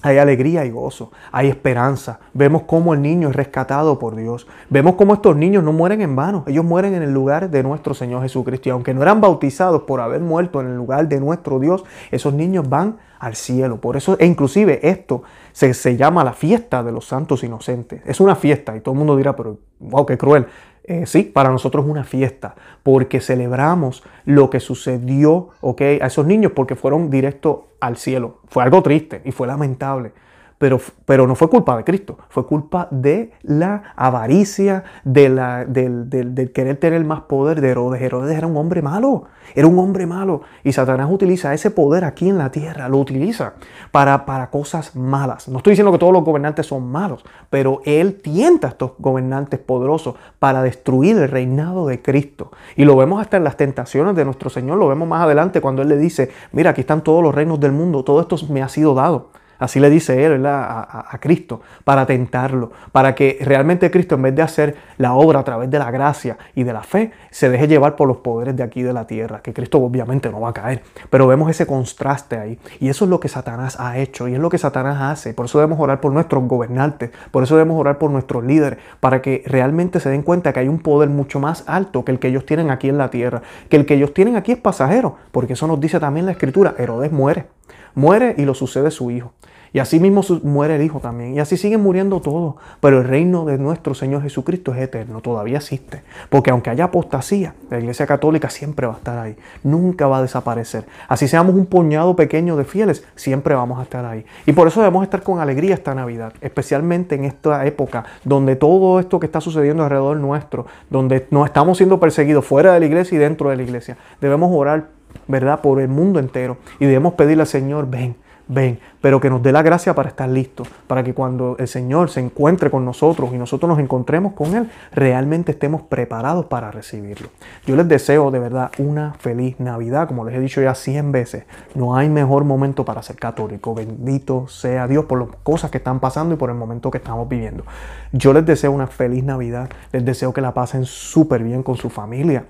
hay 0.00 0.18
alegría 0.18 0.64
y 0.64 0.70
gozo, 0.70 1.10
hay 1.32 1.48
esperanza. 1.48 2.20
Vemos 2.32 2.62
cómo 2.62 2.94
el 2.94 3.02
niño 3.02 3.30
es 3.30 3.36
rescatado 3.36 3.98
por 3.98 4.14
Dios. 4.14 4.46
Vemos 4.70 4.94
cómo 4.94 5.14
estos 5.14 5.34
niños 5.34 5.64
no 5.64 5.72
mueren 5.72 6.00
en 6.02 6.14
vano, 6.14 6.44
ellos 6.46 6.64
mueren 6.64 6.94
en 6.94 7.02
el 7.02 7.12
lugar 7.12 7.50
de 7.50 7.62
nuestro 7.64 7.94
Señor 7.94 8.22
Jesucristo. 8.22 8.68
Y 8.68 8.72
aunque 8.72 8.94
no 8.94 9.02
eran 9.02 9.20
bautizados 9.20 9.82
por 9.82 10.00
haber 10.00 10.20
muerto 10.20 10.60
en 10.60 10.68
el 10.68 10.76
lugar 10.76 11.08
de 11.08 11.18
nuestro 11.18 11.58
Dios, 11.58 11.84
esos 12.12 12.32
niños 12.32 12.68
van 12.68 12.98
al 13.18 13.34
cielo. 13.34 13.80
Por 13.80 13.96
eso, 13.96 14.16
e 14.20 14.26
inclusive 14.26 14.88
esto 14.88 15.24
se, 15.52 15.74
se 15.74 15.96
llama 15.96 16.22
la 16.22 16.32
fiesta 16.32 16.84
de 16.84 16.92
los 16.92 17.04
santos 17.04 17.42
inocentes. 17.42 18.00
Es 18.06 18.20
una 18.20 18.36
fiesta 18.36 18.76
y 18.76 18.80
todo 18.80 18.92
el 18.92 18.98
mundo 18.98 19.16
dirá, 19.16 19.34
pero 19.34 19.58
wow, 19.80 20.06
qué 20.06 20.16
cruel. 20.16 20.46
Eh, 20.88 21.04
sí, 21.04 21.22
para 21.22 21.50
nosotros 21.50 21.84
es 21.84 21.90
una 21.90 22.02
fiesta, 22.02 22.54
porque 22.82 23.20
celebramos 23.20 24.02
lo 24.24 24.48
que 24.48 24.58
sucedió 24.58 25.50
a 25.60 26.06
esos 26.06 26.24
niños, 26.24 26.52
porque 26.52 26.76
fueron 26.76 27.10
directo 27.10 27.68
al 27.78 27.98
cielo. 27.98 28.38
Fue 28.48 28.62
algo 28.62 28.82
triste 28.82 29.20
y 29.26 29.30
fue 29.30 29.46
lamentable. 29.46 30.12
Pero, 30.58 30.80
pero, 31.04 31.26
no 31.26 31.36
fue 31.36 31.48
culpa 31.48 31.76
de 31.76 31.84
Cristo, 31.84 32.18
fue 32.28 32.44
culpa 32.44 32.88
de 32.90 33.32
la 33.42 33.94
avaricia, 33.94 34.82
de 35.04 35.28
la, 35.28 35.64
del, 35.64 36.50
querer 36.52 36.76
tener 36.76 37.04
más 37.04 37.22
poder 37.22 37.60
de 37.60 37.70
Herodes. 37.70 38.02
Herodes 38.02 38.36
era 38.36 38.46
un 38.46 38.56
hombre 38.56 38.82
malo, 38.82 39.26
era 39.54 39.68
un 39.68 39.78
hombre 39.78 40.06
malo. 40.06 40.42
Y 40.64 40.72
Satanás 40.72 41.08
utiliza 41.10 41.54
ese 41.54 41.70
poder 41.70 42.04
aquí 42.04 42.28
en 42.28 42.38
la 42.38 42.50
tierra, 42.50 42.88
lo 42.88 42.98
utiliza 42.98 43.54
para, 43.92 44.26
para 44.26 44.50
cosas 44.50 44.96
malas. 44.96 45.46
No 45.48 45.58
estoy 45.58 45.72
diciendo 45.72 45.92
que 45.92 45.98
todos 45.98 46.12
los 46.12 46.24
gobernantes 46.24 46.66
son 46.66 46.90
malos, 46.90 47.24
pero 47.50 47.80
él 47.84 48.20
tienta 48.20 48.66
a 48.66 48.70
estos 48.70 48.92
gobernantes 48.98 49.60
poderosos 49.60 50.16
para 50.40 50.62
destruir 50.62 51.16
el 51.18 51.28
reinado 51.28 51.86
de 51.86 52.02
Cristo. 52.02 52.50
Y 52.74 52.84
lo 52.84 52.96
vemos 52.96 53.20
hasta 53.20 53.36
en 53.36 53.44
las 53.44 53.56
tentaciones 53.56 54.16
de 54.16 54.24
nuestro 54.24 54.50
Señor, 54.50 54.78
lo 54.78 54.88
vemos 54.88 55.06
más 55.06 55.22
adelante 55.22 55.60
cuando 55.60 55.82
Él 55.82 55.88
le 55.88 55.96
dice, 55.96 56.30
mira, 56.52 56.70
aquí 56.70 56.80
están 56.80 57.02
todos 57.02 57.22
los 57.22 57.34
reinos 57.34 57.60
del 57.60 57.72
mundo, 57.72 58.02
todo 58.02 58.20
esto 58.20 58.36
me 58.50 58.62
ha 58.62 58.68
sido 58.68 58.94
dado. 58.94 59.30
Así 59.58 59.80
le 59.80 59.90
dice 59.90 60.24
él 60.24 60.44
A, 60.46 61.18
Cristo, 61.20 61.60
para 61.84 62.06
tentarlo, 62.06 62.70
para 62.92 63.14
que 63.14 63.38
realmente 63.40 63.90
Cristo, 63.90 64.14
en 64.14 64.22
vez 64.22 64.34
de 64.34 64.42
hacer 64.42 64.76
la 64.98 65.14
obra 65.14 65.40
a 65.40 65.44
través 65.44 65.70
de 65.70 65.78
la 65.78 65.90
gracia 65.90 66.38
y 66.54 66.62
de 66.64 66.72
la 66.72 66.82
fe, 66.82 67.12
se 67.30 67.50
deje 67.50 67.66
llevar 67.66 67.96
por 67.96 68.08
los 68.08 68.18
poderes 68.18 68.56
de 68.56 68.62
aquí 68.62 68.82
de 68.82 68.92
la 68.92 69.06
tierra, 69.06 69.40
que 69.42 69.52
Cristo 69.52 69.78
obviamente 69.78 70.30
no 70.30 70.40
va 70.40 70.50
a 70.50 70.52
caer. 70.52 70.82
Pero 71.10 71.26
vemos 71.26 71.50
ese 71.50 71.66
contraste 71.66 72.38
ahí. 72.38 72.58
Y 72.80 72.88
eso 72.88 73.04
es 73.04 73.10
lo 73.10 73.20
que 73.20 73.28
Satanás 73.28 73.78
ha 73.80 73.98
hecho 73.98 74.28
y 74.28 74.34
es 74.34 74.40
lo 74.40 74.48
que 74.48 74.58
Satanás 74.58 75.00
hace. 75.00 75.34
Por 75.34 75.46
eso 75.46 75.58
debemos 75.58 75.80
orar 75.80 76.00
por 76.00 76.12
nuestros 76.12 76.46
gobernantes, 76.46 77.10
por 77.30 77.42
eso 77.42 77.56
debemos 77.56 77.80
orar 77.80 77.98
por 77.98 78.10
nuestros 78.10 78.44
líderes, 78.44 78.78
para 79.00 79.22
que 79.22 79.42
realmente 79.46 80.00
se 80.00 80.10
den 80.10 80.22
cuenta 80.22 80.52
que 80.52 80.60
hay 80.60 80.68
un 80.68 80.78
poder 80.78 81.08
mucho 81.08 81.40
más 81.40 81.64
alto 81.66 82.04
que 82.04 82.12
el 82.12 82.18
que 82.18 82.28
ellos 82.28 82.46
tienen 82.46 82.70
aquí 82.70 82.88
en 82.88 82.98
la 82.98 83.10
tierra, 83.10 83.42
que 83.68 83.76
el 83.76 83.86
que 83.86 83.94
ellos 83.94 84.14
tienen 84.14 84.36
aquí 84.36 84.52
es 84.52 84.58
pasajero, 84.58 85.16
porque 85.32 85.54
eso 85.54 85.66
nos 85.66 85.80
dice 85.80 85.98
también 86.00 86.26
la 86.26 86.32
escritura, 86.32 86.74
Herodes 86.78 87.12
muere 87.12 87.57
muere 87.98 88.34
y 88.38 88.44
lo 88.44 88.54
sucede 88.54 88.90
su 88.90 89.10
hijo. 89.10 89.32
Y 89.72 89.80
así 89.80 90.00
mismo 90.00 90.22
muere 90.44 90.76
el 90.76 90.82
Hijo 90.82 91.00
también. 91.00 91.34
Y 91.34 91.40
así 91.40 91.56
siguen 91.56 91.82
muriendo 91.82 92.20
todos. 92.20 92.54
Pero 92.80 92.98
el 92.98 93.04
reino 93.04 93.44
de 93.44 93.58
nuestro 93.58 93.94
Señor 93.94 94.22
Jesucristo 94.22 94.72
es 94.74 94.80
eterno, 94.80 95.20
todavía 95.20 95.58
existe. 95.58 96.02
Porque 96.30 96.50
aunque 96.50 96.70
haya 96.70 96.84
apostasía, 96.84 97.54
la 97.70 97.78
Iglesia 97.78 98.06
Católica 98.06 98.50
siempre 98.50 98.86
va 98.86 98.94
a 98.94 98.96
estar 98.96 99.18
ahí. 99.18 99.36
Nunca 99.62 100.06
va 100.06 100.18
a 100.18 100.22
desaparecer. 100.22 100.84
Así 101.08 101.28
seamos 101.28 101.54
un 101.54 101.66
puñado 101.66 102.16
pequeño 102.16 102.56
de 102.56 102.64
fieles, 102.64 103.04
siempre 103.14 103.54
vamos 103.54 103.78
a 103.78 103.82
estar 103.82 104.04
ahí. 104.04 104.24
Y 104.46 104.52
por 104.52 104.68
eso 104.68 104.80
debemos 104.80 105.04
estar 105.04 105.22
con 105.22 105.40
alegría 105.40 105.74
esta 105.74 105.94
Navidad. 105.94 106.32
Especialmente 106.40 107.14
en 107.14 107.24
esta 107.24 107.66
época 107.66 108.04
donde 108.24 108.56
todo 108.56 109.00
esto 109.00 109.20
que 109.20 109.26
está 109.26 109.40
sucediendo 109.40 109.82
alrededor 109.82 110.16
nuestro, 110.16 110.66
donde 110.88 111.26
no 111.30 111.44
estamos 111.44 111.76
siendo 111.76 112.00
perseguidos 112.00 112.44
fuera 112.44 112.72
de 112.72 112.80
la 112.80 112.86
iglesia 112.86 113.16
y 113.16 113.18
dentro 113.18 113.50
de 113.50 113.56
la 113.56 113.62
iglesia. 113.62 113.96
Debemos 114.20 114.50
orar 114.52 114.97
¿verdad? 115.28 115.60
Por 115.60 115.80
el 115.80 115.88
mundo 115.88 116.18
entero. 116.18 116.56
Y 116.80 116.86
debemos 116.86 117.14
pedirle 117.14 117.42
al 117.42 117.46
Señor, 117.46 117.88
ven, 117.88 118.16
ven, 118.48 118.80
pero 119.00 119.20
que 119.20 119.30
nos 119.30 119.42
dé 119.42 119.52
la 119.52 119.62
gracia 119.62 119.94
para 119.94 120.08
estar 120.08 120.28
listos, 120.28 120.68
para 120.86 121.04
que 121.04 121.14
cuando 121.14 121.56
el 121.58 121.68
Señor 121.68 122.10
se 122.10 122.20
encuentre 122.20 122.70
con 122.70 122.84
nosotros 122.84 123.30
y 123.32 123.38
nosotros 123.38 123.68
nos 123.68 123.78
encontremos 123.78 124.32
con 124.32 124.54
Él, 124.54 124.70
realmente 124.92 125.52
estemos 125.52 125.82
preparados 125.82 126.46
para 126.46 126.70
recibirlo. 126.70 127.28
Yo 127.66 127.76
les 127.76 127.86
deseo 127.86 128.30
de 128.30 128.38
verdad 128.38 128.72
una 128.78 129.14
feliz 129.18 129.60
Navidad, 129.60 130.08
como 130.08 130.24
les 130.24 130.34
he 130.34 130.40
dicho 130.40 130.60
ya 130.60 130.74
cien 130.74 131.12
veces, 131.12 131.44
no 131.74 131.94
hay 131.94 132.08
mejor 132.08 132.44
momento 132.44 132.84
para 132.84 133.02
ser 133.02 133.16
católico, 133.16 133.74
bendito 133.74 134.48
sea 134.48 134.88
Dios 134.88 135.04
por 135.04 135.20
las 135.20 135.28
cosas 135.42 135.70
que 135.70 135.78
están 135.78 136.00
pasando 136.00 136.34
y 136.34 136.38
por 136.38 136.50
el 136.50 136.56
momento 136.56 136.90
que 136.90 136.98
estamos 136.98 137.28
viviendo. 137.28 137.64
Yo 138.12 138.32
les 138.32 138.46
deseo 138.46 138.72
una 138.72 138.86
feliz 138.86 139.22
Navidad, 139.22 139.68
les 139.92 140.04
deseo 140.04 140.32
que 140.32 140.40
la 140.40 140.54
pasen 140.54 140.86
súper 140.86 141.42
bien 141.42 141.62
con 141.62 141.76
su 141.76 141.90
familia, 141.90 142.44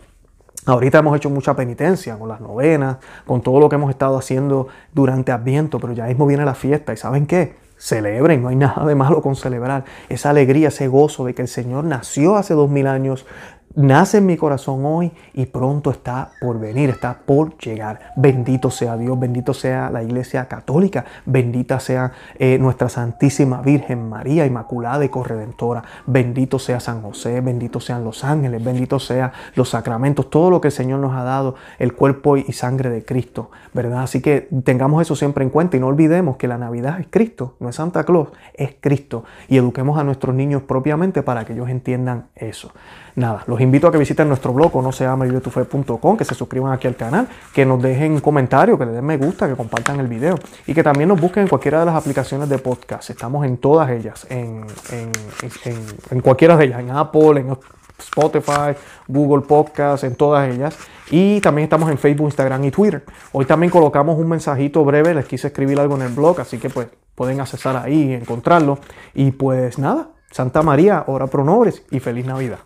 Ahorita 0.73 0.99
hemos 0.99 1.17
hecho 1.17 1.31
mucha 1.31 1.57
penitencia 1.57 2.19
con 2.19 2.29
las 2.29 2.43
novenas, 2.43 2.99
con 3.27 3.41
todo 3.41 3.59
lo 3.59 3.71
que 3.71 3.77
hemos 3.77 3.89
estado 3.89 4.19
haciendo 4.19 4.69
durante 4.93 5.33
Adviento, 5.33 5.81
pero 5.81 5.95
ya 5.95 6.05
mismo 6.05 6.27
viene 6.27 6.45
la 6.45 6.55
fiesta 6.55 6.93
y 6.93 6.99
¿saben 6.99 7.27
qué? 7.27 7.55
Celebren, 7.79 8.43
no 8.43 8.49
hay 8.49 8.57
nada 8.57 8.85
de 8.85 8.95
malo 8.95 9.23
con 9.23 9.35
celebrar. 9.35 9.85
Esa 10.11 10.29
alegría, 10.29 10.69
ese 10.69 10.89
gozo 10.89 11.25
de 11.25 11.35
que 11.35 11.41
el 11.41 11.49
Señor 11.49 11.85
nació 11.85 12.37
hace 12.37 12.53
dos 12.53 12.69
mil 12.69 12.87
años, 12.87 13.25
nace 13.79 14.19
en 14.19 14.27
mi 14.27 14.37
corazón 14.37 14.85
hoy 14.85 15.13
y 15.35 15.47
pronto 15.47 15.93
está 15.93 16.33
por 16.41 16.59
venir, 16.59 16.91
está 16.91 17.21
por 17.25 17.57
llegar. 17.59 18.13
Bendito 18.17 18.73
sea 18.73 18.97
Dios, 18.97 19.19
bendito 19.19 19.55
sea 19.55 19.89
la 19.89 20.03
Iglesia 20.03 20.47
Católica, 20.49 21.05
bendita 21.25 21.79
sea 21.79 22.11
eh, 22.41 22.59
nuestra 22.59 22.89
Santísima 22.89 23.63
Virgen 23.63 24.09
María, 24.09 24.47
Inmaculada 24.47 25.05
y 25.05 25.09
Corredentora, 25.09 25.85
bendito 26.07 26.59
sea 26.59 26.81
San 26.81 27.03
José, 27.03 27.41
bendito 27.41 27.79
sean 27.79 28.03
los 28.03 28.25
ángeles, 28.25 28.65
bendito 28.65 28.99
sea 28.99 29.33
los 29.55 29.69
sacramentos, 29.69 30.29
todo 30.29 30.51
lo 30.51 30.61
que 30.61 30.69
el 30.69 30.73
Señor 30.73 30.99
nos 30.99 31.15
ha 31.15 31.23
dado, 31.23 31.55
el 31.79 31.95
cuerpo 31.95 32.37
y 32.37 32.53
sangre 32.53 32.91
de 32.91 33.05
Cristo, 33.05 33.53
¿verdad? 33.75 34.03
Así 34.03 34.21
que 34.21 34.49
tengamos 34.65 35.03
eso 35.03 35.15
siempre 35.15 35.45
en 35.45 35.51
cuenta 35.51 35.77
y 35.77 35.81
no 35.81 35.87
olvidemos 35.87 36.37
que 36.37 36.49
la 36.49 36.59
Navidad 36.59 36.99
es 36.99 37.07
Cristo, 37.09 37.55
no 37.61 37.69
es 37.69 37.77
Santa 37.77 38.03
Claus, 38.03 38.31
es 38.55 38.75
Cristo 38.81 39.23
y 39.49 39.57
eduquemos 39.57 40.01
a 40.01 40.05
nuestros 40.05 40.35
niños 40.35 40.63
propiamente 40.63 41.23
para 41.23 41.45
que 41.45 41.53
ellos 41.53 41.69
entiendan 41.69 42.27
eso. 42.35 42.73
Nada, 43.19 43.43
los 43.49 43.61
invito 43.61 43.89
a 43.89 43.91
que 43.91 43.99
visiten 43.99 44.29
nuestro 44.29 44.53
blog 44.53 44.77
o 44.77 44.81
no 44.81 44.93
se 44.93 45.03
llama 45.03 45.27
que 45.27 46.25
se 46.25 46.35
suscriban 46.37 46.73
aquí 46.73 46.87
al 46.87 46.95
canal, 46.95 47.27
que 47.53 47.67
nos 47.67 47.83
dejen 47.83 48.13
un 48.13 48.21
comentario, 48.21 48.79
que 48.79 48.87
le 48.87 48.93
den 48.93 49.05
me 49.05 49.17
gusta, 49.17 49.49
que 49.49 49.57
compartan 49.57 49.99
el 49.99 50.07
video 50.07 50.39
y 50.69 50.73
que 50.73 50.85
también 50.85 51.09
nos 51.09 51.21
busquen 51.21 51.43
en 51.43 51.49
cualquiera 51.49 51.81
de 51.81 51.87
las 51.87 51.97
aplicaciones 51.97 52.49
de 52.49 52.59
podcast. 52.59 53.11
Estamos 53.11 53.45
en 53.45 53.57
todas 53.57 53.91
ellas, 53.91 54.25
en, 54.31 54.65
en, 56.13 56.21
cualquiera 56.21 56.57
de 56.57 56.67
ellas, 56.67 56.79
en 56.79 56.93
Apple, 56.93 57.41
en 57.41 57.57
Spotify, 57.99 58.79
Google 59.09 59.45
Podcast, 59.45 60.05
en 60.05 60.15
todas 60.15 60.49
ellas. 60.49 60.79
Y 61.11 61.41
también 61.41 61.65
estamos 61.65 61.91
en 61.91 61.99
Facebook, 61.99 62.27
Instagram 62.27 62.67
y 62.67 62.71
Twitter. 62.71 63.05
Hoy 63.33 63.47
también 63.47 63.73
colocamos 63.73 64.17
un 64.17 64.29
mensajito 64.29 64.85
breve, 64.85 65.13
les 65.13 65.27
quise 65.27 65.49
escribir 65.49 65.81
algo 65.81 65.97
en 65.97 66.03
el 66.03 66.13
blog, 66.13 66.41
así 66.41 66.59
que 66.59 66.71
pues 66.71 66.87
pueden 67.17 67.41
accesar 67.41 67.77
ahí 67.79 68.11
y 68.11 68.15
encontrarlo. 68.15 68.79
Y 69.13 69.33
pues 69.33 69.77
nada, 69.77 70.11
Santa 70.31 70.63
María, 70.63 71.03
ora 71.09 71.27
pro 71.27 71.43
nobres 71.43 71.83
y 71.91 71.99
feliz 71.99 72.25
Navidad. 72.25 72.61